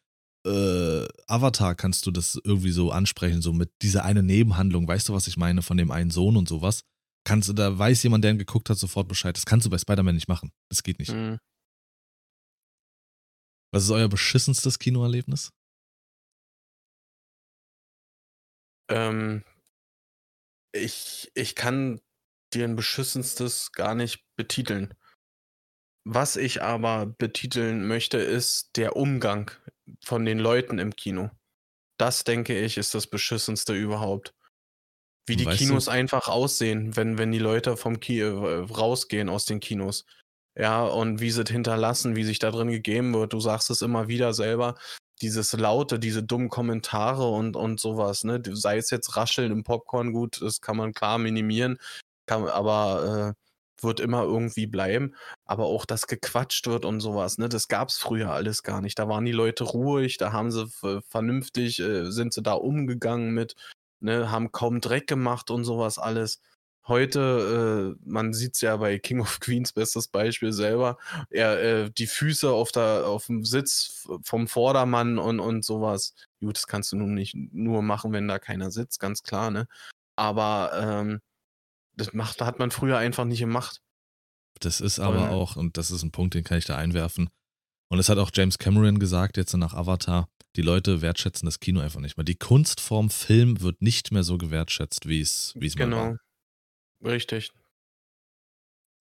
äh, 0.46 1.08
Avatar 1.28 1.76
kannst 1.76 2.06
du 2.06 2.12
das 2.12 2.40
irgendwie 2.44 2.72
so 2.72 2.92
ansprechen, 2.92 3.42
so 3.42 3.52
mit 3.52 3.72
dieser 3.82 4.06
eine 4.06 4.24
Nebenhandlung, 4.24 4.88
weißt 4.88 5.10
du, 5.10 5.14
was 5.14 5.28
ich 5.28 5.38
meine, 5.38 5.62
von 5.62 5.78
dem 5.78 5.92
einen 5.92 6.12
Sohn 6.12 6.38
und 6.38 6.48
sowas. 6.48 6.82
Kannst 7.26 7.50
du, 7.50 7.54
da 7.54 7.78
weiß 7.78 8.04
jemand, 8.04 8.24
der 8.24 8.32
ihn 8.32 8.38
geguckt 8.38 8.70
hat, 8.70 8.78
sofort 8.78 9.08
Bescheid. 9.08 9.36
Das 9.36 9.46
kannst 9.46 9.66
du 9.66 9.72
bei 9.72 9.80
Spider-Man 9.80 10.14
nicht 10.14 10.28
machen. 10.28 10.52
Das 10.70 10.84
geht 10.84 11.00
nicht. 11.00 11.12
Hm. 11.12 11.40
Was 13.74 13.84
ist 13.84 13.90
euer 13.90 14.08
beschissenstes 14.08 14.78
Kinoerlebnis? 14.78 15.52
Ähm, 18.90 19.44
ich, 20.72 21.32
ich 21.34 21.56
kann 21.56 22.00
dir 22.54 22.66
ein 22.66 22.76
beschissenstes 22.76 23.72
gar 23.72 23.96
nicht 23.96 24.24
betiteln. 24.36 24.94
Was 26.08 26.36
ich 26.36 26.62
aber 26.62 27.08
betiteln 27.08 27.88
möchte, 27.88 28.20
ist 28.20 28.78
der 28.78 28.96
Umgang 28.96 29.50
von 30.04 30.26
den 30.26 30.40
Leuten 30.40 30.80
im 30.80 30.96
Kino. 30.96 31.30
Das, 31.98 32.24
denke 32.24 32.60
ich, 32.60 32.78
ist 32.78 32.94
das 32.94 33.08
beschissenste 33.08 33.74
überhaupt. 33.74 34.34
Wie 35.28 35.36
die 35.36 35.46
Weißt 35.46 35.60
du- 35.60 35.66
Kinos 35.66 35.88
einfach 35.88 36.28
aussehen, 36.28 36.96
wenn, 36.96 37.18
wenn 37.18 37.32
die 37.32 37.40
Leute 37.40 37.78
vom 37.78 38.00
Ki 38.00 38.20
äh, 38.20 38.30
rausgehen 38.30 39.30
aus 39.30 39.46
den 39.46 39.60
Kinos. 39.60 40.06
Ja, 40.58 40.84
und 40.84 41.20
wie 41.20 41.32
sie 41.32 41.42
es 41.42 41.50
hinterlassen, 41.50 42.16
wie 42.16 42.24
sich 42.24 42.40
da 42.40 42.52
drin 42.52 42.70
gegeben 42.70 43.14
wird. 43.14 43.34
Du 43.34 43.40
sagst 43.40 43.70
es 43.70 43.82
immer 43.82 44.08
wieder 44.08 44.34
selber 44.34 44.76
dieses 45.22 45.54
laute, 45.54 46.00
diese 46.00 46.24
dummen 46.24 46.50
Kommentare 46.50 47.28
und, 47.30 47.56
und 47.56 47.80
sowas, 47.80 48.24
ne? 48.24 48.42
Sei 48.52 48.78
es 48.78 48.90
jetzt 48.90 49.16
Rascheln 49.16 49.52
im 49.52 49.64
Popcorn, 49.64 50.12
gut, 50.14 50.42
das 50.42 50.62
kann 50.62 50.78
man 50.78 50.94
klar 50.94 51.18
minimieren, 51.18 51.78
kann, 52.26 52.48
aber 52.48 53.36
äh, 53.36 53.45
wird 53.82 54.00
immer 54.00 54.24
irgendwie 54.24 54.68
bleiben. 54.68 55.16
Aber 55.46 55.66
auch, 55.66 55.86
dass 55.86 56.08
gequatscht 56.08 56.68
wird 56.68 56.86
und 56.86 57.00
sowas, 57.02 57.38
ne? 57.38 57.50
Das 57.50 57.68
gab's 57.68 57.98
früher 57.98 58.32
alles 58.32 58.64
gar 58.64 58.82
nicht. 58.82 58.98
Da 59.00 59.08
waren 59.08 59.26
die 59.26 59.32
Leute 59.32 59.64
ruhig, 59.64 60.18
da 60.18 60.32
haben 60.32 60.52
sie 60.52 60.68
vernünftig, 61.10 61.80
äh, 61.80 62.12
sind 62.12 62.34
sie 62.34 62.42
da 62.42 62.54
umgegangen 62.54 63.34
mit, 63.34 63.56
ne? 64.00 64.32
Haben 64.32 64.52
kaum 64.52 64.82
Dreck 64.82 65.08
gemacht 65.08 65.52
und 65.52 65.64
sowas 65.66 65.98
alles. 66.00 66.42
Heute, 66.88 67.96
äh, 67.98 68.08
man 68.08 68.32
sieht's 68.34 68.62
ja 68.62 68.78
bei 68.78 69.00
King 69.00 69.20
of 69.22 69.40
Queens, 69.40 69.74
bestes 69.74 70.08
Beispiel 70.08 70.54
selber, 70.54 70.98
er, 71.32 71.60
äh, 71.86 71.92
die 71.92 72.06
Füße 72.06 72.52
auf, 72.52 72.72
der, 72.72 73.08
auf 73.08 73.26
dem 73.26 73.44
Sitz 73.44 74.08
vom 74.24 74.48
Vordermann 74.48 75.18
und, 75.18 75.40
und 75.40 75.66
sowas. 75.66 76.14
Gut, 76.42 76.58
das 76.58 76.68
kannst 76.68 76.92
du 76.92 76.98
nun 76.98 77.16
nicht 77.16 77.36
nur 77.36 77.82
machen, 77.82 78.14
wenn 78.14 78.28
da 78.28 78.38
keiner 78.38 78.70
sitzt, 78.70 79.00
ganz 79.00 79.24
klar, 79.24 79.50
ne? 79.50 79.68
Aber 80.16 80.72
ähm, 80.76 81.22
das 81.98 82.14
macht, 82.14 82.42
hat 82.42 82.60
man 82.60 82.72
früher 82.72 82.98
einfach 82.98 83.26
nicht 83.26 83.40
gemacht. 83.40 83.82
Das 84.60 84.82
ist 84.82 85.00
aber 85.00 85.32
auch, 85.32 85.56
und 85.56 85.78
das 85.78 85.92
ist 85.92 86.04
ein 86.04 86.12
Punkt, 86.12 86.34
den 86.34 86.44
kann 86.44 86.58
ich 86.58 86.66
da 86.66 86.78
einwerfen. 86.78 87.30
Und 87.90 88.00
es 88.00 88.10
hat 88.10 88.18
auch 88.18 88.32
James 88.34 88.58
Cameron 88.58 89.00
gesagt, 89.00 89.38
jetzt 89.38 89.54
nach 89.54 89.74
Avatar, 89.74 90.30
die 90.56 90.62
Leute 90.62 91.02
wertschätzen 91.02 91.46
das 91.46 91.60
Kino 91.60 91.82
einfach 91.82 92.00
nicht 92.00 92.18
mehr. 92.18 92.24
Die 92.24 92.36
Kunstform 92.36 93.10
Film 93.10 93.62
wird 93.62 93.82
nicht 93.82 94.12
mehr 94.12 94.24
so 94.24 94.38
gewertschätzt, 94.38 95.08
wie 95.08 95.20
es, 95.22 95.54
wie 95.56 95.68
es 95.68 95.76
mal 95.76 95.86
Genau. 95.86 95.98
war. 95.98 96.20
Richtig. 97.04 97.52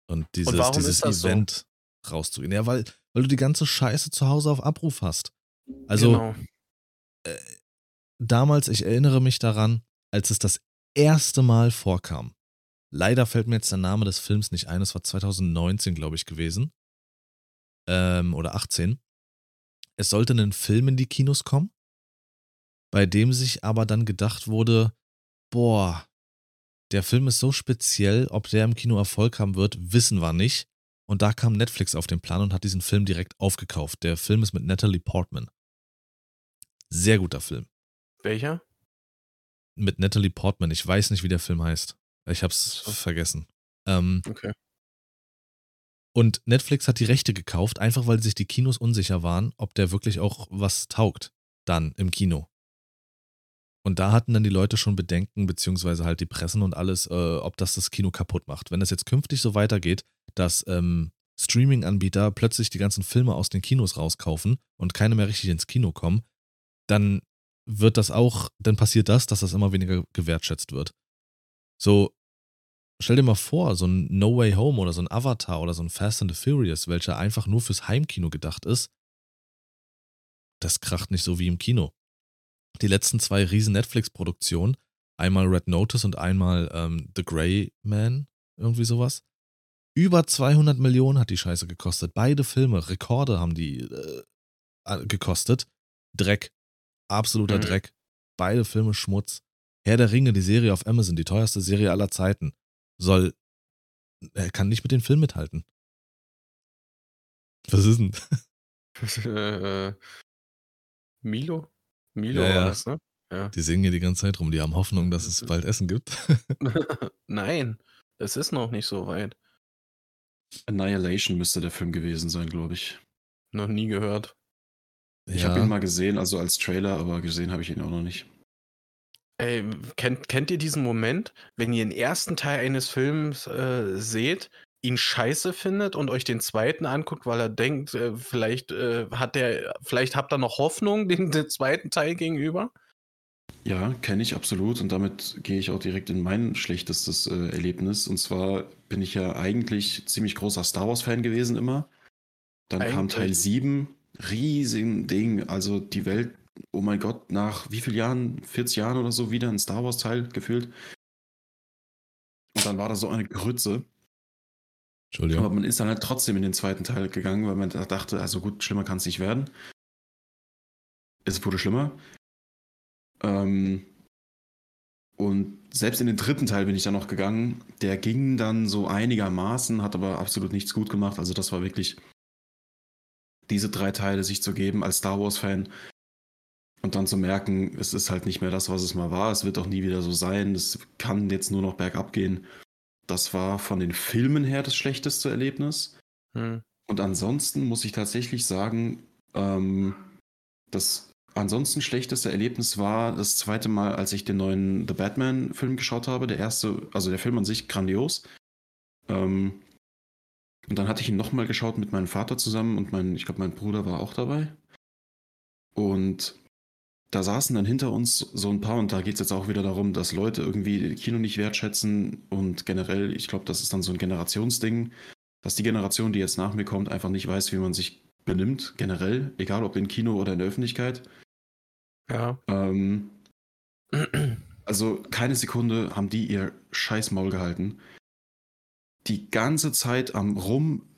Und 0.10 0.28
dieses, 0.36 0.58
warum 0.58 0.74
dieses 0.76 1.00
das 1.00 1.22
so? 1.22 1.28
Event 1.28 1.66
rauszugehen. 2.10 2.52
Ja, 2.52 2.66
weil, 2.66 2.84
weil 3.14 3.24
du 3.24 3.28
die 3.28 3.36
ganze 3.36 3.66
Scheiße 3.66 4.12
zu 4.12 4.28
Hause 4.28 4.52
auf 4.52 4.64
Abruf 4.64 5.02
hast. 5.02 5.32
Also, 5.88 6.12
genau. 6.12 6.36
damals, 8.20 8.68
ich 8.68 8.84
erinnere 8.86 9.22
mich 9.22 9.40
daran, 9.40 9.84
als 10.12 10.30
es 10.30 10.40
das 10.40 10.62
erste 10.96 11.42
Mal 11.42 11.72
vorkam. 11.72 12.34
Leider 12.90 13.26
fällt 13.26 13.48
mir 13.48 13.56
jetzt 13.56 13.72
der 13.72 13.78
Name 13.78 14.06
des 14.06 14.20
Films 14.20 14.52
nicht 14.52 14.68
ein. 14.68 14.82
Es 14.82 14.96
war 14.96 15.04
2019, 15.04 15.96
glaube 15.96 16.16
ich, 16.16 16.26
gewesen. 16.26 16.72
Ähm, 17.88 18.34
oder 18.34 18.56
18. 18.56 19.00
Es 19.98 20.10
sollte 20.10 20.34
ein 20.34 20.54
Film 20.54 20.90
in 20.90 20.98
die 20.98 21.08
Kinos 21.08 21.44
kommen, 21.44 21.72
bei 22.92 23.06
dem 23.06 23.34
sich 23.34 23.64
aber 23.64 23.86
dann 23.86 24.06
gedacht 24.06 24.48
wurde, 24.48 24.94
boah, 25.52 26.08
der 26.92 27.04
Film 27.04 27.28
ist 27.28 27.40
so 27.40 27.52
speziell, 27.52 28.28
ob 28.28 28.48
der 28.48 28.64
im 28.64 28.76
Kino 28.76 28.98
Erfolg 28.98 29.40
haben 29.40 29.56
wird, 29.56 29.78
wissen 29.80 30.22
wir 30.22 30.34
nicht. 30.34 30.70
Und 31.10 31.22
da 31.22 31.34
kam 31.34 31.54
Netflix 31.54 31.96
auf 31.96 32.08
den 32.08 32.22
Plan 32.22 32.42
und 32.42 32.54
hat 32.54 32.64
diesen 32.64 32.82
Film 32.82 33.06
direkt 33.06 33.40
aufgekauft. 33.40 34.04
Der 34.04 34.18
Film 34.18 34.44
ist 34.44 34.54
mit 34.54 34.64
Natalie 34.64 35.00
Portman. 35.00 35.50
Sehr 36.90 37.20
guter 37.20 37.42
Film. 37.42 37.68
Welcher? 38.24 38.62
Mit 39.76 40.00
Natalie 40.00 40.30
Portman. 40.30 40.72
Ich 40.72 40.86
weiß 40.86 41.12
nicht, 41.12 41.24
wie 41.24 41.30
der 41.30 41.40
Film 41.40 41.62
heißt. 41.62 41.98
Ich 42.28 42.44
hab's 42.44 42.78
vergessen. 42.80 43.48
Ähm, 43.88 44.22
Okay. 44.28 44.52
und 46.14 46.42
Netflix 46.46 46.88
hat 46.88 47.00
die 47.00 47.06
Rechte 47.06 47.34
gekauft, 47.34 47.80
einfach 47.80 48.08
weil 48.08 48.22
sich 48.22 48.36
die 48.36 48.46
Kinos 48.46 48.78
unsicher 48.78 49.24
waren, 49.24 49.54
ob 49.58 49.74
der 49.76 49.92
wirklich 49.92 50.20
auch 50.20 50.48
was 50.50 50.88
taugt. 50.88 51.32
Dann 51.66 51.92
im 51.98 52.12
Kino. 52.12 52.48
Und 53.86 54.00
da 54.00 54.12
hatten 54.12 54.34
dann 54.34 54.44
die 54.44 54.50
Leute 54.50 54.78
schon 54.78 54.96
Bedenken, 54.96 55.46
beziehungsweise 55.46 56.04
halt 56.04 56.20
die 56.20 56.26
Pressen 56.26 56.62
und 56.62 56.76
alles, 56.76 57.08
äh, 57.08 57.14
ob 57.38 57.56
das 57.58 57.76
das 57.76 57.92
Kino 57.92 58.12
kaputt 58.12 58.48
macht. 58.48 58.72
Wenn 58.72 58.82
es 58.82 58.90
jetzt 58.90 59.06
künftig 59.06 59.42
so 59.42 59.54
weitergeht, 59.56 60.04
dass 60.36 60.66
ähm, 60.68 61.12
Streaming-Anbieter 61.40 62.32
plötzlich 62.32 62.70
die 62.70 62.80
ganzen 62.80 63.04
Filme 63.04 63.36
aus 63.36 63.50
den 63.50 63.62
Kinos 63.62 63.96
rauskaufen 63.96 64.58
und 64.78 64.94
keine 64.94 65.16
mehr 65.16 65.28
richtig 65.28 65.50
ins 65.50 65.68
Kino 65.68 65.92
kommen, 65.94 66.24
dann 66.88 67.22
wird 67.66 67.98
das 67.98 68.12
auch, 68.12 68.50
dann 68.60 68.76
passiert 68.76 69.08
das, 69.10 69.26
dass 69.26 69.42
das 69.42 69.54
immer 69.54 69.72
weniger 69.72 70.04
gewertschätzt 70.14 70.72
wird. 70.72 70.92
So, 71.82 72.14
stell 73.02 73.16
dir 73.16 73.24
mal 73.24 73.36
vor, 73.36 73.76
so 73.76 73.86
ein 73.86 74.08
No 74.10 74.36
Way 74.38 74.54
Home 74.54 74.80
oder 74.80 74.94
so 74.94 75.02
ein 75.02 75.12
Avatar 75.12 75.62
oder 75.62 75.74
so 75.74 75.84
ein 75.84 75.90
Fast 75.90 76.22
and 76.22 76.34
the 76.34 76.42
Furious, 76.42 76.88
welcher 76.88 77.18
einfach 77.18 77.48
nur 77.48 77.62
fürs 77.62 77.88
Heimkino 77.88 78.30
gedacht 78.30 78.66
ist, 78.66 78.90
das 80.62 80.80
kracht 80.80 81.12
nicht 81.12 81.24
so 81.24 81.40
wie 81.40 81.48
im 81.48 81.58
Kino. 81.58 81.94
Die 82.82 82.88
letzten 82.88 83.20
zwei 83.20 83.44
riesen 83.46 83.74
Netflix-Produktionen, 83.74 84.78
einmal 85.20 85.46
Red 85.48 85.68
Notice 85.68 86.06
und 86.06 86.18
einmal 86.18 86.70
ähm, 86.74 87.12
The 87.16 87.24
Grey 87.24 87.74
Man, 87.84 88.28
irgendwie 88.60 88.86
sowas. 88.86 89.24
Über 89.96 90.28
200 90.28 90.78
Millionen 90.78 91.18
hat 91.18 91.32
die 91.32 91.38
Scheiße 91.38 91.66
gekostet. 91.68 92.14
Beide 92.14 92.44
Filme, 92.44 92.88
Rekorde 92.88 93.40
haben 93.40 93.56
die 93.56 93.80
äh, 93.80 94.24
äh, 94.86 95.06
gekostet. 95.08 95.68
Dreck. 96.16 96.54
Absoluter 97.10 97.58
Mhm. 97.58 97.62
Dreck. 97.62 97.94
Beide 98.38 98.64
Filme 98.64 98.94
Schmutz. 98.94 99.42
Herr 99.88 99.98
der 99.98 100.12
Ringe, 100.12 100.34
die 100.34 100.42
Serie 100.42 100.74
auf 100.74 100.86
Amazon, 100.86 101.16
die 101.16 101.24
teuerste 101.24 101.62
Serie 101.62 101.92
aller 101.92 102.12
Zeiten, 102.12 102.54
soll. 102.98 103.34
Er 104.34 104.50
kann 104.50 104.70
nicht 104.70 104.84
mit 104.84 104.92
den 104.92 105.02
Film 105.02 105.20
mithalten. 105.20 105.66
Was 107.70 107.86
ist 107.86 108.00
denn? 108.00 108.12
äh, 109.26 109.94
Milo? 111.24 111.72
Milo 112.16 112.42
Ja, 112.42 112.48
war 112.50 112.56
ja. 112.56 112.66
das, 112.66 112.86
ne? 112.86 112.98
Ja. 113.32 113.50
Die 113.50 113.62
singen 113.62 113.84
hier 113.84 113.92
die 113.92 114.00
ganze 114.00 114.22
Zeit 114.22 114.40
rum. 114.40 114.52
Die 114.52 114.62
haben 114.62 114.76
Hoffnung, 114.76 115.12
dass 115.12 115.26
es 115.26 115.46
bald 115.46 115.66
Essen 115.66 115.88
gibt. 115.88 116.18
Nein, 117.28 117.78
es 118.20 118.38
ist 118.38 118.52
noch 118.54 118.72
nicht 118.72 118.86
so 118.86 119.06
weit. 119.08 119.36
Annihilation 120.66 121.38
müsste 121.38 121.60
der 121.60 121.72
Film 121.72 121.92
gewesen 121.92 122.30
sein, 122.30 122.48
glaube 122.48 122.74
ich. 122.74 123.00
Noch 123.52 123.68
nie 123.68 123.88
gehört. 123.88 124.38
Ich 125.30 125.44
habe 125.44 125.60
ihn 125.60 125.68
mal 125.68 125.82
gesehen, 125.82 126.18
also 126.18 126.40
als 126.40 126.58
Trailer, 126.58 126.98
aber 126.98 127.20
gesehen 127.20 127.52
habe 127.52 127.62
ich 127.62 127.70
ihn 127.70 127.82
auch 127.82 127.90
noch 127.90 128.02
nicht. 128.02 128.26
Ey, 129.40 129.64
kennt, 129.98 130.28
kennt 130.28 130.50
ihr 130.50 130.58
diesen 130.58 130.82
Moment, 130.84 131.34
wenn 131.56 131.72
ihr 131.72 131.86
den 131.86 131.92
ersten 131.92 132.36
Teil 132.36 132.60
eines 132.60 132.90
Films 132.90 133.46
äh, 133.46 133.96
seht, 133.96 134.50
ihn 134.82 134.98
scheiße 134.98 135.54
findet 135.54 135.96
und 135.96 136.10
euch 136.10 136.24
den 136.24 136.40
zweiten 136.40 136.86
anguckt, 136.86 137.26
weil 137.26 137.40
er 137.40 137.50
denkt, 137.50 137.94
äh, 137.94 138.16
vielleicht 138.16 138.72
äh, 138.72 139.08
hat 139.12 139.36
der, 139.36 139.74
vielleicht 139.84 140.16
habt 140.16 140.34
ihr 140.34 140.38
noch 140.38 140.58
Hoffnung 140.58 141.08
dem, 141.08 141.30
dem 141.32 141.50
zweiten 141.50 141.92
Teil 141.92 142.16
gegenüber? 142.16 142.72
Ja, 143.64 143.94
kenne 144.02 144.24
ich 144.24 144.34
absolut 144.34 144.82
und 144.82 144.92
damit 144.92 145.40
gehe 145.44 145.60
ich 145.60 145.72
auch 145.72 145.80
direkt 145.80 146.10
in 146.10 146.22
mein 146.22 146.56
schlechtestes 146.56 147.28
äh, 147.28 147.50
Erlebnis. 147.50 148.08
Und 148.08 148.18
zwar 148.18 148.64
bin 148.88 149.02
ich 149.02 149.14
ja 149.14 149.36
eigentlich 149.36 150.08
ziemlich 150.08 150.36
großer 150.36 150.64
Star 150.64 150.88
Wars-Fan 150.88 151.22
gewesen 151.22 151.58
immer. 151.58 151.90
Dann 152.70 152.80
kam 152.80 153.00
Eigentlich. 153.00 153.16
Teil 153.16 153.34
7, 153.34 153.88
riesen 154.32 155.08
Ding, 155.08 155.48
also 155.50 155.80
die 155.80 156.06
Welt, 156.06 156.34
oh 156.72 156.82
mein 156.82 157.00
Gott, 157.00 157.32
nach 157.32 157.70
wie 157.72 157.82
vielen 157.82 157.96
Jahren, 157.96 158.44
40 158.44 158.78
Jahren 158.78 158.98
oder 158.98 159.12
so 159.12 159.32
wieder 159.32 159.50
ein 159.50 159.60
Star 159.60 159.84
Wars-Teil 159.84 160.28
gefühlt. 160.30 160.74
Und 162.56 162.66
dann 162.66 162.78
war 162.78 162.90
da 162.90 162.96
so 162.96 163.10
eine 163.10 163.26
Grütze. 163.26 163.72
Aber 163.74 165.24
Entschuldigung. 165.24 165.56
man 165.56 165.64
ist 165.64 165.80
dann 165.80 165.88
halt 165.88 166.04
trotzdem 166.04 166.36
in 166.36 166.42
den 166.42 166.54
zweiten 166.54 166.84
Teil 166.84 167.08
gegangen, 167.10 167.48
weil 167.48 167.56
man 167.56 167.70
da 167.70 167.86
dachte, 167.86 168.20
also 168.20 168.42
gut, 168.42 168.64
schlimmer 168.64 168.84
kann 168.84 168.98
es 168.98 169.06
nicht 169.06 169.20
werden. 169.20 169.50
Es 171.24 171.44
wurde 171.46 171.60
schlimmer. 171.60 171.92
Ähm, 173.22 173.86
und 175.18 175.58
selbst 175.74 176.02
in 176.02 176.08
den 176.08 176.18
dritten 176.18 176.46
Teil 176.46 176.66
bin 176.66 176.76
ich 176.76 176.84
dann 176.84 176.94
noch 176.94 177.08
gegangen. 177.08 177.64
Der 177.82 177.98
ging 177.98 178.38
dann 178.38 178.68
so 178.68 178.88
einigermaßen, 178.88 179.82
hat 179.82 179.96
aber 179.96 180.20
absolut 180.20 180.52
nichts 180.52 180.74
gut 180.74 180.90
gemacht. 180.90 181.20
Also 181.20 181.34
das 181.34 181.52
war 181.52 181.62
wirklich 181.62 181.98
diese 183.50 183.70
drei 183.70 183.92
Teile 183.92 184.24
sich 184.24 184.44
zu 184.44 184.54
geben 184.54 184.84
als 184.84 184.98
Star 184.98 185.20
Wars-Fan 185.20 185.70
und 186.82 186.96
dann 186.96 187.08
zu 187.08 187.18
merken, 187.18 187.76
es 187.80 187.94
ist 187.94 188.10
halt 188.10 188.26
nicht 188.26 188.42
mehr 188.42 188.52
das, 188.52 188.70
was 188.70 188.84
es 188.84 188.96
mal 188.96 189.12
war. 189.12 189.32
Es 189.32 189.44
wird 189.44 189.58
auch 189.58 189.66
nie 189.66 189.84
wieder 189.84 190.02
so 190.02 190.12
sein. 190.12 190.56
Es 190.56 190.80
kann 190.98 191.30
jetzt 191.30 191.52
nur 191.52 191.62
noch 191.62 191.74
bergab 191.74 192.14
gehen. 192.14 192.46
Das 193.08 193.34
war 193.34 193.60
von 193.60 193.80
den 193.80 193.94
Filmen 193.94 194.44
her 194.44 194.64
das 194.64 194.76
schlechteste 194.76 195.30
Erlebnis. 195.30 195.98
Hm. 196.36 196.62
Und 196.88 197.00
ansonsten 197.00 197.66
muss 197.66 197.84
ich 197.84 197.92
tatsächlich 197.92 198.46
sagen, 198.46 199.04
ähm, 199.34 199.96
das 200.72 201.12
ansonsten 201.36 201.82
schlechteste 201.82 202.32
Erlebnis 202.32 202.78
war 202.78 203.16
das 203.16 203.38
zweite 203.38 203.70
Mal, 203.70 203.96
als 203.96 204.14
ich 204.14 204.26
den 204.26 204.38
neuen 204.38 204.88
The 204.88 204.94
Batman-Film 204.94 205.78
geschaut 205.78 206.08
habe. 206.08 206.28
Der 206.28 206.38
erste, 206.38 206.88
also 206.94 207.10
der 207.10 207.20
Film 207.20 207.38
an 207.38 207.46
sich 207.46 207.68
grandios. 207.68 208.24
Ähm, 209.08 209.62
und 210.70 210.78
dann 210.78 210.88
hatte 210.88 211.02
ich 211.02 211.10
ihn 211.10 211.16
nochmal 211.16 211.48
geschaut 211.48 211.78
mit 211.78 211.92
meinem 211.92 212.08
Vater 212.08 212.38
zusammen 212.38 212.78
und 212.78 212.92
mein, 212.92 213.16
ich 213.16 213.26
glaube, 213.26 213.40
mein 213.40 213.52
Bruder 213.52 213.86
war 213.86 214.00
auch 214.00 214.14
dabei. 214.14 214.52
Und 215.74 216.36
da 217.12 217.24
saßen 217.24 217.56
dann 217.56 217.66
hinter 217.66 217.92
uns 217.92 218.20
so 218.20 218.50
ein 218.50 218.62
paar, 218.62 218.78
und 218.78 218.92
da 218.92 219.02
geht 219.02 219.16
es 219.16 219.20
jetzt 219.22 219.32
auch 219.32 219.48
wieder 219.48 219.64
darum, 219.64 219.94
dass 219.94 220.12
Leute 220.12 220.42
irgendwie 220.42 220.96
Kino 220.96 221.18
nicht 221.20 221.38
wertschätzen 221.38 222.24
und 222.30 222.66
generell, 222.66 223.16
ich 223.16 223.28
glaube, 223.28 223.46
das 223.46 223.62
ist 223.62 223.72
dann 223.72 223.82
so 223.82 223.92
ein 223.92 223.98
Generationsding, 223.98 224.92
dass 225.42 225.56
die 225.56 225.64
Generation, 225.64 226.12
die 226.12 226.20
jetzt 226.20 226.38
nach 226.38 226.54
mir 226.54 226.66
kommt, 226.66 226.90
einfach 226.90 227.10
nicht 227.10 227.28
weiß, 227.28 227.52
wie 227.54 227.58
man 227.58 227.74
sich 227.74 228.04
benimmt, 228.26 228.74
generell, 228.78 229.34
egal 229.38 229.64
ob 229.64 229.76
im 229.78 229.88
Kino 229.88 230.16
oder 230.20 230.34
in 230.34 230.40
der 230.40 230.48
Öffentlichkeit. 230.48 231.02
Ja. 232.10 232.38
Ähm, 232.48 233.10
also 234.66 235.02
keine 235.10 235.36
Sekunde 235.36 235.96
haben 235.96 236.10
die 236.10 236.28
ihr 236.28 236.52
scheiß 236.72 237.12
Maul 237.12 237.30
gehalten. 237.30 237.80
Die 239.08 239.32
ganze 239.32 239.72
Zeit 239.72 240.14
am 240.14 240.36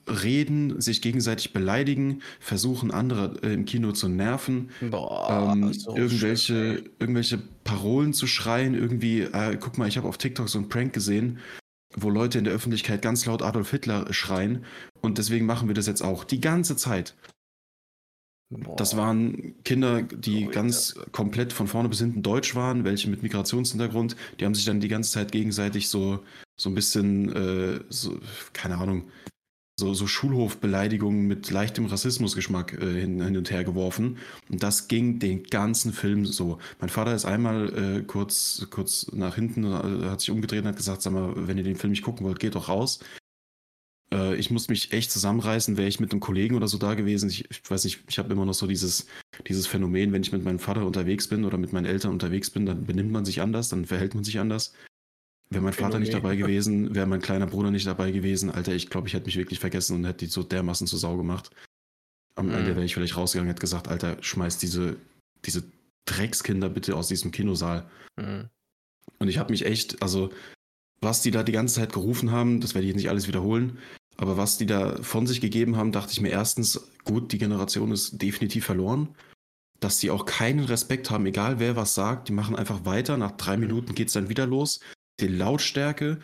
Rumreden, 0.09 0.81
sich 0.81 1.01
gegenseitig 1.01 1.53
beleidigen, 1.53 2.21
versuchen 2.39 2.91
andere 2.91 3.39
äh, 3.43 3.53
im 3.53 3.65
Kino 3.65 3.91
zu 3.91 4.07
nerven, 4.09 4.69
Boah, 4.81 5.53
ähm, 5.53 5.73
so 5.73 5.95
irgendwelche, 5.95 6.75
schlimm, 6.75 6.89
irgendwelche 6.99 7.37
Parolen 7.63 8.13
zu 8.13 8.27
schreien, 8.27 8.73
irgendwie, 8.73 9.21
äh, 9.21 9.57
guck 9.59 9.77
mal, 9.77 9.87
ich 9.87 9.97
habe 9.97 10.07
auf 10.07 10.17
TikTok 10.17 10.49
so 10.49 10.59
einen 10.59 10.69
Prank 10.69 10.93
gesehen, 10.93 11.39
wo 11.95 12.09
Leute 12.09 12.37
in 12.37 12.43
der 12.43 12.53
Öffentlichkeit 12.53 13.01
ganz 13.01 13.25
laut 13.25 13.41
Adolf 13.41 13.71
Hitler 13.71 14.11
schreien 14.13 14.63
und 15.01 15.17
deswegen 15.17 15.45
machen 15.45 15.67
wir 15.67 15.75
das 15.75 15.87
jetzt 15.87 16.01
auch. 16.01 16.23
Die 16.23 16.41
ganze 16.41 16.75
Zeit. 16.75 17.15
ey. 18.51 18.75
Das 18.77 18.91
Boah. 18.91 18.97
waren 18.97 19.55
Kinder, 19.63 20.01
die 20.01 20.41
Sorry, 20.41 20.53
ganz 20.53 20.95
komplett 21.11 21.53
von 21.53 21.67
vorne 21.67 21.89
bis 21.89 21.99
hinten 21.99 22.23
deutsch 22.23 22.55
waren, 22.55 22.83
welche 22.83 23.09
mit 23.09 23.21
Migrationshintergrund. 23.21 24.15
Die 24.39 24.45
haben 24.45 24.55
sich 24.55 24.65
dann 24.65 24.79
die 24.79 24.87
ganze 24.87 25.11
Zeit 25.11 25.31
gegenseitig 25.31 25.87
so, 25.87 26.23
so 26.57 26.69
ein 26.69 26.75
bisschen, 26.75 27.31
äh, 27.31 27.79
so, 27.89 28.19
keine 28.53 28.77
Ahnung, 28.77 29.03
so, 29.79 29.93
so 29.93 30.05
Schulhofbeleidigungen 30.05 31.25
mit 31.27 31.49
leichtem 31.49 31.85
Rassismusgeschmack 31.85 32.73
äh, 32.73 32.99
hin, 33.01 33.21
hin 33.23 33.37
und 33.37 33.49
her 33.49 33.63
geworfen. 33.63 34.17
Und 34.49 34.61
das 34.61 34.87
ging 34.87 35.19
den 35.19 35.43
ganzen 35.43 35.93
Film 35.93 36.25
so. 36.25 36.59
Mein 36.79 36.89
Vater 36.89 37.15
ist 37.15 37.25
einmal 37.25 37.97
äh, 37.99 38.03
kurz, 38.03 38.67
kurz 38.69 39.11
nach 39.13 39.35
hinten, 39.35 39.63
äh, 39.63 40.09
hat 40.09 40.21
sich 40.21 40.31
umgedreht 40.31 40.61
und 40.61 40.67
hat 40.67 40.77
gesagt, 40.77 41.01
sag 41.01 41.13
mal, 41.13 41.33
wenn 41.35 41.57
ihr 41.57 41.63
den 41.63 41.77
Film 41.77 41.91
nicht 41.91 42.03
gucken 42.03 42.25
wollt, 42.25 42.39
geht 42.39 42.55
doch 42.55 42.69
raus. 42.69 42.99
Äh, 44.11 44.35
ich 44.35 44.51
muss 44.51 44.69
mich 44.69 44.91
echt 44.93 45.11
zusammenreißen, 45.11 45.77
wäre 45.77 45.87
ich 45.87 45.99
mit 45.99 46.11
einem 46.11 46.19
Kollegen 46.19 46.55
oder 46.55 46.67
so 46.67 46.77
da 46.77 46.93
gewesen. 46.93 47.29
Ich, 47.29 47.49
ich 47.49 47.61
weiß 47.69 47.83
nicht, 47.85 48.03
ich 48.07 48.19
habe 48.19 48.31
immer 48.33 48.45
noch 48.45 48.53
so 48.53 48.67
dieses, 48.67 49.07
dieses 49.47 49.67
Phänomen, 49.67 50.11
wenn 50.11 50.21
ich 50.21 50.31
mit 50.31 50.43
meinem 50.43 50.59
Vater 50.59 50.85
unterwegs 50.85 51.27
bin 51.27 51.45
oder 51.45 51.57
mit 51.57 51.73
meinen 51.73 51.85
Eltern 51.85 52.11
unterwegs 52.11 52.49
bin, 52.49 52.65
dann 52.65 52.85
benimmt 52.85 53.11
man 53.11 53.25
sich 53.25 53.41
anders, 53.41 53.69
dann 53.69 53.85
verhält 53.85 54.15
man 54.15 54.23
sich 54.23 54.39
anders. 54.39 54.73
Wäre 55.51 55.63
mein 55.63 55.73
Vater 55.73 55.99
nicht 55.99 56.13
dabei 56.13 56.35
gewesen, 56.35 56.93
wäre 56.93 57.07
mein 57.07 57.21
kleiner 57.21 57.47
Bruder 57.47 57.71
nicht 57.71 57.87
dabei 57.87 58.11
gewesen, 58.11 58.51
Alter, 58.51 58.73
ich 58.73 58.89
glaube, 58.89 59.07
ich 59.07 59.13
hätte 59.13 59.25
mich 59.25 59.37
wirklich 59.37 59.59
vergessen 59.59 59.95
und 59.95 60.05
hätte 60.05 60.25
die 60.25 60.31
so 60.31 60.43
dermaßen 60.43 60.87
zur 60.87 60.99
Sau 60.99 61.17
gemacht. 61.17 61.49
Am 62.35 62.47
Mhm. 62.47 62.53
Ende 62.53 62.75
wäre 62.75 62.85
ich 62.85 62.93
vielleicht 62.93 63.17
rausgegangen 63.17 63.47
und 63.49 63.53
hätte 63.53 63.61
gesagt, 63.61 63.87
Alter, 63.87 64.17
schmeiß 64.21 64.57
diese, 64.59 64.97
diese 65.45 65.63
Dreckskinder 66.05 66.69
bitte 66.69 66.95
aus 66.95 67.07
diesem 67.07 67.31
Kinosaal. 67.31 67.89
Mhm. 68.15 68.49
Und 69.17 69.27
ich 69.27 69.37
habe 69.37 69.51
mich 69.51 69.65
echt, 69.65 70.01
also 70.01 70.31
was 71.01 71.21
die 71.21 71.31
da 71.31 71.43
die 71.43 71.51
ganze 71.51 71.75
Zeit 71.75 71.93
gerufen 71.93 72.31
haben, 72.31 72.61
das 72.61 72.73
werde 72.73 72.85
ich 72.85 72.89
jetzt 72.89 72.97
nicht 72.97 73.09
alles 73.09 73.27
wiederholen, 73.27 73.79
aber 74.17 74.37
was 74.37 74.57
die 74.57 74.65
da 74.65 75.01
von 75.01 75.25
sich 75.27 75.39
gegeben 75.39 75.77
haben, 75.77 75.91
dachte 75.91 76.11
ich 76.11 76.21
mir 76.21 76.29
erstens, 76.29 76.89
gut, 77.05 77.31
die 77.31 77.37
Generation 77.37 77.91
ist 77.91 78.21
definitiv 78.21 78.65
verloren. 78.65 79.15
Dass 79.79 79.97
die 79.97 80.11
auch 80.11 80.25
keinen 80.25 80.65
Respekt 80.65 81.09
haben, 81.09 81.25
egal 81.25 81.59
wer 81.59 81.77
was 81.77 81.95
sagt, 81.95 82.27
die 82.27 82.33
machen 82.33 82.57
einfach 82.57 82.83
weiter. 82.83 83.15
Nach 83.15 83.31
drei 83.31 83.55
Minuten 83.55 83.95
geht 83.95 84.07
es 84.07 84.13
dann 84.13 84.27
wieder 84.27 84.45
los. 84.45 84.81
Die 85.19 85.27
Lautstärke. 85.27 86.19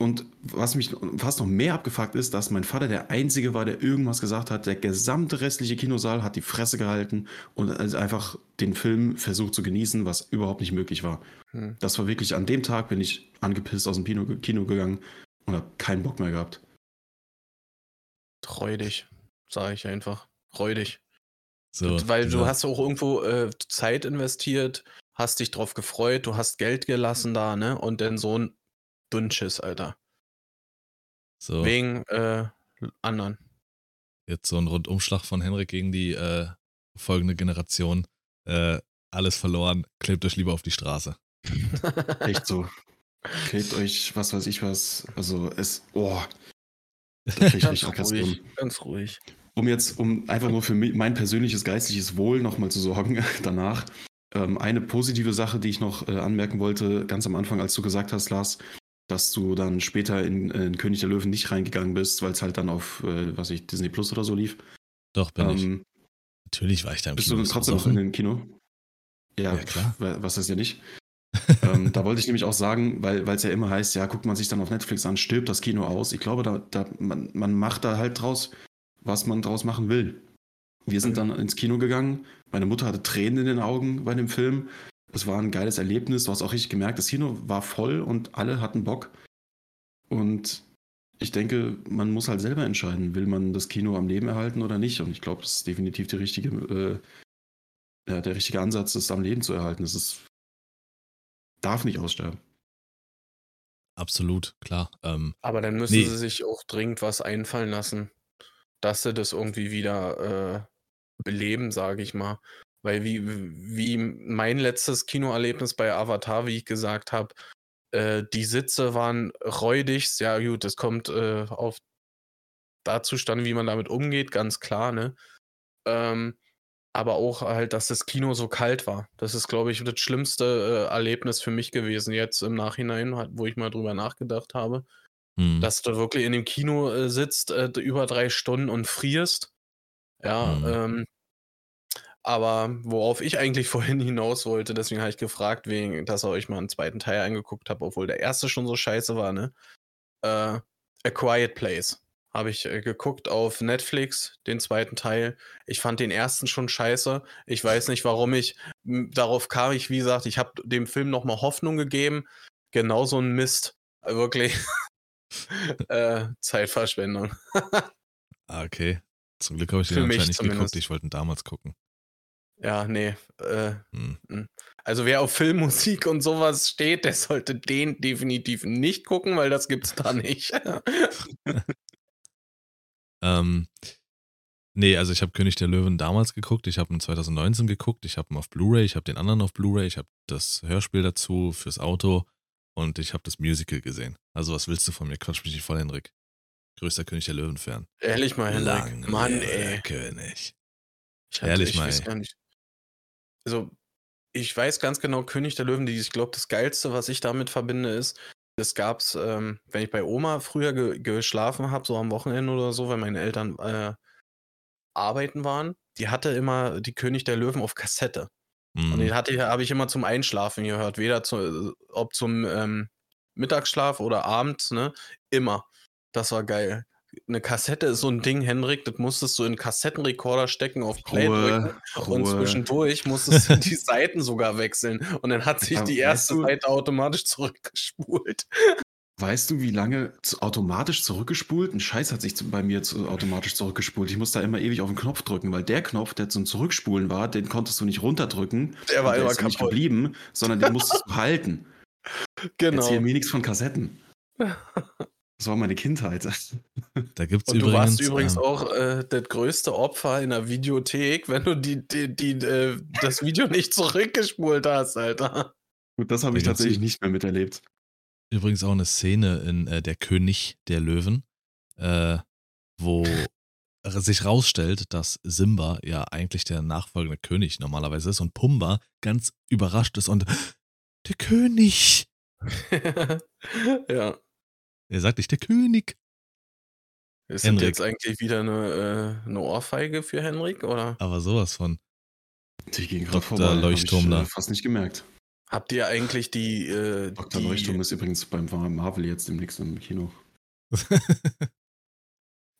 Und 0.00 0.24
was 0.42 0.76
mich 0.76 0.94
fast 1.16 1.40
noch 1.40 1.46
mehr 1.46 1.74
abgefuckt 1.74 2.14
ist, 2.14 2.32
dass 2.32 2.50
mein 2.52 2.62
Vater 2.62 2.86
der 2.86 3.10
Einzige 3.10 3.52
war, 3.52 3.64
der 3.64 3.82
irgendwas 3.82 4.20
gesagt 4.20 4.50
hat. 4.52 4.66
Der 4.66 4.76
gesamte 4.76 5.40
restliche 5.40 5.74
Kinosaal 5.74 6.22
hat 6.22 6.36
die 6.36 6.40
Fresse 6.40 6.78
gehalten 6.78 7.26
und 7.56 7.72
einfach 7.96 8.38
den 8.60 8.74
Film 8.74 9.16
versucht 9.16 9.54
zu 9.56 9.62
genießen, 9.64 10.04
was 10.04 10.20
überhaupt 10.30 10.60
nicht 10.60 10.70
möglich 10.70 11.02
war. 11.02 11.20
Hm. 11.50 11.76
Das 11.80 11.98
war 11.98 12.06
wirklich, 12.06 12.36
an 12.36 12.46
dem 12.46 12.62
Tag 12.62 12.90
bin 12.90 13.00
ich 13.00 13.32
angepisst 13.40 13.88
aus 13.88 13.96
dem 13.96 14.04
Kino, 14.04 14.24
Kino 14.36 14.66
gegangen 14.66 15.00
und 15.46 15.54
habe 15.56 15.66
keinen 15.78 16.04
Bock 16.04 16.20
mehr 16.20 16.30
gehabt. 16.30 16.60
Freudig, 18.44 19.06
sage 19.48 19.74
ich 19.74 19.86
einfach. 19.86 20.28
Freudig. 20.52 21.00
So, 21.72 22.08
Weil 22.08 22.24
du 22.24 22.30
dieser- 22.30 22.46
hast 22.46 22.64
auch 22.64 22.78
irgendwo 22.78 23.22
äh, 23.22 23.50
Zeit 23.68 24.04
investiert, 24.04 24.84
hast 25.18 25.40
dich 25.40 25.50
drauf 25.50 25.74
gefreut, 25.74 26.26
du 26.26 26.36
hast 26.36 26.58
Geld 26.58 26.86
gelassen 26.86 27.34
da, 27.34 27.56
ne? 27.56 27.78
Und 27.78 28.00
dann 28.00 28.16
so 28.18 28.38
ein 28.38 28.56
Dünnschiss, 29.12 29.60
Alter. 29.60 29.96
so 31.42 31.64
Wegen 31.64 32.04
äh, 32.06 32.46
anderen. 33.02 33.38
jetzt 34.26 34.48
so 34.48 34.58
ein 34.58 34.68
Rundumschlag 34.68 35.24
von 35.24 35.40
Henrik 35.40 35.68
gegen 35.68 35.90
die 35.90 36.12
äh, 36.12 36.48
folgende 36.96 37.34
Generation. 37.34 38.06
Äh, 38.46 38.78
alles 39.10 39.36
verloren, 39.36 39.86
klebt 39.98 40.24
euch 40.24 40.36
lieber 40.36 40.52
auf 40.52 40.62
die 40.62 40.70
Straße. 40.70 41.16
Echt 42.20 42.46
so. 42.46 42.68
Klebt 43.46 43.74
euch, 43.74 44.14
was 44.14 44.32
weiß 44.32 44.46
ich 44.46 44.62
was. 44.62 45.06
Also 45.16 45.50
es, 45.56 45.82
oh. 45.94 46.22
Ganz 47.38 47.84
ruhig, 47.84 48.42
ganz 48.56 48.80
ruhig. 48.82 49.18
Um 49.54 49.68
jetzt, 49.68 49.98
um 49.98 50.28
einfach 50.30 50.48
nur 50.48 50.62
für 50.62 50.74
mein 50.74 51.12
persönliches 51.14 51.64
geistliches 51.64 52.16
Wohl 52.16 52.40
nochmal 52.40 52.70
zu 52.70 52.80
sorgen 52.80 53.22
danach. 53.42 53.84
Ähm, 54.34 54.58
eine 54.58 54.80
positive 54.80 55.32
Sache, 55.32 55.58
die 55.58 55.68
ich 55.70 55.80
noch 55.80 56.06
äh, 56.08 56.18
anmerken 56.18 56.58
wollte, 56.58 57.06
ganz 57.06 57.26
am 57.26 57.34
Anfang, 57.34 57.60
als 57.60 57.74
du 57.74 57.82
gesagt 57.82 58.12
hast, 58.12 58.28
Lars, 58.30 58.58
dass 59.08 59.32
du 59.32 59.54
dann 59.54 59.80
später 59.80 60.22
in, 60.22 60.50
in 60.50 60.76
König 60.76 61.00
der 61.00 61.08
Löwen 61.08 61.30
nicht 61.30 61.50
reingegangen 61.50 61.94
bist, 61.94 62.20
weil 62.22 62.32
es 62.32 62.42
halt 62.42 62.58
dann 62.58 62.68
auf, 62.68 63.02
äh, 63.04 63.36
was 63.36 63.48
ich, 63.50 63.66
Disney 63.66 63.88
Plus 63.88 64.12
oder 64.12 64.24
so 64.24 64.34
lief. 64.34 64.58
Doch, 65.14 65.30
bin 65.30 65.48
ich. 65.50 65.62
Ähm, 65.64 65.82
Natürlich 66.46 66.84
war 66.84 66.94
ich 66.94 67.02
da 67.02 67.10
im 67.10 67.16
bist 67.16 67.28
Kino. 67.28 67.36
du 67.36 67.42
Bist 67.42 67.52
trotzdem 67.52 67.76
noch 67.76 67.86
in 67.86 67.94
dem 67.96 68.12
Kino? 68.12 68.42
Ja, 69.38 69.54
Ja, 69.54 69.64
klar. 69.64 69.94
wa- 69.98 70.18
Was 70.20 70.36
ist 70.38 70.48
ja 70.48 70.56
nicht? 70.56 70.80
ähm, 71.62 71.92
da 71.92 72.04
wollte 72.04 72.20
ich 72.20 72.26
nämlich 72.26 72.44
auch 72.44 72.52
sagen, 72.54 73.02
weil 73.02 73.26
es 73.28 73.42
ja 73.42 73.50
immer 73.50 73.70
heißt, 73.70 73.94
ja, 73.94 74.06
guckt 74.06 74.24
man 74.26 74.34
sich 74.36 74.48
dann 74.48 74.60
auf 74.60 74.70
Netflix 74.70 75.04
an, 75.06 75.16
stirbt 75.16 75.48
das 75.48 75.60
Kino 75.60 75.84
aus. 75.84 76.12
Ich 76.12 76.20
glaube, 76.20 76.42
da, 76.42 76.58
da, 76.70 76.86
man, 76.98 77.30
man 77.34 77.52
macht 77.54 77.84
da 77.84 77.96
halt 77.98 78.20
draus, 78.20 78.50
was 79.02 79.26
man 79.26 79.42
draus 79.42 79.64
machen 79.64 79.88
will. 79.88 80.22
Wir 80.90 81.00
sind 81.00 81.16
dann 81.16 81.30
ins 81.30 81.56
Kino 81.56 81.78
gegangen. 81.78 82.26
Meine 82.50 82.66
Mutter 82.66 82.86
hatte 82.86 83.02
Tränen 83.02 83.38
in 83.40 83.46
den 83.46 83.58
Augen 83.60 84.04
bei 84.04 84.14
dem 84.14 84.28
Film. 84.28 84.68
Es 85.12 85.26
war 85.26 85.38
ein 85.40 85.50
geiles 85.50 85.78
Erlebnis. 85.78 86.24
Du 86.24 86.32
hast 86.32 86.42
auch 86.42 86.52
richtig 86.52 86.70
gemerkt, 86.70 86.98
das 86.98 87.08
Kino 87.08 87.38
war 87.46 87.62
voll 87.62 88.00
und 88.00 88.34
alle 88.34 88.60
hatten 88.60 88.84
Bock. 88.84 89.10
Und 90.08 90.62
ich 91.18 91.32
denke, 91.32 91.76
man 91.88 92.10
muss 92.12 92.28
halt 92.28 92.40
selber 92.40 92.64
entscheiden, 92.64 93.14
will 93.14 93.26
man 93.26 93.52
das 93.52 93.68
Kino 93.68 93.96
am 93.96 94.08
Leben 94.08 94.28
erhalten 94.28 94.62
oder 94.62 94.78
nicht. 94.78 95.00
Und 95.00 95.10
ich 95.10 95.20
glaube, 95.20 95.42
das 95.42 95.56
ist 95.56 95.66
definitiv 95.66 96.06
die 96.06 96.16
richtige, 96.16 96.48
äh, 96.48 98.10
ja, 98.10 98.20
der 98.20 98.34
richtige 98.36 98.60
Ansatz, 98.60 98.94
es 98.94 99.10
am 99.10 99.22
Leben 99.22 99.42
zu 99.42 99.52
erhalten. 99.52 99.82
Es 99.82 99.94
ist, 99.94 100.24
darf 101.60 101.84
nicht 101.84 101.98
aussterben. 101.98 102.38
Absolut, 103.96 104.54
klar. 104.60 104.90
Ähm, 105.02 105.34
Aber 105.42 105.60
dann 105.60 105.76
müssen 105.76 105.94
Nee. 105.94 106.04
sie 106.04 106.16
sich 106.16 106.44
auch 106.44 106.62
dringend 106.64 107.02
was 107.02 107.20
einfallen 107.20 107.70
lassen, 107.70 108.10
dass 108.80 109.02
sie 109.02 109.12
das 109.12 109.32
irgendwie 109.32 109.72
wieder 109.72 110.20
äh, 110.60 110.60
beleben, 111.24 111.70
sage 111.70 112.02
ich 112.02 112.14
mal. 112.14 112.38
Weil 112.82 113.04
wie, 113.04 113.26
wie 113.26 113.96
mein 113.96 114.58
letztes 114.58 115.06
Kinoerlebnis 115.06 115.74
bei 115.74 115.92
Avatar, 115.92 116.46
wie 116.46 116.56
ich 116.56 116.64
gesagt 116.64 117.12
habe, 117.12 117.34
äh, 117.92 118.22
die 118.32 118.44
Sitze 118.44 118.94
waren 118.94 119.32
räudig. 119.44 120.18
Ja 120.20 120.38
gut, 120.38 120.64
das 120.64 120.76
kommt 120.76 121.08
äh, 121.08 121.46
auf 121.48 121.78
dazu 122.84 123.18
stand, 123.18 123.44
wie 123.44 123.54
man 123.54 123.66
damit 123.66 123.88
umgeht, 123.88 124.30
ganz 124.30 124.60
klar, 124.60 124.92
ne? 124.92 125.14
Ähm, 125.86 126.38
aber 126.94 127.14
auch 127.14 127.42
halt, 127.42 127.72
dass 127.74 127.88
das 127.88 128.06
Kino 128.06 128.34
so 128.34 128.48
kalt 128.48 128.86
war. 128.86 129.08
Das 129.18 129.34
ist, 129.34 129.48
glaube 129.48 129.70
ich, 129.70 129.84
das 129.84 130.00
schlimmste 130.00 130.88
äh, 130.88 130.92
Erlebnis 130.92 131.42
für 131.42 131.50
mich 131.50 131.70
gewesen, 131.70 132.14
jetzt 132.14 132.42
im 132.42 132.54
Nachhinein, 132.54 133.12
wo 133.32 133.46
ich 133.46 133.56
mal 133.56 133.70
drüber 133.70 133.94
nachgedacht 133.94 134.54
habe 134.54 134.84
hm, 135.38 135.60
dass 135.60 135.82
du 135.82 135.96
wirklich 135.96 136.24
in 136.24 136.32
dem 136.32 136.44
Kino 136.44 136.90
äh, 136.90 137.08
sitzt, 137.08 137.52
äh, 137.52 137.70
über 137.78 138.06
drei 138.06 138.28
Stunden 138.28 138.68
und 138.68 138.86
frierst. 138.86 139.52
Ja, 140.22 140.46
Mhm. 140.46 140.66
ähm, 140.66 141.04
aber 142.22 142.70
worauf 142.82 143.20
ich 143.20 143.38
eigentlich 143.38 143.68
vorhin 143.96 144.00
hinaus 144.00 144.44
wollte, 144.46 144.74
deswegen 144.74 145.00
habe 145.00 145.10
ich 145.10 145.16
gefragt, 145.16 145.66
wegen, 145.66 146.04
dass 146.04 146.24
ihr 146.24 146.28
euch 146.30 146.48
mal 146.48 146.58
einen 146.58 146.68
zweiten 146.68 146.98
Teil 146.98 147.20
angeguckt 147.20 147.70
habt, 147.70 147.80
obwohl 147.82 148.06
der 148.06 148.20
erste 148.20 148.48
schon 148.48 148.66
so 148.66 148.76
scheiße 148.76 149.16
war, 149.16 149.32
ne? 149.32 149.52
Äh, 150.22 150.28
A 151.04 151.10
Quiet 151.12 151.54
Place. 151.54 152.02
Habe 152.34 152.50
ich 152.50 152.66
äh, 152.66 152.80
geguckt 152.82 153.28
auf 153.28 153.60
Netflix, 153.62 154.38
den 154.46 154.60
zweiten 154.60 154.96
Teil. 154.96 155.36
Ich 155.66 155.80
fand 155.80 155.98
den 156.00 156.10
ersten 156.10 156.46
schon 156.46 156.68
scheiße. 156.68 157.22
Ich 157.46 157.64
weiß 157.64 157.88
nicht, 157.88 158.04
warum 158.04 158.34
ich. 158.34 158.56
m, 158.84 159.10
Darauf 159.12 159.48
kam 159.48 159.72
ich, 159.72 159.88
wie 159.90 159.98
gesagt, 159.98 160.26
ich 160.26 160.36
habe 160.38 160.52
dem 160.64 160.86
Film 160.86 161.08
nochmal 161.10 161.40
Hoffnung 161.40 161.76
gegeben. 161.78 162.26
Genauso 162.72 163.20
ein 163.20 163.32
Mist. 163.32 163.76
Äh, 164.02 164.14
Wirklich. 164.14 164.54
äh, 165.88 166.26
Zeitverschwendung. 166.40 167.34
ah, 168.46 168.62
okay. 168.64 169.00
Zum 169.38 169.56
Glück 169.56 169.72
habe 169.72 169.82
ich 169.82 169.88
den 169.88 170.04
anscheinend 170.04 170.28
nicht 170.28 170.40
geguckt. 170.40 170.76
Ich 170.76 170.90
wollte 170.90 171.06
ihn 171.06 171.10
damals 171.10 171.44
gucken. 171.44 171.74
Ja, 172.60 172.86
nee. 172.88 173.14
Äh, 173.40 173.74
Hm. 173.92 174.48
also 174.84 175.04
wer 175.06 175.20
auf 175.20 175.32
Filmmusik 175.32 176.06
und 176.06 176.22
sowas 176.22 176.68
steht, 176.68 177.04
der 177.04 177.14
sollte 177.14 177.54
den 177.54 178.00
definitiv 178.00 178.64
nicht 178.64 179.06
gucken, 179.06 179.36
weil 179.36 179.48
das 179.50 179.68
gibt's 179.68 179.94
da 179.94 180.12
nicht. 180.12 180.52
Ähm, 183.20 183.66
nee, 184.74 184.96
also 184.96 185.12
ich 185.12 185.22
habe 185.22 185.32
König 185.32 185.56
der 185.56 185.66
Löwen 185.68 185.98
damals 185.98 186.34
geguckt, 186.34 186.66
ich 186.68 186.78
habe 186.78 186.94
ihn 186.94 187.00
2019 187.00 187.66
geguckt, 187.66 188.04
ich 188.04 188.16
habe 188.16 188.32
ihn 188.32 188.36
auf 188.36 188.48
Blu-ray, 188.48 188.84
ich 188.84 188.94
habe 188.94 189.04
den 189.04 189.16
anderen 189.16 189.42
auf 189.42 189.52
Blu-ray, 189.52 189.86
ich 189.86 189.96
habe 189.96 190.08
das 190.28 190.62
Hörspiel 190.62 191.02
dazu 191.02 191.52
fürs 191.52 191.80
Auto 191.80 192.26
und 192.76 193.00
ich 193.00 193.14
habe 193.14 193.24
das 193.24 193.40
Musical 193.40 193.80
gesehen. 193.80 194.16
Also 194.34 194.54
was 194.54 194.68
willst 194.68 194.86
du 194.86 194.92
von 194.92 195.08
mir? 195.08 195.16
Quatsch 195.16 195.42
mich 195.44 195.54
nicht 195.54 195.64
voll, 195.64 195.78
Henrik. 195.78 196.12
Größter 196.78 197.04
König 197.04 197.24
der 197.24 197.34
Löwen-Fan. 197.34 197.86
Ehrlich 198.00 198.36
mal, 198.36 198.52
Henrik. 198.52 198.66
Lang 198.66 199.10
Mann, 199.10 199.42
ey. 199.42 199.80
König. 199.82 200.54
Ich 201.32 201.42
hatte, 201.42 201.50
Ehrlich 201.50 201.70
ich 201.70 201.76
mal, 201.76 201.88
weiß 201.88 202.04
gar 202.04 202.14
nicht. 202.14 202.34
Also, 203.44 203.70
ich 204.32 204.56
weiß 204.56 204.80
ganz 204.80 205.00
genau, 205.00 205.24
König 205.24 205.54
der 205.56 205.64
Löwen, 205.64 205.86
die, 205.86 205.98
ich 205.98 206.10
glaube, 206.10 206.30
das 206.32 206.48
Geilste, 206.48 206.92
was 206.92 207.08
ich 207.08 207.20
damit 207.20 207.50
verbinde, 207.50 207.90
ist, 207.90 208.20
das 208.56 208.74
gab's, 208.74 209.14
ähm, 209.14 209.58
wenn 209.66 209.82
ich 209.82 209.90
bei 209.90 210.02
Oma 210.02 210.40
früher 210.40 210.72
ge 210.72 210.98
geschlafen 210.98 211.70
habe, 211.70 211.86
so 211.86 211.96
am 211.96 212.10
Wochenende 212.10 212.52
oder 212.52 212.72
so, 212.72 212.88
weil 212.88 212.96
meine 212.98 213.20
Eltern 213.20 213.56
äh, 213.58 213.94
arbeiten 214.94 215.44
waren, 215.44 215.74
die 215.98 216.08
hatte 216.08 216.30
immer 216.30 216.80
die 216.80 216.92
König 216.94 217.24
der 217.24 217.36
Löwen 217.36 217.62
auf 217.62 217.74
Kassette. 217.74 218.28
Und 218.74 218.92
Mhm. 218.92 218.98
den 218.98 219.14
hatte 219.14 219.40
habe 219.48 219.62
ich 219.62 219.70
immer 219.70 219.88
zum 219.88 220.04
Einschlafen 220.04 220.64
gehört, 220.64 220.98
weder 220.98 221.22
zu, 221.22 221.74
ob 221.90 222.14
zum 222.14 222.44
ähm, 222.44 222.88
Mittagsschlaf 223.34 224.00
oder 224.00 224.24
abends, 224.24 224.70
ne? 224.70 224.92
Immer. 225.30 225.64
Das 226.12 226.32
war 226.32 226.42
geil. 226.44 226.84
Eine 227.26 227.40
Kassette 227.40 227.86
ist 227.86 228.00
so 228.00 228.08
ein 228.10 228.20
Ding, 228.20 228.42
Henrik, 228.42 228.84
das 228.84 228.98
musstest 228.98 229.38
du 229.38 229.44
in 229.44 229.56
Kassettenrekorder 229.56 230.46
stecken, 230.46 230.82
auf 230.82 231.02
Play 231.04 231.26
drücken 231.26 231.70
Ruhe, 231.96 232.04
und 232.14 232.22
Ruhe. 232.22 232.36
zwischendurch 232.36 233.06
musstest 233.06 233.48
du 233.48 233.56
die 233.58 233.76
Seiten 233.76 234.20
sogar 234.20 234.58
wechseln. 234.58 235.06
Und 235.22 235.30
dann 235.30 235.44
hat 235.46 235.60
sich 235.60 235.78
Aber 235.78 235.86
die 235.86 235.98
erste 235.98 236.34
weißt 236.34 236.38
du- 236.38 236.46
Seite 236.46 236.68
automatisch 236.68 237.24
zurückgespult. 237.24 238.46
Weißt 239.20 239.50
du, 239.50 239.60
wie 239.60 239.70
lange 239.72 240.12
zu, 240.22 240.40
automatisch 240.42 241.02
zurückgespult? 241.02 241.74
Ein 241.74 241.80
Scheiß 241.80 242.12
hat 242.12 242.20
sich 242.20 242.36
zu, 242.36 242.48
bei 242.50 242.62
mir 242.62 242.82
zu, 242.84 243.08
automatisch 243.08 243.54
zurückgespult. 243.56 244.10
Ich 244.12 244.16
musste 244.16 244.38
da 244.38 244.44
immer 244.44 244.60
ewig 244.60 244.80
auf 244.80 244.88
den 244.90 244.94
Knopf 244.96 245.22
drücken, 245.22 245.50
weil 245.50 245.64
der 245.64 245.82
Knopf, 245.82 246.14
der 246.14 246.28
zum 246.28 246.46
Zurückspulen 246.46 247.10
war, 247.10 247.26
den 247.26 247.48
konntest 247.48 247.80
du 247.80 247.84
nicht 247.84 248.00
runterdrücken. 248.02 248.76
Der 248.92 249.02
war 249.02 249.14
Und 249.14 249.20
immer 249.22 249.30
ist 249.32 249.42
nicht 249.42 249.58
kaputt. 249.58 249.70
geblieben, 249.72 250.14
sondern 250.32 250.60
den 250.60 250.72
musstest 250.72 251.02
du 251.08 251.14
halten. 251.16 251.66
Genau. 252.58 252.82
Erzähl 252.82 253.00
mir 253.00 253.12
nichts 253.14 253.30
von 253.30 253.42
Kassetten. 253.42 253.98
Das 255.38 255.46
war 255.46 255.56
meine 255.56 255.74
Kindheit. 255.74 256.26
Da 257.14 257.26
gibt 257.26 257.46
es 257.46 257.52
Und 257.54 257.60
du 257.60 257.66
übrigens. 257.66 257.74
warst 257.74 258.00
übrigens 258.00 258.32
ähm, 258.36 258.42
auch 258.42 258.72
äh, 258.72 259.04
das 259.08 259.22
größte 259.28 259.74
Opfer 259.74 260.20
in 260.20 260.30
der 260.30 260.48
Videothek, 260.48 261.28
wenn 261.28 261.44
du 261.44 261.54
die, 261.56 261.86
die, 261.86 262.14
die, 262.14 262.32
äh, 262.44 262.80
das 263.00 263.22
Video 263.22 263.46
nicht 263.48 263.72
zurückgespult 263.72 264.66
hast, 264.66 264.96
Alter. 264.96 265.54
Gut, 265.96 266.10
das 266.10 266.24
habe 266.24 266.34
Da 266.34 266.38
ich 266.38 266.44
gibt's 266.44 266.58
tatsächlich 266.58 266.80
nicht 266.80 267.00
mehr 267.00 267.10
miterlebt. 267.10 267.62
übrigens 268.32 268.64
auch 268.64 268.72
eine 268.72 268.84
Szene 268.84 269.38
in 269.40 269.66
äh, 269.68 269.80
Der 269.80 269.94
König 269.96 270.56
der 270.66 270.80
Löwen, 270.80 271.22
äh, 271.76 272.18
wo 272.80 273.04
sich 273.86 274.24
rausstellt, 274.24 274.92
dass 274.92 275.20
Simba 275.22 275.78
ja 275.84 276.02
eigentlich 276.10 276.44
der 276.44 276.62
nachfolgende 276.62 277.16
König 277.18 277.60
normalerweise 277.60 278.10
ist 278.10 278.20
und 278.20 278.34
Pumba 278.34 278.80
ganz 279.02 279.32
überrascht 279.48 279.96
ist 279.98 280.08
und 280.08 280.24
der 281.06 281.14
König. 281.16 282.06
ja. 283.88 284.18
Er 284.88 285.00
sagt 285.00 285.18
nicht 285.18 285.30
der 285.30 285.38
König. 285.38 285.96
Ist 287.30 287.44
das 287.44 287.60
jetzt 287.60 287.80
eigentlich 287.80 288.20
wieder 288.20 288.40
eine, 288.40 289.22
äh, 289.24 289.28
eine 289.28 289.40
Ohrfeige 289.40 290.02
für 290.02 290.22
Henrik, 290.22 290.64
oder? 290.64 290.96
Aber 290.98 291.20
sowas 291.20 291.54
von. 291.54 291.78
Die 292.74 292.86
ging 292.86 293.04
gerade 293.04 293.20
vorbei. 293.20 293.52
Leuchtturm 293.54 294.12
hab 294.12 294.22
ich, 294.22 294.28
äh, 294.28 294.30
fast 294.30 294.50
nicht 294.50 294.62
gemerkt. 294.62 295.04
Habt 295.50 295.72
ihr 295.72 295.86
eigentlich 295.86 296.30
die. 296.30 296.66
Äh, 296.68 297.12
Dr. 297.12 297.40
die... 297.40 297.46
Leuchtturm 297.46 297.80
ist 297.80 297.90
übrigens 297.90 298.24
beim 298.24 298.46
Marvel 298.74 299.04
jetzt 299.04 299.28
demnächst 299.28 299.60
im 299.60 299.78
Kino. 299.78 300.10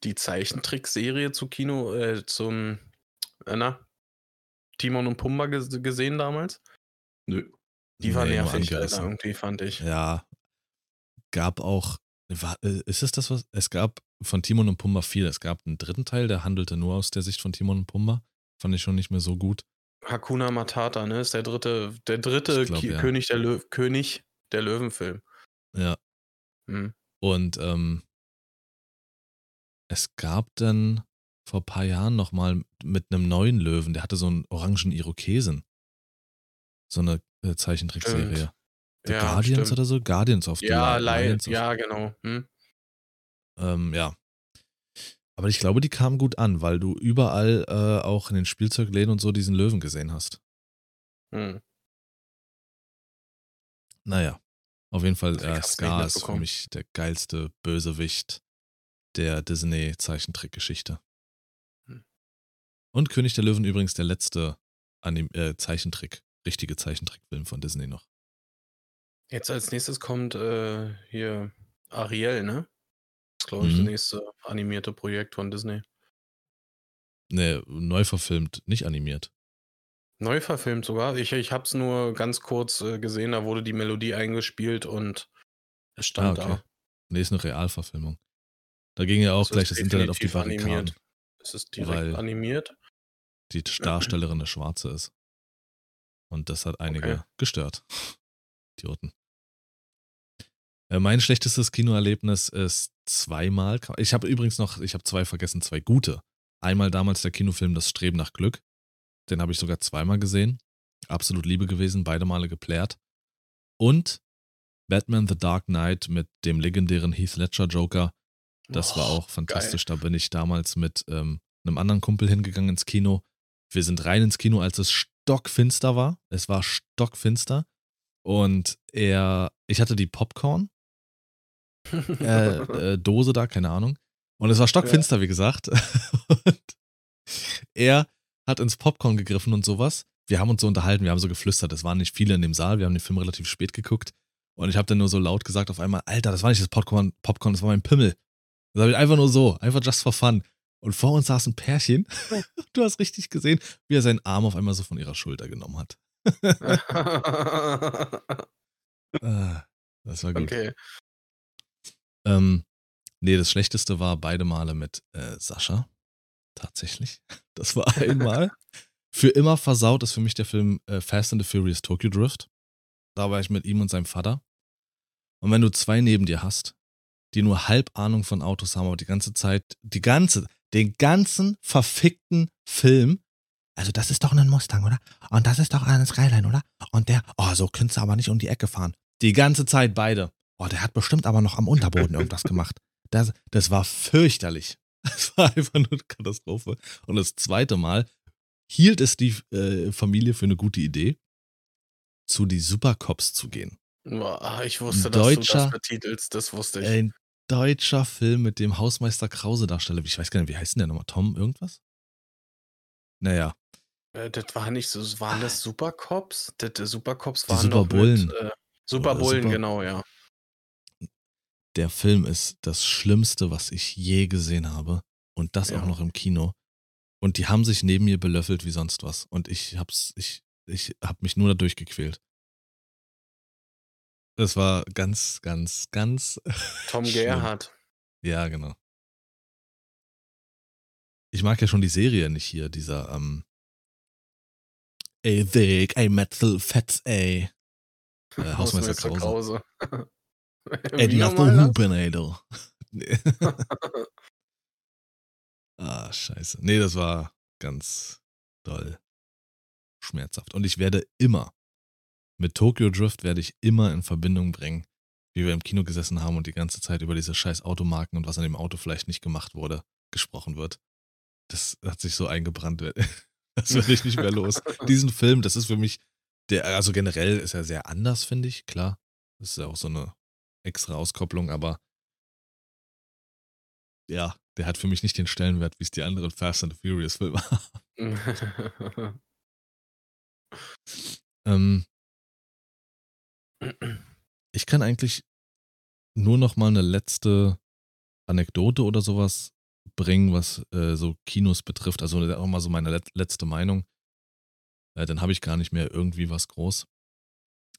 die 0.04 0.14
Zeichentrickserie 0.14 1.32
zu 1.32 1.48
Kino, 1.48 1.94
äh, 1.94 2.24
zum, 2.26 2.78
äh, 3.46 3.56
na, 3.56 3.86
Timon 4.78 5.06
und 5.06 5.16
Pumba 5.16 5.46
gesehen 5.46 6.18
damals? 6.18 6.62
Nö. 7.26 7.50
Die 8.00 8.14
war 8.14 8.24
nee, 8.24 8.32
nervig, 8.32 8.74
Alter, 8.74 9.02
irgendwie, 9.02 9.34
fand 9.34 9.60
ich. 9.60 9.80
Ja. 9.80 10.24
Gab 11.32 11.60
auch, 11.60 11.98
war, 12.28 12.56
äh, 12.62 12.82
ist 12.86 13.02
es 13.02 13.12
das 13.12 13.30
was? 13.30 13.46
Es 13.52 13.70
gab 13.70 14.00
von 14.22 14.42
Timon 14.42 14.68
und 14.68 14.76
Pumba 14.76 15.02
viel. 15.02 15.26
Es 15.26 15.40
gab 15.40 15.60
einen 15.66 15.78
dritten 15.78 16.04
Teil, 16.04 16.28
der 16.28 16.44
handelte 16.44 16.76
nur 16.76 16.94
aus 16.94 17.10
der 17.10 17.22
Sicht 17.22 17.40
von 17.40 17.52
Timon 17.52 17.78
und 17.78 17.86
Pumba. 17.86 18.22
Fand 18.60 18.74
ich 18.74 18.82
schon 18.82 18.94
nicht 18.94 19.10
mehr 19.10 19.20
so 19.20 19.36
gut. 19.36 19.62
Hakuna 20.04 20.50
Matata, 20.50 21.06
ne? 21.06 21.20
Ist 21.20 21.34
der 21.34 21.42
dritte, 21.42 21.94
der 22.06 22.18
dritte 22.18 22.64
glaub, 22.64 22.82
ja. 22.82 23.00
König, 23.00 23.26
der 23.26 23.38
Lö 23.38 23.60
König 23.70 24.22
der 24.52 24.62
Löwenfilm. 24.62 25.20
Ja. 25.76 25.96
Hm. 26.70 26.94
Und 27.20 27.58
ähm, 27.58 28.02
es 29.90 30.14
gab 30.16 30.48
dann 30.56 31.02
vor 31.48 31.60
ein 31.60 31.66
paar 31.66 31.84
Jahren 31.84 32.16
nochmal 32.16 32.62
mit 32.84 33.06
einem 33.10 33.26
neuen 33.26 33.58
Löwen, 33.58 33.94
der 33.94 34.02
hatte 34.02 34.16
so 34.16 34.26
einen 34.26 34.44
orangen 34.50 34.92
Irokesen. 34.92 35.64
So 36.92 37.00
eine 37.00 37.20
äh, 37.44 37.54
Zeichentrickserie. 37.54 38.52
The 39.08 39.14
ja, 39.14 39.20
Guardians 39.20 39.68
stimmt. 39.68 39.72
oder 39.72 39.84
so? 39.84 40.00
Guardians 40.00 40.48
of 40.48 40.58
the 40.58 40.66
Ja, 40.66 40.98
Lions, 40.98 41.46
ja, 41.46 41.74
genau. 41.74 42.14
Hm? 42.22 42.46
Ähm, 43.58 43.94
ja. 43.94 44.14
Aber 45.36 45.48
ich 45.48 45.58
glaube, 45.58 45.80
die 45.80 45.88
kamen 45.88 46.18
gut 46.18 46.38
an, 46.38 46.60
weil 46.62 46.78
du 46.78 46.94
überall 46.94 47.64
äh, 47.68 48.04
auch 48.04 48.30
in 48.30 48.36
den 48.36 48.44
Spielzeugläden 48.44 49.10
und 49.10 49.20
so 49.20 49.32
diesen 49.32 49.54
Löwen 49.54 49.80
gesehen 49.80 50.12
hast. 50.12 50.42
Hm. 51.34 51.60
Naja. 54.04 54.40
Auf 54.90 55.04
jeden 55.04 55.16
Fall, 55.16 55.36
äh, 55.42 55.62
Scar 55.62 56.06
ist 56.06 56.24
für 56.24 56.36
mich 56.36 56.70
der 56.70 56.84
geilste 56.94 57.50
Bösewicht 57.62 58.42
der 59.16 59.42
Disney-Zeichentrickgeschichte. 59.42 61.00
Hm. 61.88 62.04
Und 62.94 63.10
König 63.10 63.34
der 63.34 63.44
Löwen 63.44 63.64
übrigens 63.64 63.94
der 63.94 64.06
letzte 64.06 64.58
Anim 65.02 65.28
äh, 65.34 65.54
Zeichentrick, 65.56 66.22
richtige 66.46 66.76
Zeichentrickfilm 66.76 67.46
von 67.46 67.60
Disney 67.60 67.86
noch. 67.86 68.08
Jetzt 69.30 69.50
als 69.50 69.70
nächstes 69.70 70.00
kommt 70.00 70.34
äh, 70.34 70.94
hier 71.10 71.52
Ariel, 71.90 72.42
ne? 72.42 72.66
Das 73.38 73.44
ist, 73.44 73.48
glaube 73.48 73.66
ich, 73.66 73.74
mhm. 73.74 73.78
das 73.78 73.86
nächste 73.86 74.32
animierte 74.42 74.92
Projekt 74.92 75.34
von 75.34 75.50
Disney. 75.50 75.82
Ne, 77.30 77.62
neu 77.66 78.04
verfilmt, 78.04 78.62
nicht 78.66 78.86
animiert. 78.86 79.32
Neu 80.18 80.40
verfilmt 80.40 80.84
sogar. 80.84 81.16
Ich, 81.16 81.32
ich 81.32 81.52
habe 81.52 81.64
es 81.64 81.74
nur 81.74 82.14
ganz 82.14 82.40
kurz 82.40 82.80
äh, 82.80 82.98
gesehen, 82.98 83.32
da 83.32 83.44
wurde 83.44 83.62
die 83.62 83.74
Melodie 83.74 84.14
eingespielt 84.14 84.86
und 84.86 85.28
es 85.94 86.06
stand 86.06 86.38
ah, 86.38 86.42
okay. 86.42 86.52
da. 86.54 86.64
Nee, 87.10 87.20
ist 87.20 87.32
eine 87.32 87.44
Realverfilmung. 87.44 88.18
Da 88.96 89.04
ging 89.04 89.22
ja 89.22 89.34
auch 89.34 89.46
das 89.46 89.50
gleich 89.50 89.68
das 89.68 89.78
Internet 89.78 90.10
auf 90.10 90.18
die 90.18 90.28
Barrikaden. 90.28 90.72
Animiert. 90.72 90.94
Ist 91.40 91.54
es 91.54 91.64
direkt 91.66 91.90
weil 91.90 92.16
animiert? 92.16 92.74
Die 93.52 93.62
Darstellerin 93.62 94.38
eine 94.38 94.46
Schwarze 94.46 94.90
ist. 94.90 95.12
Und 96.30 96.50
das 96.50 96.66
hat 96.66 96.80
einige 96.80 97.12
okay. 97.12 97.22
gestört. 97.36 97.84
Idioten. 98.78 99.12
Äh, 100.90 101.00
mein 101.00 101.20
schlechtestes 101.20 101.72
Kinoerlebnis 101.72 102.48
ist 102.48 102.92
zweimal. 103.06 103.80
Ich 103.98 104.14
habe 104.14 104.28
übrigens 104.28 104.58
noch, 104.58 104.80
ich 104.80 104.94
habe 104.94 105.04
zwei 105.04 105.24
vergessen, 105.24 105.60
zwei 105.60 105.80
gute. 105.80 106.22
Einmal 106.60 106.90
damals 106.90 107.22
der 107.22 107.30
Kinofilm 107.30 107.74
Das 107.74 107.88
Streben 107.88 108.16
nach 108.16 108.32
Glück. 108.32 108.62
Den 109.30 109.40
habe 109.40 109.52
ich 109.52 109.58
sogar 109.58 109.80
zweimal 109.80 110.18
gesehen. 110.18 110.58
Absolut 111.08 111.46
Liebe 111.46 111.66
gewesen, 111.66 112.04
beide 112.04 112.24
Male 112.24 112.48
geplärt. 112.48 112.98
Und 113.78 114.20
Batman 114.88 115.28
The 115.28 115.36
Dark 115.36 115.66
Knight 115.66 116.08
mit 116.08 116.28
dem 116.44 116.60
legendären 116.60 117.12
Heath 117.12 117.36
Ledger 117.36 117.66
Joker 117.66 118.12
das 118.68 118.96
war 118.96 119.06
auch 119.06 119.28
fantastisch. 119.28 119.84
Geil. 119.84 119.96
Da 119.96 120.02
bin 120.02 120.14
ich 120.14 120.30
damals 120.30 120.76
mit 120.76 121.04
ähm, 121.08 121.40
einem 121.64 121.78
anderen 121.78 122.00
Kumpel 122.00 122.28
hingegangen 122.28 122.70
ins 122.70 122.86
Kino. 122.86 123.22
Wir 123.70 123.82
sind 123.82 124.04
rein 124.04 124.22
ins 124.22 124.38
Kino, 124.38 124.60
als 124.60 124.78
es 124.78 124.92
stockfinster 124.92 125.96
war. 125.96 126.18
Es 126.30 126.48
war 126.48 126.62
stockfinster. 126.62 127.66
Und 128.22 128.78
er, 128.92 129.52
ich 129.66 129.80
hatte 129.80 129.96
die 129.96 130.06
Popcorn 130.06 130.70
äh, 132.20 132.56
äh, 132.92 132.98
Dose 132.98 133.32
da, 133.32 133.46
keine 133.46 133.70
Ahnung. 133.70 133.98
Und 134.40 134.50
es 134.50 134.58
war 134.58 134.68
stockfinster, 134.68 135.16
ja. 135.16 135.22
wie 135.22 135.28
gesagt. 135.28 135.68
und 136.28 136.62
er 137.74 138.06
hat 138.46 138.60
ins 138.60 138.76
Popcorn 138.76 139.16
gegriffen 139.16 139.52
und 139.52 139.64
sowas. 139.64 140.04
Wir 140.26 140.38
haben 140.40 140.50
uns 140.50 140.60
so 140.60 140.66
unterhalten, 140.66 141.04
wir 141.04 141.10
haben 141.10 141.18
so 141.18 141.28
geflüstert. 141.28 141.72
Es 141.72 141.84
waren 141.84 141.98
nicht 141.98 142.14
viele 142.14 142.34
in 142.34 142.42
dem 142.42 142.54
Saal, 142.54 142.78
wir 142.78 142.86
haben 142.86 142.94
den 142.94 143.00
Film 143.00 143.18
relativ 143.18 143.48
spät 143.48 143.72
geguckt. 143.72 144.12
Und 144.56 144.68
ich 144.68 144.76
habe 144.76 144.86
dann 144.86 144.98
nur 144.98 145.08
so 145.08 145.18
laut 145.18 145.44
gesagt 145.44 145.70
auf 145.70 145.80
einmal, 145.80 146.02
Alter, 146.04 146.32
das 146.32 146.42
war 146.42 146.50
nicht 146.50 146.60
das 146.60 146.68
Popcorn, 146.68 147.12
Popcorn, 147.22 147.54
das 147.54 147.62
war 147.62 147.68
mein 147.68 147.82
Pimmel. 147.82 148.16
Das 148.74 148.82
habe 148.82 148.90
ich 148.90 148.96
einfach 148.96 149.16
nur 149.16 149.28
so, 149.28 149.56
einfach 149.60 149.80
just 149.82 150.02
for 150.02 150.12
fun. 150.12 150.42
Und 150.80 150.94
vor 150.94 151.12
uns 151.12 151.26
saß 151.26 151.46
ein 151.46 151.54
Pärchen. 151.54 152.06
du 152.72 152.84
hast 152.84 152.98
richtig 152.98 153.30
gesehen, 153.30 153.58
wie 153.88 153.96
er 153.96 154.02
seinen 154.02 154.24
Arm 154.24 154.44
auf 154.44 154.56
einmal 154.56 154.74
so 154.74 154.82
von 154.82 154.98
ihrer 154.98 155.14
Schulter 155.14 155.48
genommen 155.48 155.78
hat. 155.78 155.96
ah, 159.22 159.64
das 160.04 160.24
war 160.24 160.32
gut. 160.34 160.42
Okay. 160.44 160.72
Ähm, 162.26 162.64
nee, 163.20 163.36
das 163.36 163.50
Schlechteste 163.50 164.00
war 164.00 164.16
beide 164.16 164.44
Male 164.44 164.74
mit 164.74 165.02
äh, 165.12 165.36
Sascha. 165.38 165.88
Tatsächlich. 166.54 167.20
Das 167.54 167.74
war 167.74 167.88
einmal. 167.96 168.52
für 169.12 169.30
immer 169.30 169.56
versaut 169.56 170.04
ist 170.04 170.12
für 170.12 170.20
mich 170.20 170.34
der 170.34 170.44
Film 170.44 170.78
äh, 170.86 171.00
Fast 171.00 171.32
and 171.32 171.42
the 171.42 171.48
Furious 171.48 171.82
Tokyo 171.82 172.08
Drift. 172.08 172.48
Da 173.16 173.32
war 173.32 173.40
ich 173.40 173.50
mit 173.50 173.64
ihm 173.64 173.80
und 173.80 173.90
seinem 173.90 174.04
Vater. 174.04 174.44
Und 175.42 175.50
wenn 175.50 175.60
du 175.60 175.70
zwei 175.70 176.00
neben 176.00 176.24
dir 176.24 176.44
hast, 176.44 176.76
die 177.34 177.42
nur 177.42 177.66
halb 177.66 177.90
Ahnung 177.98 178.22
von 178.22 178.42
Autos 178.42 178.76
haben, 178.76 178.86
aber 178.86 178.96
die 178.96 179.06
ganze 179.06 179.34
Zeit, 179.34 179.64
die 179.82 180.00
ganze, 180.00 180.46
den 180.72 180.94
ganzen 180.98 181.56
verfickten 181.60 182.48
Film, 182.64 183.24
also 183.78 183.92
das 183.92 184.10
ist 184.10 184.24
doch 184.24 184.32
ein 184.32 184.48
Mustang, 184.48 184.84
oder? 184.84 184.98
Und 185.30 185.46
das 185.46 185.60
ist 185.60 185.72
doch 185.72 185.84
ein 185.84 186.04
Skyline, 186.04 186.48
oder? 186.48 186.62
Und 186.90 187.08
der, 187.08 187.22
oh, 187.36 187.54
so 187.54 187.68
könntest 187.68 187.96
du 187.96 188.00
aber 188.00 188.16
nicht 188.16 188.28
um 188.28 188.40
die 188.40 188.48
Ecke 188.48 188.66
fahren. 188.66 188.92
Die 189.22 189.32
ganze 189.32 189.66
Zeit 189.66 189.94
beide. 189.94 190.32
Oh, 190.58 190.66
der 190.66 190.82
hat 190.82 190.94
bestimmt 190.94 191.26
aber 191.26 191.40
noch 191.40 191.58
am 191.58 191.68
Unterboden 191.68 192.14
irgendwas 192.14 192.42
gemacht. 192.42 192.80
Das, 193.10 193.32
das 193.52 193.70
war 193.70 193.84
fürchterlich. 193.84 194.76
Das 195.04 195.32
war 195.36 195.56
einfach 195.56 195.74
nur 195.74 195.92
eine 195.92 196.00
Katastrophe. 196.08 196.76
Und 197.06 197.16
das 197.16 197.36
zweite 197.36 197.76
Mal 197.76 198.06
hielt 198.70 199.00
es 199.00 199.16
die 199.16 199.34
äh, 199.52 199.92
Familie 199.92 200.34
für 200.34 200.44
eine 200.44 200.56
gute 200.56 200.80
Idee, 200.80 201.16
zu 202.26 202.46
die 202.46 202.58
Supercops 202.58 203.32
zu 203.32 203.48
gehen. 203.48 203.78
Ich 204.64 204.80
wusste, 204.80 205.10
dass 205.10 205.22
deutscher, 205.22 205.52
du 205.52 205.58
das 205.58 205.70
betitelst, 205.70 206.34
das 206.34 206.52
wusste 206.52 206.80
ich. 206.80 206.88
Ein 206.88 207.12
deutscher 207.46 208.04
Film 208.04 208.42
mit 208.42 208.58
dem 208.58 208.76
Hausmeister 208.76 209.28
Krause-Darsteller. 209.28 210.04
Ich 210.04 210.18
weiß 210.18 210.30
gar 210.30 210.40
nicht, 210.40 210.50
wie 210.50 210.56
heißt 210.56 210.74
denn 210.74 210.80
der 210.80 210.86
nochmal? 210.88 211.04
Tom 211.06 211.36
irgendwas? 211.36 211.80
Naja. 213.20 213.54
Äh, 214.12 214.30
das 214.30 214.54
war 214.54 214.70
nicht 214.70 214.88
so, 214.88 215.00
waren 215.20 215.40
das 215.40 215.60
Supercops? 215.60 216.54
Das, 216.58 216.72
das 216.74 216.90
Supercops 216.90 217.48
waren 217.48 217.62
Superbullen. 217.62 218.26
Mit, 218.26 218.34
äh, 218.34 218.50
Superbullen, 218.86 219.42
Super, 219.42 219.54
genau, 219.54 219.82
ja. 219.82 220.02
Der 221.76 221.90
Film 221.90 222.24
ist 222.24 222.58
das 222.62 222.84
Schlimmste, 222.84 223.50
was 223.50 223.70
ich 223.70 223.96
je 223.96 224.26
gesehen 224.26 224.72
habe. 224.72 225.02
Und 225.36 225.54
das 225.54 225.70
ja. 225.70 225.80
auch 225.80 225.86
noch 225.86 226.00
im 226.00 226.12
Kino. 226.12 226.52
Und 227.20 227.36
die 227.36 227.46
haben 227.46 227.64
sich 227.64 227.82
neben 227.82 228.06
mir 228.06 228.18
belöffelt 228.18 228.64
wie 228.64 228.70
sonst 228.70 229.02
was. 229.02 229.26
Und 229.26 229.48
ich 229.48 229.76
hab's, 229.76 230.12
ich, 230.16 230.42
ich 230.66 230.96
hab 231.02 231.22
mich 231.22 231.36
nur 231.36 231.48
dadurch 231.48 231.76
gequält. 231.76 232.20
Es 234.36 234.56
war 234.56 234.84
ganz, 234.94 235.40
ganz, 235.42 235.90
ganz. 235.90 236.40
Tom 236.88 237.04
Gerhardt. 237.04 237.76
Ja, 238.22 238.48
genau. 238.48 238.74
Ich 241.30 241.42
mag 241.42 241.60
ja 241.60 241.66
schon 241.66 241.80
die 241.80 241.88
Serie 241.88 242.30
nicht 242.30 242.44
hier, 242.44 242.68
dieser, 242.68 243.12
ähm. 243.14 243.44
Ey, 245.24 245.44
Dick, 245.44 245.96
ey, 245.96 246.08
Metzel, 246.08 246.60
Fetz, 246.60 247.02
ey. 247.04 247.50
Äh, 248.36 248.54
Hausmeister 248.54 248.94
Krause. 248.94 249.62
Krause. 249.80 250.08
ey, 250.92 251.08
die 251.08 251.16
nach 251.16 251.34
der 251.34 251.64
Hupen, 251.64 251.92
ey, 251.92 252.10
du. 252.10 252.36
ah, 255.80 256.12
scheiße. 256.12 256.58
Nee, 256.60 256.78
das 256.78 256.94
war 256.94 257.32
ganz 257.60 258.20
doll 258.64 258.98
schmerzhaft. 260.04 260.54
Und 260.54 260.64
ich 260.64 260.78
werde 260.78 261.06
immer, 261.18 261.52
mit 262.40 262.54
Tokyo 262.54 262.90
Drift 262.90 263.24
werde 263.24 263.40
ich 263.40 263.56
immer 263.60 263.92
in 263.92 264.02
Verbindung 264.02 264.52
bringen, 264.52 264.86
wie 265.34 265.44
wir 265.44 265.52
im 265.52 265.62
Kino 265.62 265.82
gesessen 265.82 266.22
haben 266.22 266.36
und 266.36 266.46
die 266.46 266.52
ganze 266.52 266.80
Zeit 266.80 267.02
über 267.02 267.16
diese 267.16 267.34
scheiß 267.34 267.62
Automarken 267.62 268.16
und 268.16 268.26
was 268.26 268.38
an 268.38 268.44
dem 268.44 268.56
Auto 268.56 268.76
vielleicht 268.76 269.08
nicht 269.08 269.22
gemacht 269.22 269.54
wurde, 269.54 269.82
gesprochen 270.12 270.56
wird. 270.56 270.78
das 271.50 271.76
hat 271.84 272.00
sich 272.00 272.14
so 272.14 272.28
eingebrannt. 272.28 272.82
Das 273.60 273.74
werde 273.74 273.92
ich 273.92 274.04
nicht 274.04 274.16
mehr 274.16 274.30
los. 274.30 274.62
Diesen 274.86 275.10
Film, 275.10 275.42
das 275.42 275.56
ist 275.56 275.66
für 275.66 275.76
mich, 275.76 276.00
der, 276.50 276.64
also 276.64 276.92
generell 276.92 277.38
ist 277.38 277.54
er 277.54 277.64
sehr 277.64 277.86
anders, 277.86 278.24
finde 278.24 278.48
ich, 278.48 278.66
klar. 278.66 278.98
Das 279.40 279.50
ist 279.50 279.58
ja 279.58 279.66
auch 279.66 279.76
so 279.76 279.88
eine 279.88 280.14
extra 280.66 280.94
Auskopplung, 280.94 281.50
aber 281.50 281.80
ja, 284.10 284.36
der 284.56 284.66
hat 284.66 284.78
für 284.78 284.86
mich 284.86 285.02
nicht 285.02 285.18
den 285.18 285.26
Stellenwert, 285.26 285.74
wie 285.78 285.84
es 285.84 285.90
die 285.90 286.02
anderen 286.02 286.30
Fast 286.30 286.64
and 286.64 286.74
Furious 286.74 287.16
Filme 287.16 287.40
haben. 287.96 289.20
ähm, 291.46 291.84
ich 294.54 294.66
kann 294.66 294.82
eigentlich 294.82 295.24
nur 296.16 296.38
noch 296.38 296.56
mal 296.56 296.68
eine 296.68 296.82
letzte 296.82 297.58
Anekdote 298.28 298.82
oder 298.82 299.00
sowas 299.00 299.52
bringen, 299.98 300.32
was 300.32 300.62
äh, 300.72 300.94
so 300.94 301.16
Kinos 301.26 301.62
betrifft. 301.62 302.00
Also 302.00 302.18
auch 302.34 302.46
mal 302.46 302.60
so 302.60 302.70
meine 302.70 302.90
let 302.90 303.10
letzte 303.14 303.44
Meinung. 303.44 303.84
Äh, 304.94 305.04
dann 305.04 305.20
habe 305.20 305.32
ich 305.32 305.42
gar 305.42 305.58
nicht 305.58 305.72
mehr 305.72 305.90
irgendwie 305.90 306.30
was 306.30 306.48
groß. 306.48 306.86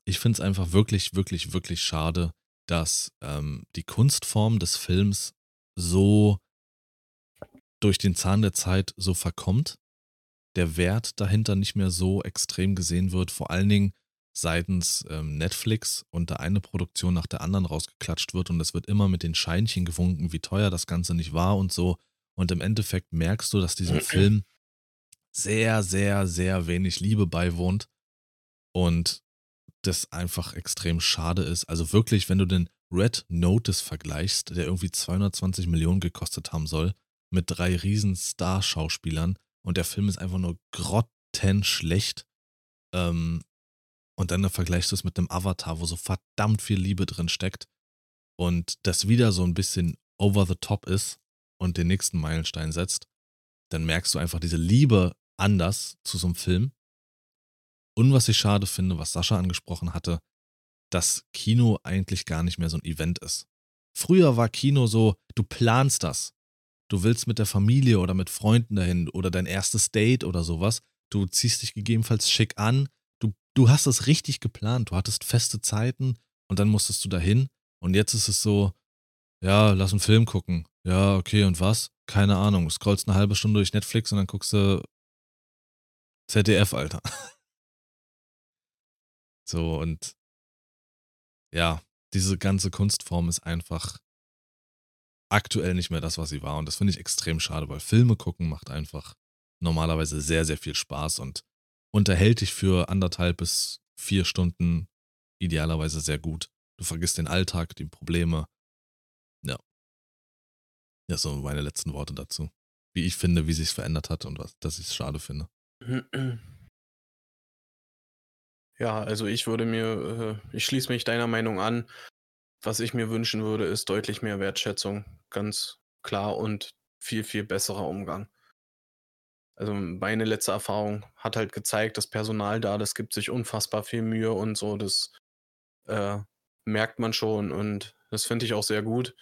Ich 0.06 0.20
finde 0.20 0.36
es 0.36 0.42
einfach 0.42 0.72
wirklich, 0.72 1.16
wirklich, 1.16 1.54
wirklich 1.54 1.82
schade, 1.82 2.32
dass 2.68 3.12
ähm, 3.22 3.64
die 3.76 3.84
Kunstform 3.84 4.60
des 4.60 4.76
Films 4.76 5.34
so 5.76 6.38
durch 7.80 7.98
den 7.98 8.16
Zahn 8.16 8.42
der 8.42 8.54
Zeit 8.54 8.94
so 8.98 9.14
verkommt, 9.14 9.80
der 10.56 10.76
Wert 10.76 11.20
dahinter 11.22 11.56
nicht 11.56 11.76
mehr 11.76 11.90
so 11.90 12.22
extrem 12.24 12.76
gesehen 12.76 13.12
wird, 13.14 13.32
vor 13.32 13.50
allen 13.50 13.70
Dingen 13.70 13.94
seitens 14.34 15.06
ähm, 15.10 15.38
Netflix 15.38 16.06
und 16.10 16.32
da 16.32 16.36
eine 16.36 16.60
Produktion 16.60 17.14
nach 17.14 17.28
der 17.28 17.42
anderen 17.42 17.66
rausgeklatscht 17.66 18.34
wird 18.34 18.50
und 18.50 18.60
es 18.60 18.74
wird 18.74 18.88
immer 18.88 19.08
mit 19.08 19.24
den 19.24 19.36
Scheinchen 19.36 19.86
gewunken, 19.86 20.34
wie 20.34 20.40
teuer 20.40 20.70
das 20.70 20.88
Ganze 20.88 21.14
nicht 21.14 21.34
war 21.34 21.58
und 21.58 21.72
so. 21.72 21.98
Und 22.40 22.52
im 22.52 22.62
Endeffekt 22.62 23.12
merkst 23.12 23.52
du, 23.52 23.60
dass 23.60 23.76
diesem 23.76 24.00
Film 24.00 24.46
sehr, 25.36 25.84
sehr, 25.84 26.26
sehr 26.26 26.68
wenig 26.68 27.02
Liebe 27.02 27.28
beiwohnt 27.28 27.90
und 28.74 29.26
das 29.82 30.10
einfach 30.14 30.54
extrem 30.54 31.02
schade 31.02 31.42
ist. 31.44 31.66
Also 31.66 31.92
wirklich, 31.92 32.30
wenn 32.30 32.38
du 32.38 32.46
den 32.46 32.70
Red 32.94 33.26
Notice 33.28 33.82
vergleichst, 33.82 34.56
der 34.56 34.64
irgendwie 34.64 34.90
220 34.90 35.68
Millionen 35.68 36.00
gekostet 36.00 36.54
haben 36.54 36.66
soll, 36.66 36.94
mit 37.30 37.44
drei 37.48 37.76
riesen 37.76 38.16
Star-Schauspielern 38.16 39.38
und 39.66 39.76
der 39.76 39.84
Film 39.84 40.08
ist 40.08 40.18
einfach 40.18 40.38
nur 40.38 40.58
grottenschlecht. 40.72 42.26
Ähm, 42.96 43.44
und 44.18 44.32
dann 44.32 44.50
vergleichst 44.50 44.94
du 44.94 44.96
es 44.96 45.04
mit 45.04 45.18
einem 45.18 45.30
Avatar, 45.30 45.82
wo 45.82 45.86
so 45.86 45.98
verdammt 45.98 46.62
viel 46.62 46.80
Liebe 46.80 47.06
drin 47.06 47.28
steckt 47.28 47.68
und 48.40 48.80
das 48.84 49.10
wieder 49.10 49.34
so 49.34 49.44
ein 49.44 49.54
bisschen 49.54 49.98
over 50.18 50.46
the 50.46 50.56
top 50.56 50.86
ist 50.86 51.20
und 51.60 51.78
den 51.78 51.88
nächsten 51.88 52.20
Meilenstein 52.20 52.72
setzt, 52.72 53.08
dann 53.72 53.86
merkst 53.86 54.14
du 54.16 54.20
einfach 54.20 54.40
diese 54.40 54.58
Liebe 54.58 55.16
anders 55.38 55.98
zu 56.04 56.18
so 56.18 56.28
einem 56.28 56.36
Film. 56.36 56.72
Und 57.98 58.14
was 58.14 58.28
ich 58.30 58.38
schade 58.38 58.66
finde, 58.66 58.98
was 58.98 59.12
Sascha 59.12 59.38
angesprochen 59.38 59.94
hatte, 59.94 60.20
dass 60.92 61.24
Kino 61.34 61.80
eigentlich 61.84 62.26
gar 62.26 62.44
nicht 62.44 62.58
mehr 62.58 62.70
so 62.70 62.78
ein 62.78 62.86
Event 62.86 63.20
ist. 63.20 63.46
Früher 63.96 64.38
war 64.38 64.50
Kino 64.50 64.88
so, 64.88 65.16
du 65.36 65.44
planst 65.44 66.04
das. 66.04 66.34
Du 66.90 67.04
willst 67.04 67.28
mit 67.28 67.38
der 67.38 67.46
Familie 67.46 68.00
oder 68.00 68.14
mit 68.14 68.30
Freunden 68.30 68.76
dahin 68.76 69.10
oder 69.10 69.30
dein 69.30 69.46
erstes 69.46 69.92
Date 69.92 70.24
oder 70.24 70.44
sowas. 70.44 70.82
Du 71.12 71.26
ziehst 71.26 71.62
dich 71.62 71.74
gegebenenfalls 71.74 72.32
schick 72.32 72.58
an, 72.58 72.88
du 73.60 73.70
hast 73.70 73.88
es 73.88 74.08
richtig 74.08 74.40
geplant. 74.40 74.90
Du 74.90 74.96
hattest 74.96 75.26
feste 75.26 75.62
Zeiten 75.62 76.18
und 76.50 76.60
dann 76.60 76.70
musstest 76.70 77.04
du 77.04 77.10
dahin. 77.10 77.48
Und 77.82 77.94
jetzt 77.94 78.14
ist 78.14 78.30
es 78.30 78.42
so, 78.42 78.72
ja, 79.44 79.72
lass 79.74 79.92
einen 79.92 80.00
Film 80.00 80.26
gucken. 80.26 80.68
Ja, 80.86 81.16
okay, 81.16 81.44
und 81.44 81.60
was? 81.60 81.92
Keine 82.08 82.38
Ahnung. 82.38 82.70
Scrollst 82.70 83.08
eine 83.08 83.18
halbe 83.18 83.36
Stunde 83.36 83.60
durch 83.60 83.74
Netflix 83.74 84.12
und 84.12 84.18
dann 84.18 84.28
guckst 84.28 84.54
du 84.54 84.84
ZDF, 86.30 86.74
Alter. 86.74 87.02
So, 89.50 89.80
und 89.80 90.16
ja, 91.52 91.82
diese 92.14 92.38
ganze 92.38 92.70
Kunstform 92.70 93.30
ist 93.30 93.40
einfach 93.40 93.98
aktuell 95.32 95.74
nicht 95.74 95.90
mehr 95.90 96.02
das, 96.02 96.20
was 96.20 96.30
sie 96.30 96.44
war. 96.44 96.58
Und 96.58 96.68
das 96.68 96.76
finde 96.76 96.92
ich 96.92 97.00
extrem 97.00 97.40
schade, 97.40 97.68
weil 97.68 97.80
Filme 97.80 98.16
gucken 98.16 98.48
macht 98.48 98.70
einfach 98.70 99.16
normalerweise 99.60 100.22
sehr, 100.22 100.46
sehr 100.46 100.58
viel 100.58 100.76
Spaß 100.76 101.18
und 101.18 101.44
unterhält 101.92 102.42
dich 102.42 102.54
für 102.54 102.90
anderthalb 102.90 103.38
bis 103.38 103.82
vier 104.00 104.24
Stunden 104.24 104.88
idealerweise 105.42 106.00
sehr 106.00 106.20
gut. 106.20 106.50
Du 106.78 106.86
vergisst 106.86 107.18
den 107.18 107.28
Alltag, 107.28 107.76
die 107.76 107.86
Probleme. 107.86 108.46
Ja. 111.10 111.18
So 111.18 111.36
meine 111.38 111.62
letzten 111.62 111.94
Worte 111.94 112.14
dazu. 112.14 112.50
Wie 112.94 113.06
ich 113.06 113.18
finde, 113.18 113.48
wie 113.48 113.54
sich 113.54 113.70
verändert 113.70 114.10
hat 114.10 114.26
und 114.26 114.40
was, 114.40 114.58
dass 114.60 114.80
ich 114.80 114.88
es 114.88 114.96
schade 114.96 115.20
finde. 115.20 115.50
Ja, 118.82 119.04
also 119.04 119.26
ich 119.26 119.46
würde 119.46 119.66
mir, 119.66 120.40
äh, 120.54 120.56
ich 120.56 120.64
schließe 120.64 120.90
mich 120.90 121.04
deiner 121.04 121.28
Meinung 121.28 121.60
an. 121.60 121.86
Was 122.62 122.80
ich 122.80 122.94
mir 122.94 123.10
wünschen 123.10 123.44
würde, 123.44 123.66
ist 123.66 123.90
deutlich 123.90 124.22
mehr 124.22 124.40
Wertschätzung, 124.40 125.04
ganz 125.30 125.82
klar 126.02 126.38
und 126.38 126.70
viel, 126.98 127.26
viel 127.26 127.44
besserer 127.44 127.86
Umgang 127.86 128.30
also 129.60 129.74
meine 129.74 130.24
letzte 130.24 130.54
Erfahrung 130.54 131.06
hat 131.18 131.36
halt 131.36 131.52
gezeigt, 131.52 131.98
das 131.98 132.08
Personal 132.08 132.62
da, 132.62 132.78
das 132.78 132.96
gibt 132.96 133.14
sich 133.14 133.30
unfassbar 133.30 133.84
viel 133.84 134.02
Mühe 134.02 134.32
und 134.32 134.58
so, 134.58 134.78
das 134.78 135.12
äh, 135.88 136.18
merkt 136.66 137.00
man 137.00 137.12
schon 137.12 137.52
und 137.52 137.94
das 138.10 138.26
finde 138.26 138.46
ich 138.46 138.54
auch 138.54 138.64
sehr 138.64 138.82
gut. 138.82 139.16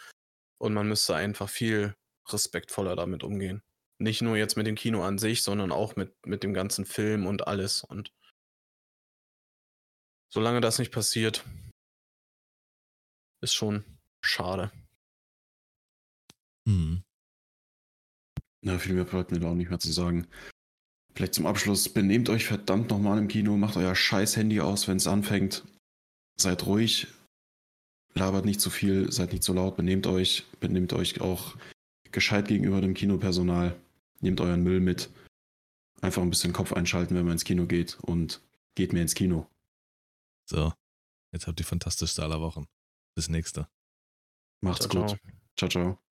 Und 0.60 0.74
man 0.74 0.88
müsste 0.88 1.16
einfach 1.16 1.50
viel 1.50 1.96
respektvoller 2.30 2.96
damit 2.96 3.24
umgehen. 3.24 3.62
Nicht 4.00 4.22
nur 4.22 4.38
jetzt 4.38 4.58
mit 4.58 4.68
dem 4.68 4.76
Kino 4.76 5.04
an 5.04 5.18
sich, 5.18 5.44
sondern 5.44 5.72
auch 5.72 5.96
mit, 5.96 6.14
mit 6.26 6.44
dem 6.44 6.54
ganzen 6.54 6.86
Film 6.86 7.26
und 7.26 7.48
alles. 7.48 7.84
Und 7.84 8.14
solange 10.30 10.62
das 10.62 10.80
nicht 10.80 10.92
passiert, 10.92 11.44
ist 13.42 13.54
schon 13.54 13.84
schade. 14.22 14.72
Mhm. 16.66 17.04
Na, 18.62 18.78
viel 18.80 18.94
mehr 18.94 19.06
bleibt 19.06 19.32
mir 19.32 19.40
da 19.40 19.50
auch 19.50 19.56
nicht 19.56 19.70
mehr 19.70 19.80
zu 19.80 19.92
sagen. 19.92 20.28
Vielleicht 21.16 21.34
zum 21.34 21.48
Abschluss, 21.48 21.90
benehmt 21.90 22.30
euch 22.30 22.46
verdammt 22.46 22.92
nochmal 22.92 23.18
im 23.18 23.28
Kino, 23.28 23.58
macht 23.58 23.78
euer 23.78 23.96
scheiß 23.96 24.36
Handy 24.38 24.62
aus, 24.62 24.88
wenn 24.88 24.98
es 24.98 25.08
anfängt. 25.08 25.64
Seid 26.40 26.66
ruhig, 26.68 27.08
labert 28.18 28.46
nicht 28.46 28.62
zu 28.62 28.70
viel, 28.70 29.12
seid 29.12 29.32
nicht 29.32 29.44
zu 29.44 29.54
laut, 29.54 29.78
benehmt 29.78 30.08
euch, 30.08 30.46
benehmt 30.60 30.94
euch 30.94 31.22
auch 31.22 31.56
gescheit 32.12 32.48
gegenüber 32.48 32.82
dem 32.82 32.94
Kinopersonal. 32.94 33.76
Nehmt 34.20 34.42
euren 34.42 34.64
Müll 34.64 34.80
mit. 34.80 35.10
Einfach 36.02 36.22
ein 36.22 36.30
bisschen 36.30 36.54
Kopf 36.54 36.74
einschalten, 36.74 37.16
wenn 37.16 37.26
man 37.26 37.34
ins 37.34 37.44
Kino 37.44 37.66
geht 37.66 37.98
und 38.02 38.42
geht 38.76 38.94
mehr 38.94 39.04
ins 39.04 39.16
Kino. 39.16 39.48
So, 40.46 40.74
jetzt 41.32 41.48
habt 41.48 41.60
ihr 41.60 41.66
fantastischste 41.66 42.24
aller 42.24 42.42
Wochen. 42.42 42.68
Bis 43.16 43.30
nächste. 43.30 43.68
Macht's 44.62 44.88
ciao, 44.88 45.06
gut. 45.06 45.20
Ciao, 45.56 45.70
ciao. 45.70 46.07